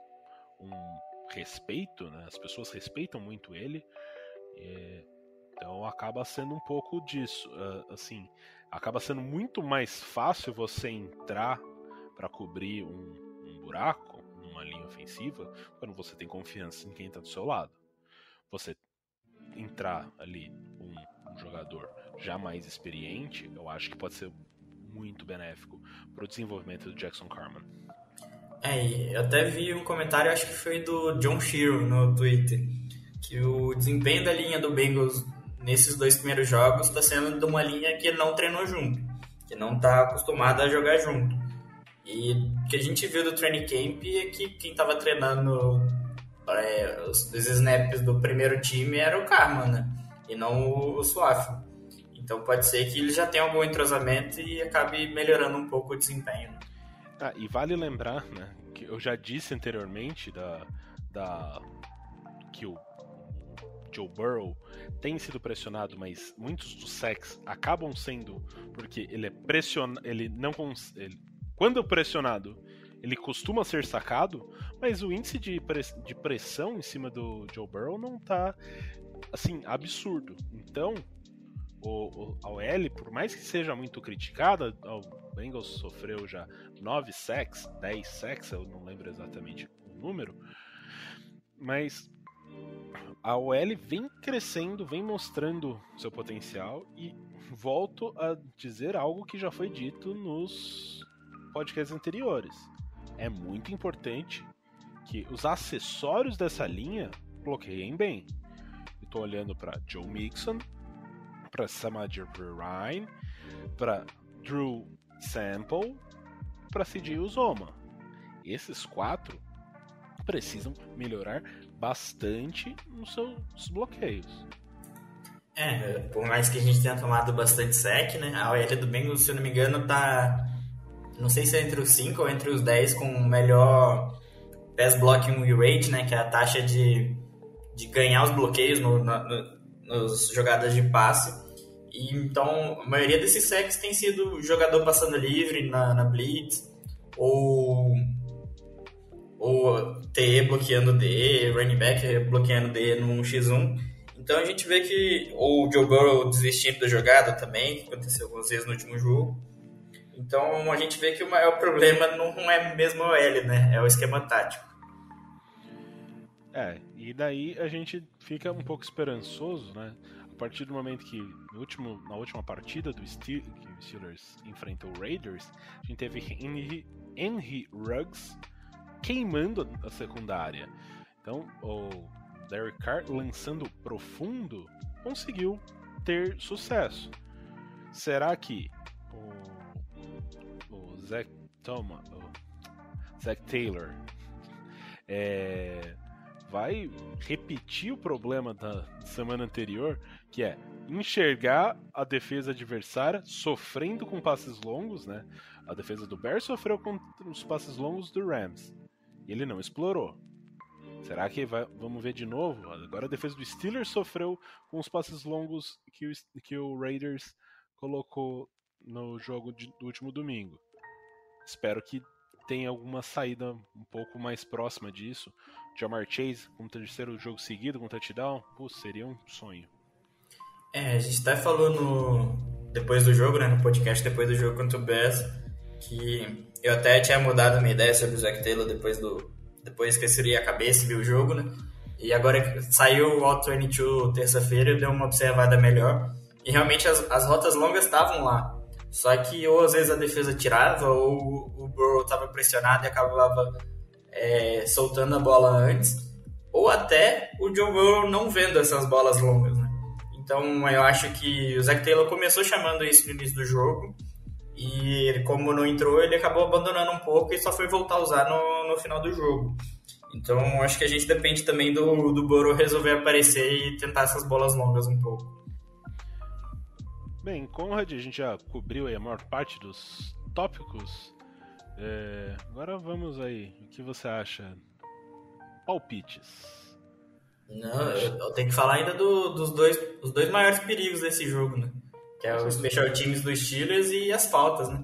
um 0.61 0.99
respeito, 1.33 2.09
né, 2.09 2.25
as 2.27 2.37
pessoas 2.37 2.71
respeitam 2.71 3.19
muito 3.19 3.55
ele. 3.55 3.85
É, 4.57 5.03
então 5.53 5.85
acaba 5.85 6.23
sendo 6.23 6.55
um 6.55 6.59
pouco 6.61 7.01
disso, 7.01 7.49
uh, 7.49 7.93
assim, 7.93 8.29
acaba 8.71 8.99
sendo 8.99 9.21
muito 9.21 9.61
mais 9.61 10.01
fácil 10.01 10.53
você 10.53 10.89
entrar 10.89 11.59
para 12.15 12.29
cobrir 12.29 12.83
um, 12.83 13.43
um, 13.45 13.59
buraco 13.61 14.21
numa 14.41 14.63
linha 14.63 14.85
ofensiva 14.85 15.53
quando 15.77 15.93
você 15.93 16.15
tem 16.15 16.27
confiança 16.27 16.87
em 16.87 16.93
quem 16.93 17.07
está 17.07 17.19
do 17.19 17.27
seu 17.27 17.43
lado. 17.43 17.71
Você 18.49 18.75
entrar 19.53 20.09
ali 20.17 20.49
um, 20.79 20.93
um 21.31 21.37
jogador 21.37 21.89
já 22.17 22.37
mais 22.37 22.65
experiente, 22.65 23.51
eu 23.53 23.67
acho 23.67 23.89
que 23.89 23.97
pode 23.97 24.13
ser 24.13 24.31
muito 24.93 25.25
benéfico 25.25 25.81
para 26.15 26.23
o 26.23 26.27
desenvolvimento 26.27 26.85
do 26.85 26.95
Jackson 26.95 27.27
Carman. 27.27 27.78
É, 28.61 29.15
eu 29.15 29.21
até 29.21 29.45
vi 29.45 29.73
um 29.73 29.83
comentário, 29.83 30.31
acho 30.31 30.45
que 30.45 30.53
foi 30.53 30.81
do 30.81 31.13
John 31.19 31.39
Shiro 31.39 31.81
no 31.81 32.15
Twitter, 32.15 32.59
que 33.21 33.39
o 33.39 33.73
desempenho 33.73 34.23
da 34.23 34.33
linha 34.33 34.59
do 34.59 34.71
Bengals 34.71 35.25
nesses 35.61 35.95
dois 35.95 36.17
primeiros 36.17 36.47
jogos 36.47 36.87
está 36.87 37.01
sendo 37.01 37.39
de 37.39 37.45
uma 37.45 37.63
linha 37.63 37.97
que 37.97 38.11
não 38.11 38.33
treinou 38.33 38.65
junto, 38.65 38.99
que 39.47 39.55
não 39.55 39.75
está 39.75 40.01
acostumada 40.01 40.63
a 40.63 40.69
jogar 40.69 40.97
junto. 40.97 41.37
E 42.05 42.31
o 42.31 42.67
que 42.67 42.75
a 42.75 42.81
gente 42.81 43.05
viu 43.07 43.23
do 43.23 43.33
training 43.33 43.65
camp 43.65 44.03
é 44.03 44.25
que 44.25 44.49
quem 44.49 44.71
estava 44.71 44.95
treinando 44.95 45.79
é, 46.47 47.05
os, 47.07 47.31
os, 47.31 47.47
snaps 47.47 48.01
do 48.01 48.19
primeiro 48.19 48.59
time 48.59 48.97
era 48.97 49.19
o 49.19 49.25
Karma, 49.25 49.67
né? 49.67 49.87
E 50.27 50.35
não 50.35 50.69
o, 50.69 50.97
o 50.97 51.03
Suaf. 51.03 51.51
Então 52.15 52.41
pode 52.41 52.65
ser 52.65 52.85
que 52.91 52.99
ele 52.99 53.11
já 53.11 53.27
tenha 53.27 53.43
algum 53.43 53.63
entrosamento 53.63 54.41
e 54.41 54.61
acabe 54.61 55.13
melhorando 55.13 55.57
um 55.57 55.67
pouco 55.67 55.93
o 55.93 55.97
desempenho. 55.97 56.51
Ah, 57.21 57.33
e 57.35 57.47
vale 57.47 57.75
lembrar, 57.75 58.23
né, 58.25 58.55
que 58.73 58.85
eu 58.85 58.99
já 58.99 59.15
disse 59.15 59.53
anteriormente 59.53 60.31
da, 60.31 60.65
da 61.11 61.61
que 62.53 62.65
o 62.65 62.77
Joe 63.91 64.07
Burrow 64.07 64.57
tem 65.01 65.17
sido 65.19 65.39
pressionado, 65.39 65.97
mas 65.97 66.33
muitos 66.37 66.75
dos 66.75 66.91
sacks 66.91 67.39
acabam 67.45 67.93
sendo 67.95 68.39
porque 68.73 69.07
ele 69.11 69.27
é 69.27 69.29
pressionado, 69.29 70.07
ele 70.07 70.29
não 70.29 70.51
ele... 70.95 71.19
quando 71.55 71.83
pressionado, 71.83 72.57
ele 73.01 73.15
costuma 73.15 73.63
ser 73.63 73.85
sacado, 73.85 74.49
mas 74.79 75.01
o 75.01 75.11
índice 75.11 75.39
de, 75.39 75.59
press... 75.59 75.95
de 76.05 76.15
pressão 76.15 76.77
em 76.77 76.81
cima 76.81 77.09
do 77.09 77.45
Joe 77.53 77.67
Burrow 77.67 77.97
não 77.97 78.19
tá 78.19 78.55
assim 79.31 79.61
absurdo. 79.65 80.35
Então, 80.53 80.93
o, 81.81 81.89
o, 81.89 82.39
a 82.43 82.49
OL, 82.49 82.89
por 82.95 83.11
mais 83.11 83.33
que 83.33 83.41
seja 83.41 83.75
muito 83.75 84.01
criticada, 84.01 84.75
o 84.83 85.35
Bengals 85.35 85.67
sofreu 85.67 86.27
já 86.27 86.47
9 86.81 87.11
sacks, 87.13 87.67
10 87.81 88.07
sacks, 88.07 88.51
eu 88.51 88.63
não 88.65 88.83
lembro 88.83 89.09
exatamente 89.09 89.69
o 89.85 89.93
número, 89.97 90.35
mas 91.57 92.09
a 93.23 93.37
OL 93.37 93.75
vem 93.77 94.09
crescendo, 94.21 94.85
vem 94.85 95.03
mostrando 95.03 95.79
seu 95.97 96.11
potencial 96.11 96.85
e 96.97 97.13
volto 97.51 98.13
a 98.17 98.37
dizer 98.57 98.95
algo 98.95 99.25
que 99.25 99.37
já 99.37 99.51
foi 99.51 99.69
dito 99.69 100.13
nos 100.13 101.05
podcasts 101.53 101.95
anteriores. 101.95 102.55
É 103.17 103.27
muito 103.27 103.71
importante 103.71 104.45
que 105.05 105.25
os 105.31 105.45
acessórios 105.45 106.37
dessa 106.37 106.65
linha 106.67 107.09
bloqueiem 107.43 107.95
bem. 107.95 108.25
Estou 109.01 109.23
olhando 109.23 109.55
para 109.55 109.81
Joe 109.87 110.07
Mixon, 110.07 110.59
para 111.59 111.67
Samaje 111.67 112.23
Ryan, 112.37 113.05
para 113.77 114.05
Drew 114.41 114.87
Sample, 115.19 115.99
para 116.71 116.85
CJ 116.85 117.19
Uzoma. 117.19 117.67
Esses 118.45 118.85
quatro 118.85 119.37
precisam 120.25 120.73
melhorar 120.95 121.43
bastante 121.77 122.73
nos 122.87 123.13
seus 123.13 123.67
bloqueios. 123.69 124.45
É, 125.53 125.99
por 126.13 126.25
mais 126.25 126.47
que 126.47 126.59
a 126.59 126.61
gente 126.61 126.81
tenha 126.81 126.95
tomado 126.95 127.33
bastante 127.33 127.75
sec, 127.75 128.15
né? 128.15 128.33
A 128.35 128.51
OL 128.51 128.77
do 128.77 128.87
Bengals, 128.87 129.23
se 129.23 129.31
eu 129.31 129.35
não 129.35 129.43
me 129.43 129.49
engano, 129.49 129.85
tá. 129.85 130.47
Não 131.19 131.27
sei 131.27 131.45
se 131.45 131.57
é 131.57 131.61
entre 131.61 131.81
os 131.81 131.89
5 131.89 132.21
ou 132.21 132.29
entre 132.29 132.49
os 132.51 132.61
10 132.61 132.93
com 132.93 133.05
o 133.05 133.27
melhor 133.27 134.17
pass 134.77 134.97
blocking 134.97 135.43
rate, 135.55 135.91
né? 135.91 136.05
Que 136.05 136.15
é 136.15 136.19
a 136.19 136.29
taxa 136.29 136.61
de, 136.61 137.13
de 137.75 137.87
ganhar 137.87 138.23
os 138.23 138.29
bloqueios 138.29 138.79
no, 138.79 139.03
no, 139.03 139.23
no, 139.25 139.59
nos 139.89 140.29
jogadas 140.33 140.73
de 140.73 140.83
passe. 140.83 141.48
Então, 141.93 142.81
a 142.81 142.85
maioria 142.89 143.17
desses 143.17 143.43
secs 143.45 143.77
tem 143.77 143.93
sido 143.93 144.41
jogador 144.41 144.83
passando 144.83 145.17
livre 145.17 145.69
na, 145.69 145.93
na 145.93 146.05
blitz 146.05 146.69
ou 147.17 147.93
ou 149.37 150.01
TE 150.13 150.41
bloqueando 150.43 150.97
D, 150.97 151.51
running 151.51 151.77
back 151.77 152.19
bloqueando 152.29 152.73
D 152.73 152.95
no 152.95 153.21
1x1. 153.21 153.79
Então 154.17 154.37
a 154.37 154.45
gente 154.45 154.67
vê 154.67 154.81
que 154.81 155.31
o 155.33 155.69
Joe 155.71 155.85
Burrow 155.85 156.29
desistindo 156.29 156.79
da 156.79 156.87
jogada 156.87 157.33
também, 157.33 157.77
que 157.77 157.83
aconteceu 157.83 158.25
algumas 158.25 158.49
vezes 158.49 158.65
no 158.65 158.73
último 158.73 158.99
jogo. 158.99 159.41
Então 160.13 160.69
a 160.71 160.75
gente 160.75 160.99
vê 160.99 161.13
que 161.13 161.23
o 161.23 161.31
maior 161.31 161.57
problema 161.57 162.05
não 162.17 162.51
é 162.51 162.75
mesmo 162.75 163.01
o 163.01 163.15
L, 163.15 163.47
né? 163.47 163.71
É 163.73 163.81
o 163.81 163.87
esquema 163.87 164.19
tático. 164.19 164.67
É, 166.53 166.77
e 166.97 167.13
daí 167.13 167.55
a 167.57 167.67
gente 167.67 168.03
fica 168.19 168.51
um 168.51 168.61
pouco 168.61 168.83
esperançoso, 168.83 169.73
né? 169.73 169.93
A 170.39 170.47
partir 170.47 170.63
do 170.63 170.73
momento 170.73 171.03
que 171.03 171.19
último, 171.53 172.01
na 172.07 172.15
última 172.15 172.41
partida 172.41 172.93
do 172.93 173.05
Steel, 173.05 173.41
que 173.41 173.67
o 173.67 173.81
Steelers 173.81 174.37
enfrentou 174.45 174.89
o 174.89 174.97
Raiders, 175.01 175.51
a 175.83 175.85
gente 175.85 175.97
teve 175.97 176.21
Henry, 176.39 176.87
Henry 177.17 177.67
Ruggs 177.73 178.39
queimando 179.03 179.69
a 179.83 179.89
secundária. 179.89 180.69
Então, 181.19 181.45
o 181.61 181.89
Derek 182.47 182.77
Carr 182.77 183.03
lançando 183.09 183.69
profundo 183.83 184.65
conseguiu 185.03 185.59
ter 186.05 186.39
sucesso. 186.39 187.11
Será 187.91 188.33
que 188.37 188.71
o, 189.11 190.73
o 190.73 191.05
Zach 191.05 191.29
Thomas, 191.61 192.09
o 192.13 192.21
Zach 193.21 193.43
Taylor 193.43 193.93
é, 195.05 195.97
vai 196.51 196.89
repetir 197.19 197.91
o 197.91 197.97
problema 197.97 198.53
da 198.53 198.83
semana 199.05 199.43
anterior, 199.43 199.99
que 200.31 200.43
é 200.43 200.57
enxergar 200.87 201.77
a 201.93 202.03
defesa 202.03 202.51
adversária 202.51 203.21
sofrendo 203.25 204.05
com 204.05 204.19
passes 204.19 204.59
longos, 204.61 205.05
né? 205.05 205.25
A 205.67 205.73
defesa 205.73 206.07
do 206.07 206.17
Bears 206.17 206.43
sofreu 206.43 206.79
com 206.79 206.99
os 207.25 207.43
passes 207.43 207.77
longos 207.77 208.11
do 208.11 208.25
Rams 208.25 208.73
ele 209.31 209.45
não 209.45 209.59
explorou. 209.59 210.17
Será 211.03 211.29
que 211.29 211.45
vai, 211.45 211.65
vamos 211.77 212.03
ver 212.03 212.13
de 212.13 212.25
novo? 212.25 212.69
Agora 212.71 213.05
a 213.05 213.09
defesa 213.09 213.35
do 213.35 213.45
Steelers 213.45 213.89
sofreu 213.89 214.39
com 214.69 214.79
os 214.79 214.89
passes 214.89 215.23
longos 215.23 215.79
que 215.93 216.07
o, 216.07 216.11
que 216.43 216.57
o 216.57 216.77
Raiders 216.77 217.35
colocou 217.77 218.49
no 218.81 219.19
jogo 219.19 219.53
de, 219.53 219.73
do 219.79 219.85
último 219.85 220.11
domingo. 220.11 220.59
Espero 221.45 221.81
que 221.81 222.01
tenha 222.47 222.69
alguma 222.69 223.01
saída 223.01 223.53
um 223.53 223.83
pouco 223.91 224.19
mais 224.19 224.43
próxima 224.43 224.91
disso. 224.91 225.31
Jamar 225.79 226.05
Chase 226.09 226.49
com 226.57 226.65
o 226.65 226.69
terceiro 226.69 227.17
jogo 227.17 227.39
seguido 227.39 227.79
com 227.79 227.87
touchdown, 227.87 228.43
pô, 228.57 228.67
seria 228.67 229.07
um 229.07 229.15
sonho. 229.25 229.65
É, 230.75 230.97
a 230.97 230.99
gente 230.99 231.21
até 231.21 231.37
falou 231.37 231.69
no 231.69 232.49
depois 232.73 233.05
do 233.05 233.13
jogo, 233.13 233.39
né, 233.39 233.47
no 233.47 233.63
podcast 233.63 234.03
depois 234.03 234.27
do 234.27 234.35
jogo 234.35 234.57
contra 234.57 234.77
o 234.77 234.81
Bears, 234.81 235.23
que 235.79 236.45
eu 236.61 236.73
até 236.73 236.99
tinha 236.99 237.17
mudado 237.19 237.61
minha 237.61 237.73
ideia 237.73 237.93
sobre 237.93 238.15
o 238.15 238.17
Zac 238.19 238.43
Taylor 238.43 238.67
depois 238.67 238.99
do 238.99 239.31
depois 239.63 239.97
que 239.97 240.05
a 240.35 240.45
cabeça 240.45 240.83
e 240.83 240.87
vi 240.87 240.95
o 240.95 241.03
jogo, 241.03 241.33
né? 241.33 241.45
E 241.97 242.13
agora 242.13 242.61
saiu 242.63 243.19
o 243.19 243.25
Auto 243.25 243.49
22 243.49 244.13
terça-feira, 244.13 244.71
eu 244.71 244.79
dei 244.79 244.87
uma 244.87 245.05
observada 245.05 245.57
melhor. 245.57 246.13
E 246.45 246.51
realmente 246.51 246.87
as, 246.87 246.99
as 247.11 247.25
rotas 247.25 247.55
longas 247.55 247.85
estavam 247.85 248.23
lá. 248.23 248.57
Só 248.89 249.15
que 249.17 249.47
ou 249.47 249.63
às 249.63 249.73
vezes 249.73 249.91
a 249.91 249.95
defesa 249.95 250.33
tirava, 250.33 250.89
ou 250.89 251.51
o 251.57 251.67
Burrow 251.67 252.01
estava 252.01 252.27
pressionado 252.27 252.85
e 252.85 252.87
acabava 252.87 253.57
é, 254.11 254.65
soltando 254.65 255.15
a 255.15 255.19
bola 255.19 255.49
antes. 255.51 255.95
Ou 256.51 256.69
até 256.69 257.31
o 257.39 257.53
Joe 257.53 257.71
Burrow 257.71 258.09
não 258.09 258.29
vendo 258.29 258.59
essas 258.59 258.85
bolas 258.89 259.21
longas, 259.21 259.57
né? 259.57 259.69
Então 260.19 260.67
eu 260.69 260.83
acho 260.83 261.11
que 261.13 261.57
o 261.57 261.63
Zac 261.63 261.83
Taylor 261.83 262.07
começou 262.07 262.43
chamando 262.43 262.83
isso 262.83 263.07
no 263.07 263.13
início 263.13 263.35
do 263.35 263.45
jogo. 263.45 263.95
E 264.55 265.07
ele, 265.07 265.23
como 265.23 265.53
não 265.53 265.65
entrou, 265.65 266.01
ele 266.01 266.15
acabou 266.15 266.43
abandonando 266.43 266.91
um 266.91 266.99
pouco 266.99 267.33
e 267.33 267.39
só 267.39 267.51
foi 267.51 267.67
voltar 267.67 267.95
a 267.95 268.03
usar 268.03 268.29
no, 268.29 268.67
no 268.67 268.77
final 268.77 269.01
do 269.01 269.11
jogo. 269.11 269.55
Então 270.13 270.61
acho 270.61 270.77
que 270.77 270.83
a 270.83 270.87
gente 270.87 271.07
depende 271.07 271.43
também 271.43 271.73
do, 271.73 272.11
do 272.11 272.27
Boro 272.27 272.53
resolver 272.53 272.91
aparecer 272.91 273.51
e 273.53 273.77
tentar 273.77 274.01
essas 274.03 274.27
bolas 274.27 274.55
longas 274.55 274.87
um 274.87 274.99
pouco. 274.99 275.39
Bem, 277.23 277.45
Conrad, 277.45 277.91
a 277.93 277.97
gente 277.97 278.17
já 278.17 278.37
cobriu 278.49 278.87
a 278.87 278.99
maior 278.99 279.23
parte 279.25 279.59
dos 279.59 280.15
tópicos. 280.33 281.13
É, 281.79 282.35
agora 282.49 282.77
vamos 282.77 283.19
aí. 283.19 283.53
O 283.61 283.67
que 283.69 283.81
você 283.81 284.07
acha? 284.07 284.53
Palpites. 285.65 286.59
Não, 287.49 287.91
eu 287.91 288.31
tenho 288.31 288.49
que 288.49 288.53
falar 288.53 288.75
ainda 288.75 288.93
do, 288.93 289.29
dos 289.29 289.51
dois, 289.51 289.79
os 290.03 290.11
dois 290.11 290.29
maiores 290.29 290.59
perigos 290.59 291.01
desse 291.01 291.27
jogo, 291.27 291.57
né? 291.57 291.71
Que 292.19 292.27
é 292.27 292.35
os 292.35 292.53
special 292.53 292.91
teams 292.91 293.21
dos 293.21 293.39
Steelers 293.39 293.89
e 293.91 294.11
as 294.11 294.29
faltas, 294.29 294.69
né? 294.69 294.83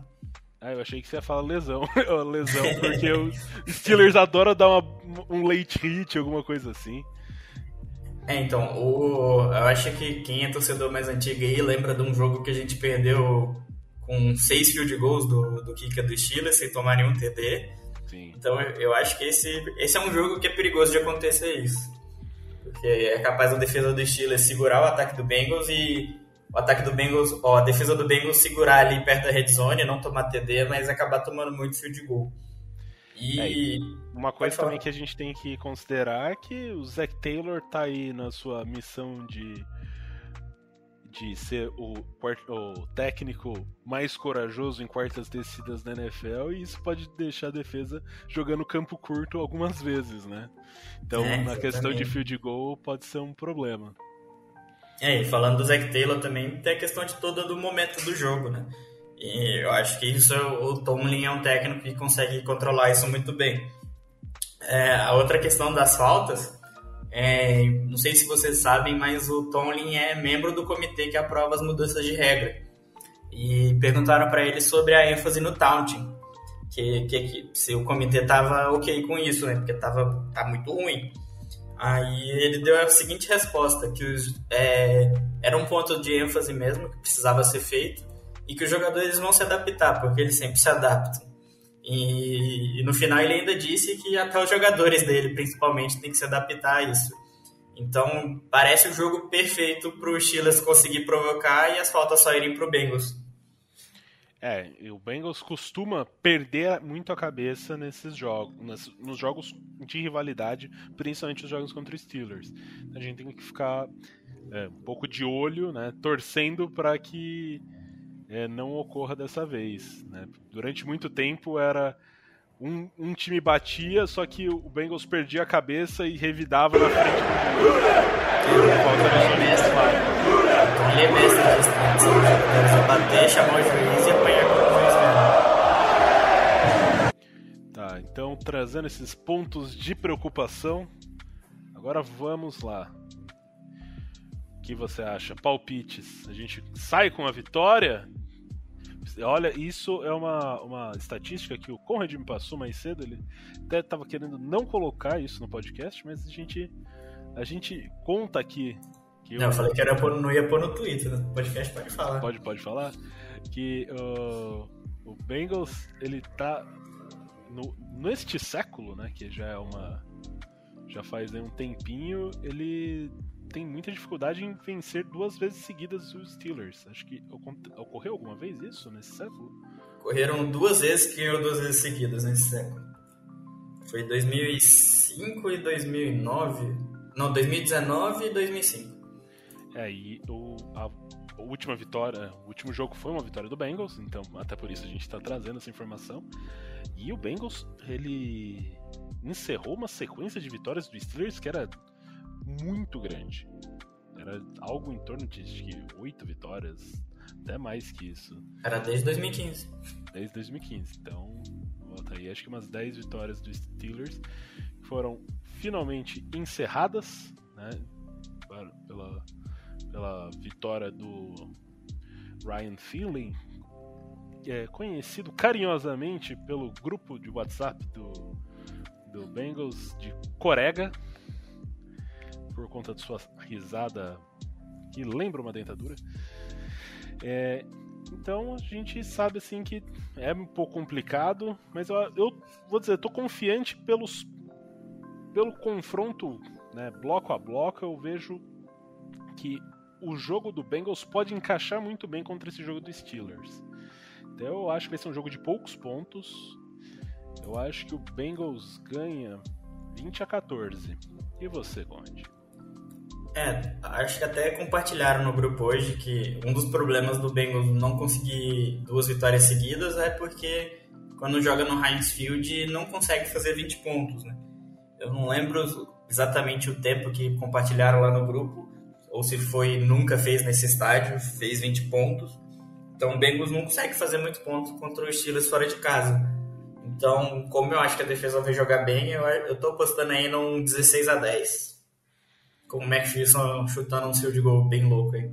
Ah, 0.61 0.71
eu 0.71 0.81
achei 0.81 1.01
que 1.01 1.07
você 1.07 1.17
ia 1.17 1.21
falar 1.21 1.41
lesão. 1.41 1.81
lesão, 2.31 2.63
porque 2.79 3.11
os 3.11 3.35
Steelers 3.67 4.15
adoram 4.15 4.55
dar 4.55 4.69
uma, 4.69 4.83
um 5.29 5.45
late 5.45 5.77
hit, 5.77 6.17
alguma 6.17 6.41
coisa 6.43 6.71
assim. 6.71 7.03
É, 8.27 8.41
então, 8.41 8.75
o, 8.75 9.43
eu 9.43 9.65
acho 9.65 9.91
que 9.91 10.21
quem 10.21 10.45
é 10.45 10.51
torcedor 10.51 10.91
mais 10.91 11.07
antigo 11.07 11.43
aí 11.43 11.61
lembra 11.61 11.93
de 11.93 12.01
um 12.01 12.13
jogo 12.13 12.41
que 12.41 12.49
a 12.49 12.53
gente 12.55 12.77
perdeu 12.77 13.55
com 14.05 14.35
seis 14.35 14.71
field 14.71 14.95
goals 14.97 15.27
do, 15.27 15.63
do 15.63 15.73
kicker 15.73 16.05
do 16.05 16.17
Steelers 16.17 16.57
sem 16.57 16.71
tomar 16.71 16.97
nenhum 16.97 17.13
TD. 17.13 17.69
Sim. 18.07 18.33
Então 18.35 18.59
eu, 18.61 18.93
acho 18.93 19.17
que 19.17 19.25
esse, 19.25 19.49
esse 19.77 19.97
é 19.97 19.99
um 19.99 20.13
jogo 20.13 20.39
que 20.39 20.47
é 20.47 20.49
perigoso 20.49 20.91
de 20.91 20.99
acontecer 20.99 21.59
isso. 21.59 21.93
Porque 22.63 22.87
é 22.87 23.19
capaz 23.19 23.53
a 23.53 23.57
defesa 23.57 23.93
do 23.93 24.05
Steelers 24.05 24.41
segurar 24.41 24.81
o 24.81 24.85
ataque 24.85 25.15
do 25.15 25.23
Bengals 25.23 25.67
e 25.69 26.15
o 26.53 26.57
ataque 26.57 26.83
do 26.83 26.93
Bengals, 26.93 27.37
ó, 27.43 27.57
a 27.57 27.61
defesa 27.61 27.95
do 27.95 28.07
Bengals 28.07 28.37
segurar 28.37 28.85
ali 28.85 29.03
perto 29.03 29.25
da 29.25 29.31
red 29.31 29.47
zone, 29.47 29.83
não 29.83 29.99
tomar 29.99 30.25
TD, 30.25 30.65
mas 30.65 30.87
acabar 30.87 31.19
tomando 31.19 31.51
muito 31.51 31.77
field 31.77 32.05
goal. 32.05 32.31
E 33.15 33.77
é, 33.77 33.79
uma 34.13 34.31
coisa 34.31 34.57
também 34.57 34.77
que 34.77 34.89
a 34.89 34.91
gente 34.91 35.15
tem 35.15 35.33
que 35.33 35.57
considerar 35.57 36.31
é 36.31 36.35
que 36.35 36.71
o 36.71 36.83
Zach 36.85 37.13
Taylor 37.21 37.61
tá 37.61 37.83
aí 37.83 38.11
na 38.11 38.29
sua 38.29 38.65
missão 38.65 39.25
de 39.25 39.65
de 41.20 41.36
ser 41.36 41.70
o, 41.78 41.93
o 42.49 42.88
técnico 42.93 43.53
mais 43.86 44.18
corajoso 44.18 44.84
em 44.84 44.88
quartas 44.88 45.30
descidas 45.30 45.82
da 45.82 45.93
NFL 45.93 46.51
e 46.51 46.61
isso 46.61 46.82
pode 46.82 47.09
deixar 47.18 47.47
a 47.47 47.51
defesa 47.51 48.03
jogando 48.28 48.66
campo 48.66 48.97
curto 48.97 49.39
algumas 49.39 49.82
vezes, 49.82 50.26
né? 50.26 50.49
Então, 51.01 51.24
é, 51.24 51.38
na 51.38 51.55
questão 51.55 51.93
de 51.93 52.03
field 52.03 52.38
goal 52.38 52.76
pode 52.76 53.05
ser 53.05 53.20
um 53.20 53.34
problema. 53.34 53.95
É, 54.99 55.22
e 55.22 55.26
falando 55.26 55.57
do 55.57 55.66
Zac 55.66 55.91
Taylor 55.91 56.20
também, 56.20 56.61
tem 56.61 56.74
a 56.74 56.80
questão 56.80 57.05
de 57.05 57.16
toda 57.16 57.47
do 57.47 57.55
momento 57.55 58.03
do 58.03 58.16
jogo, 58.16 58.49
né? 58.49 58.66
E 59.18 59.63
eu 59.63 59.72
acho 59.72 59.99
que 59.99 60.05
isso 60.05 60.36
o 60.36 60.84
Tomlin 60.84 61.26
é 61.26 61.32
um 61.32 61.41
técnico 61.41 61.84
que 61.84 61.95
consegue 61.95 62.41
controlar 62.43 62.91
isso 62.91 63.07
muito 63.07 63.32
bem. 63.34 63.70
É, 64.61 64.95
a 64.95 65.13
outra 65.13 65.39
questão 65.39 65.74
das 65.74 65.95
faltas, 65.95 66.59
é, 67.18 67.63
não 67.88 67.95
sei 67.95 68.13
se 68.13 68.28
vocês 68.28 68.57
sabem, 68.57 68.99
mas 68.99 69.30
o 69.30 69.49
Tomlin 69.49 69.95
é 69.95 70.16
membro 70.16 70.51
do 70.51 70.66
comitê 70.66 71.07
que 71.07 71.16
aprova 71.16 71.55
as 71.55 71.61
mudanças 71.61 72.03
de 72.03 72.13
regra. 72.13 72.53
E 73.32 73.74
perguntaram 73.80 74.30
para 74.30 74.45
ele 74.45 74.59
sobre 74.59 74.93
a 74.93 75.09
ênfase 75.09 75.39
no 75.39 75.53
taunting, 75.53 76.13
que, 76.70 77.05
que, 77.05 77.20
que, 77.22 77.49
se 77.53 77.74
o 77.74 77.86
comitê 77.86 78.26
tava 78.26 78.70
ok 78.74 79.01
com 79.07 79.18
isso, 79.18 79.45
né? 79.45 79.55
Porque 79.55 79.74
tava 79.76 80.30
tá 80.34 80.45
muito 80.45 80.70
ruim. 80.74 81.09
Aí 81.78 82.32
ele 82.32 82.61
deu 82.61 82.82
a 82.82 82.89
seguinte 82.89 83.30
resposta, 83.30 83.89
que 83.93 84.03
os, 84.03 84.36
é, 84.51 85.13
era 85.41 85.57
um 85.57 85.66
ponto 85.66 86.01
de 86.01 86.22
ênfase 86.22 86.53
mesmo, 86.53 86.89
que 86.89 86.99
precisava 86.99 87.45
ser 87.45 87.61
feito, 87.61 88.03
e 88.45 88.55
que 88.55 88.66
os 88.66 88.70
jogadores 88.70 89.18
vão 89.20 89.32
se 89.32 89.41
adaptar, 89.41 90.01
porque 90.01 90.20
eles 90.20 90.36
sempre 90.36 90.57
se 90.57 90.68
adaptam. 90.68 91.26
E, 91.88 92.79
e, 92.79 92.83
no 92.83 92.93
final 92.93 93.19
ele 93.19 93.36
ainda 93.36 93.55
disse 93.55 93.95
que 94.01 94.17
até 94.17 94.43
os 94.43 94.49
jogadores 94.49 95.03
dele, 95.03 95.36
principalmente, 95.36 96.01
tem 96.01 96.09
que 96.09 96.17
se 96.17 96.25
adaptar 96.25 96.77
a 96.77 96.83
isso. 96.83 97.13
Então 97.77 98.41
parece 98.49 98.88
o 98.88 98.93
jogo 98.93 99.29
perfeito 99.29 99.91
para 99.91 100.09
o 100.09 100.19
Steelers 100.19 100.61
conseguir 100.61 101.05
provocar 101.05 101.75
e 101.75 101.79
as 101.79 101.91
faltas 101.91 102.21
só 102.21 102.33
irem 102.33 102.55
para 102.55 102.65
o 102.65 102.71
Bengals. 102.71 103.13
É, 104.41 104.71
o 104.91 104.99
Bengals 104.99 105.41
costuma 105.41 106.05
perder 106.05 106.79
muito 106.79 107.11
a 107.11 107.15
cabeça 107.15 107.75
nesses 107.75 108.15
jogos, 108.15 108.93
nos 108.99 109.17
jogos 109.17 109.55
de 109.88 109.99
rivalidade, 110.01 110.69
principalmente 110.95 111.43
os 111.43 111.49
jogos 111.49 111.73
contra 111.73 111.95
os 111.95 112.01
Steelers. 112.01 112.53
A 112.95 112.99
gente 112.99 113.23
tem 113.23 113.31
que 113.31 113.43
ficar 113.43 113.88
é, 114.51 114.67
um 114.67 114.81
pouco 114.83 115.07
de 115.07 115.23
olho, 115.23 115.71
né, 115.71 115.93
torcendo 116.01 116.69
para 116.69 116.97
que 116.97 117.61
é, 118.30 118.47
não 118.47 118.73
ocorra 118.73 119.15
dessa 119.15 119.45
vez. 119.45 120.03
Né? 120.09 120.28
Durante 120.51 120.86
muito 120.86 121.09
tempo 121.09 121.59
era 121.59 121.97
um, 122.59 122.89
um, 122.97 123.13
time 123.13 123.39
batia, 123.39 124.07
só 124.07 124.26
que 124.26 124.49
o 124.49 124.59
Bengals 124.69 125.05
perdia 125.05 125.43
a 125.43 125.45
cabeça 125.45 126.07
e 126.07 126.17
revidava 126.17 126.80
na 126.80 126.89
frente 126.89 127.21
do. 127.21 127.26
Ele 130.91 131.01
é 131.01 131.11
mestre 131.11 131.45
bater, 132.88 133.30
chamar 133.30 133.59
o 133.59 133.63
juiz 133.63 134.07
e 134.07 134.11
apanhar 134.11 134.43
juiz. 134.43 134.65
Tá, 137.73 137.99
então 137.99 138.36
trazendo 138.36 138.88
esses 138.88 139.13
pontos 139.13 139.76
de 139.76 139.93
preocupação, 139.93 140.88
agora 141.76 142.01
vamos 142.01 142.61
lá. 142.61 142.89
Que 144.66 144.74
você 144.74 145.03
acha? 145.03 145.36
Palpites. 145.36 146.28
A 146.28 146.34
gente 146.34 146.63
sai 146.74 147.11
com 147.11 147.26
a 147.28 147.32
vitória 147.32 148.09
Olha, 149.22 149.57
isso 149.57 150.03
é 150.03 150.11
uma, 150.11 150.61
uma 150.61 150.91
estatística 150.97 151.57
que 151.57 151.72
o 151.72 151.78
Conrad 151.78 152.11
me 152.13 152.26
passou 152.26 152.57
mais 152.57 152.76
cedo. 152.76 153.03
Ele 153.03 153.24
até 153.66 153.80
estava 153.80 154.05
querendo 154.05 154.38
não 154.38 154.66
colocar 154.66 155.20
isso 155.22 155.41
no 155.41 155.47
podcast, 155.47 156.05
mas 156.05 156.26
a 156.26 156.30
gente, 156.30 156.72
a 157.36 157.43
gente 157.43 157.89
conta 158.03 158.39
aqui. 158.39 158.78
Que 159.24 159.38
não, 159.38 159.47
eu 159.47 159.51
falei 159.51 159.72
que 159.74 159.82
era 159.82 159.95
pôr, 159.95 160.20
não 160.20 160.32
ia 160.32 160.47
pôr 160.47 160.59
no 160.59 160.74
Twitter, 160.74 161.11
no 161.11 161.34
podcast 161.34 161.74
pode 161.74 161.89
falar. 161.91 162.20
Pode, 162.20 162.39
pode 162.39 162.59
falar. 162.61 162.91
Que 163.51 163.88
uh, 163.91 164.68
o 165.05 165.16
Bengals, 165.24 165.88
ele 166.01 166.22
tá 166.36 166.66
no, 167.49 167.76
neste 167.93 168.39
século, 168.39 168.95
né, 168.95 169.11
que 169.13 169.30
já 169.30 169.47
é 169.47 169.57
uma 169.57 170.03
já 170.88 171.03
faz 171.03 171.34
um 171.34 171.49
tempinho, 171.49 172.32
ele 172.41 173.11
tem 173.49 173.65
muita 173.65 173.91
dificuldade 173.91 174.43
em 174.43 174.53
vencer 174.53 175.03
duas 175.03 175.37
vezes 175.37 175.63
seguidas 175.65 176.13
os 176.13 176.33
Steelers. 176.33 176.85
Acho 176.87 177.05
que 177.05 177.21
ocorreu 177.77 178.13
alguma 178.13 178.35
vez 178.35 178.61
isso 178.61 178.91
nesse 178.91 179.11
século? 179.11 179.51
Correram 180.01 180.49
duas 180.51 180.81
vezes 180.81 181.13
que 181.13 181.21
ganhou 181.21 181.41
duas 181.41 181.59
vezes 181.59 181.81
seguidas 181.81 182.23
nesse 182.23 182.49
século. 182.49 182.81
Foi 183.87 184.03
2005 184.03 185.51
e 185.51 185.57
2009. 185.57 186.75
Não, 187.15 187.31
2019 187.31 188.25
e 188.25 188.33
2005. 188.33 188.95
É, 189.75 189.91
e 189.91 190.21
o, 190.29 190.55
a, 190.75 190.89
a 191.37 191.41
última 191.41 191.75
vitória, 191.75 192.33
o 192.45 192.47
último 192.47 192.73
jogo 192.73 192.95
foi 192.95 193.11
uma 193.11 193.23
vitória 193.23 193.49
do 193.49 193.57
Bengals, 193.57 193.99
então 193.99 194.21
até 194.35 194.55
por 194.55 194.71
isso 194.71 194.83
a 194.83 194.87
gente 194.87 195.01
está 195.01 195.19
trazendo 195.19 195.57
essa 195.57 195.69
informação. 195.69 196.23
E 196.95 197.11
o 197.11 197.17
Bengals, 197.17 197.67
ele 197.87 198.77
encerrou 199.23 199.75
uma 199.75 199.87
sequência 199.87 200.39
de 200.39 200.49
vitórias 200.49 200.87
do 200.87 200.99
Steelers 200.99 201.39
que 201.39 201.49
era 201.49 201.69
muito 202.45 202.99
grande. 202.99 203.47
Era 204.17 204.41
algo 204.61 204.93
em 204.93 204.99
torno 204.99 205.27
de 205.27 205.43
oito 205.97 206.25
vitórias, 206.25 207.03
até 207.41 207.57
mais 207.57 207.91
que 207.91 208.09
isso. 208.11 208.41
Era 208.63 208.79
desde 208.79 209.05
2015. 209.05 209.69
Desde 210.13 210.33
2015. 210.33 210.93
Então, 210.99 211.43
volta 211.87 212.15
aí, 212.15 212.29
acho 212.29 212.43
que 212.43 212.49
umas 212.49 212.67
10 212.67 212.97
vitórias 212.97 213.41
do 213.41 213.53
Steelers 213.53 214.19
foram 214.83 215.21
finalmente 215.59 216.25
encerradas, 216.33 217.33
né? 217.55 217.69
Pela, 218.87 219.25
pela 219.91 220.29
vitória 220.39 220.91
do 220.91 221.33
Ryan 222.45 222.75
Thielen, 222.75 223.33
é 224.45 224.67
conhecido 224.67 225.31
carinhosamente 225.31 226.35
pelo 226.45 226.71
grupo 226.81 227.17
de 227.17 227.29
WhatsApp 227.29 227.83
do, 227.87 228.11
do 229.11 229.27
Bengals 229.27 229.95
de 229.97 230.13
Corega, 230.37 230.91
por 232.55 232.67
conta 232.69 232.95
de 232.95 233.01
sua 233.01 233.19
risada 233.39 234.17
que 234.93 235.03
lembra 235.03 235.41
uma 235.41 235.51
dentadura. 235.51 235.95
É, 237.21 237.65
então 238.13 238.55
a 238.55 238.57
gente 238.57 239.03
sabe 239.03 239.37
assim 239.39 239.63
que 239.63 239.83
é 240.15 240.33
um 240.33 240.45
pouco 240.45 240.73
complicado, 240.73 241.57
mas 241.73 241.89
eu, 241.89 241.95
eu 242.15 242.41
vou 242.69 242.79
dizer, 242.79 242.95
estou 242.95 243.11
confiante 243.11 243.75
pelos 243.75 244.25
pelo 245.33 245.51
confronto, 245.51 246.39
né, 246.73 246.89
bloco 246.89 247.33
a 247.33 247.37
bloco, 247.37 247.83
eu 247.83 247.97
vejo 247.99 248.39
que 249.35 249.59
o 250.01 250.15
jogo 250.15 250.49
do 250.49 250.63
Bengals 250.63 251.03
pode 251.03 251.33
encaixar 251.33 251.81
muito 251.81 252.07
bem 252.07 252.23
contra 252.23 252.47
esse 252.47 252.63
jogo 252.63 252.79
do 252.79 252.91
Steelers. 252.91 253.61
Então 254.33 254.47
eu 254.47 254.69
acho 254.69 254.87
que 254.87 254.91
vai 254.91 254.97
ser 254.97 255.09
um 255.09 255.13
jogo 255.13 255.29
de 255.29 255.37
poucos 255.37 255.75
pontos. 255.75 256.57
Eu 257.43 257.57
acho 257.57 257.85
que 257.85 257.95
o 257.95 257.97
Bengals 257.97 258.77
ganha 258.77 259.41
20 259.97 260.23
a 260.23 260.25
14. 260.25 260.97
E 261.41 261.47
você, 261.47 261.83
Conde? 261.83 262.23
É, 263.36 263.75
acho 263.83 264.17
que 264.17 264.23
até 264.23 264.51
compartilharam 264.51 265.25
no 265.25 265.33
grupo 265.33 265.65
hoje 265.65 265.97
que 265.97 266.39
um 266.45 266.53
dos 266.53 266.63
problemas 266.71 267.17
do 267.17 267.33
Bengals 267.33 267.67
não 267.75 267.97
conseguir 267.97 268.81
duas 268.86 269.07
vitórias 269.07 269.43
seguidas 269.43 269.97
é 269.97 270.09
porque 270.09 270.88
quando 271.19 271.41
joga 271.41 271.65
no 271.65 271.86
Heinz 271.86 272.11
Field 272.11 272.67
não 272.67 272.86
consegue 272.86 273.25
fazer 273.29 273.53
20 273.53 273.77
pontos, 273.79 274.23
né? 274.23 274.38
Eu 275.01 275.11
não 275.11 275.27
lembro 275.27 275.65
exatamente 276.09 276.69
o 276.69 276.79
tempo 276.79 277.11
que 277.11 277.36
compartilharam 277.38 277.99
lá 277.99 278.09
no 278.09 278.25
grupo, 278.25 278.69
ou 279.09 279.21
se 279.21 279.38
foi 279.38 279.79
nunca 279.79 280.17
fez 280.17 280.41
nesse 280.45 280.65
estádio, 280.65 281.19
fez 281.19 281.59
20 281.59 281.89
pontos. 281.89 282.39
Então 282.95 283.15
o 283.15 283.19
Bengals 283.19 283.51
não 283.51 283.63
consegue 283.63 283.93
fazer 283.95 284.17
muitos 284.17 284.39
pontos 284.39 284.71
contra 284.79 285.09
os 285.09 285.19
Steelers 285.19 285.49
fora 285.49 285.67
de 285.67 285.75
casa. 285.75 286.21
Então, 286.86 287.49
como 287.49 287.73
eu 287.73 287.79
acho 287.81 287.97
que 287.97 288.03
a 288.03 288.05
defesa 288.05 288.39
vai 288.39 288.53
jogar 288.53 288.86
bem, 288.86 289.09
eu, 289.09 289.23
eu 289.23 289.57
tô 289.57 289.71
apostando 289.71 290.13
aí 290.13 290.29
num 290.29 290.63
16 290.63 291.09
a 291.09 291.15
10 291.15 291.74
com 292.76 292.86
o 292.86 292.93
McPherson 292.93 293.67
chutando 293.67 294.09
um 294.09 294.13
field 294.13 294.41
goal 294.41 294.65
bem 294.65 294.84
louco 294.84 295.15
aí. 295.15 295.32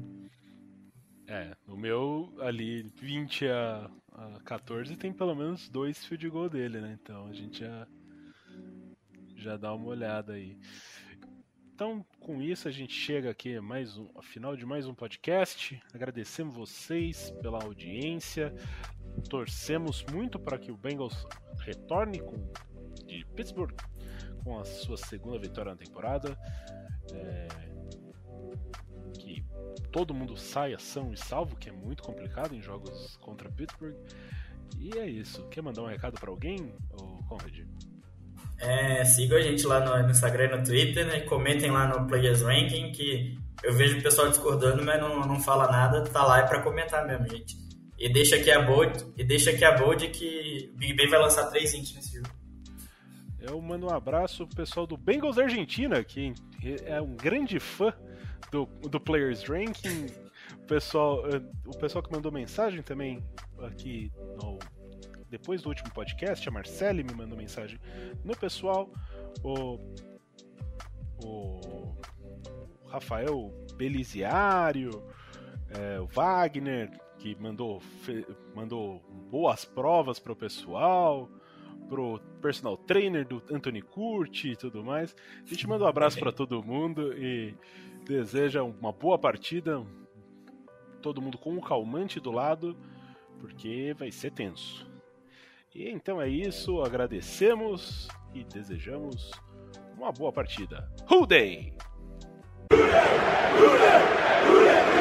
É, 1.27 1.57
o 1.67 1.77
meu 1.77 2.33
ali 2.41 2.83
20 3.01 3.49
a, 3.49 3.91
a 4.13 4.41
14 4.45 4.97
tem 4.97 5.13
pelo 5.13 5.35
menos 5.35 5.69
dois 5.69 6.05
field 6.05 6.29
goal 6.29 6.49
dele, 6.49 6.81
né? 6.81 6.99
Então 7.03 7.27
a 7.27 7.33
gente 7.33 7.61
já, 7.61 7.87
já 9.37 9.57
dá 9.57 9.75
uma 9.75 9.87
olhada 9.87 10.35
aí. 10.35 10.57
Então, 11.75 12.05
com 12.21 12.41
isso, 12.41 12.69
a 12.69 12.71
gente 12.71 12.93
chega 12.93 13.31
aqui 13.31 13.59
mais 13.59 13.97
um, 13.97 14.09
ao 14.15 14.23
final 14.23 14.55
de 14.57 14.65
mais 14.65 14.87
um 14.87 14.95
podcast. 14.95 15.83
Agradecemos 15.93 16.55
vocês 16.55 17.33
pela 17.43 17.65
audiência. 17.65 18.55
Torcemos 19.29 20.05
muito 20.13 20.39
para 20.39 20.59
que 20.59 20.71
o 20.71 20.77
Bengals 20.77 21.27
retorne 21.59 22.21
com, 22.21 22.37
de 23.05 23.27
Pittsburgh 23.35 23.75
com 24.45 24.61
a 24.61 24.65
sua 24.65 24.97
segunda 24.97 25.39
vitória 25.39 25.73
na 25.73 25.77
temporada 25.77 26.39
é, 27.15 27.49
que 29.19 29.45
todo 29.91 30.15
mundo 30.15 30.37
saia 30.37 30.79
são 30.79 31.13
e 31.13 31.17
salvo, 31.17 31.57
que 31.57 31.69
é 31.69 31.73
muito 31.73 32.03
complicado 32.03 32.55
em 32.55 32.63
jogos 32.63 33.17
contra 33.19 33.51
Pittsburgh. 33.51 33.97
E 34.79 34.99
é 34.99 35.07
isso. 35.07 35.47
Quer 35.49 35.63
mandar 35.63 35.83
um 35.83 35.87
recado 35.87 36.19
para 36.19 36.31
alguém, 36.31 36.75
ou 36.91 37.23
Conrad? 37.29 37.61
É, 38.59 39.05
sigam 39.05 39.39
a 39.39 39.43
gente 39.43 39.67
lá 39.67 39.81
no, 39.81 40.11
Instagram 40.11 40.45
e 40.45 40.57
no 40.57 40.65
Twitter, 40.65 41.07
né? 41.07 41.21
Comentem 41.21 41.71
lá 41.71 41.87
no 41.89 42.07
Players 42.07 42.43
Ranking, 42.43 42.93
que 42.93 43.37
eu 43.63 43.73
vejo 43.75 43.99
o 43.99 44.03
pessoal 44.03 44.29
discordando, 44.29 44.85
mas 44.85 45.01
não, 45.01 45.21
não 45.27 45.41
fala 45.41 45.71
nada, 45.71 46.05
tá 46.05 46.25
lá 46.25 46.39
é 46.39 46.47
pra 46.47 46.63
comentar 46.63 47.07
mesmo, 47.07 47.29
gente. 47.29 47.57
E 47.99 48.09
deixa 48.09 48.37
aqui 48.37 48.51
a 48.51 48.63
bold, 48.63 49.05
e 49.17 49.25
deixa 49.25 49.51
aqui 49.51 49.65
a 49.65 49.77
bold 49.77 50.09
que 50.09 50.71
o 50.75 50.77
Big 50.77 50.95
Ben 50.95 51.09
vai 51.09 51.21
lançar 51.21 51.51
três 51.51 51.75
int 51.75 51.95
nesse 51.95 52.17
jogo. 52.17 52.42
Eu 53.43 53.61
mando 53.61 53.87
um 53.87 53.91
abraço 53.91 54.47
pro 54.47 54.57
pessoal 54.57 54.87
do 54.87 54.97
Bengals 54.97 55.37
Argentina, 55.37 56.03
que 56.05 56.33
é 56.85 57.01
um 57.01 57.17
grande 57.17 57.59
fã 57.59 57.93
do, 58.53 58.67
do 58.89 59.01
Players 59.01 59.43
Ranking. 59.43 60.07
O 60.55 60.67
pessoal, 60.67 61.27
eh, 61.27 61.43
o 61.67 61.77
pessoal 61.77 62.03
que 62.05 62.13
mandou 62.13 62.31
mensagem 62.31 62.83
também 62.83 63.23
aqui 63.59 64.13
no, 64.41 64.59
depois 65.29 65.63
do 65.63 65.71
último 65.71 65.91
podcast, 65.93 66.49
a 66.49 66.53
Marcele 66.53 67.03
me 67.03 67.15
mandou 67.15 67.37
mensagem 67.37 67.81
no 68.23 68.37
pessoal, 68.37 68.93
o, 69.43 69.79
o 71.25 71.97
Rafael 72.87 73.51
Beliziário, 73.77 75.03
é, 75.71 75.99
o 75.99 76.07
Wagner, 76.07 76.91
que 77.19 77.35
mandou, 77.37 77.83
mandou 78.55 79.01
boas 79.31 79.65
provas 79.65 80.19
para 80.19 80.33
o 80.33 80.37
pessoal, 80.37 81.31
pro 81.93 82.19
personal 82.41 82.75
trainer 82.75 83.23
do 83.23 83.43
Anthony 83.53 83.83
Curti 83.83 84.53
e 84.53 84.57
tudo 84.57 84.83
mais. 84.83 85.15
A 85.45 85.47
gente 85.47 85.69
manda 85.69 85.85
um 85.85 85.87
abraço 85.87 86.19
para 86.19 86.33
todo 86.33 86.63
mundo 86.63 87.13
e 87.13 87.55
deseja 88.07 88.63
uma 88.63 88.91
boa 88.91 89.19
partida, 89.19 89.85
todo 91.03 91.21
mundo 91.21 91.37
com 91.37 91.53
um 91.53 91.61
calmante 91.61 92.19
do 92.19 92.33
lado, 92.33 92.75
porque 93.39 93.95
vai 93.99 94.11
ser 94.11 94.31
tenso. 94.31 94.91
E 95.75 95.87
então 95.87 96.19
é 96.19 96.31
isso, 96.31 96.81
agradecemos 96.81 98.09
e 98.33 98.43
desejamos 98.43 99.31
uma 99.95 100.11
boa 100.11 100.33
partida. 100.33 100.91
Who 101.11 101.27
Day! 101.27 101.75
Who 102.73 102.79
Day! 102.79 102.89
Who 104.49 104.65
Day! 104.65 104.92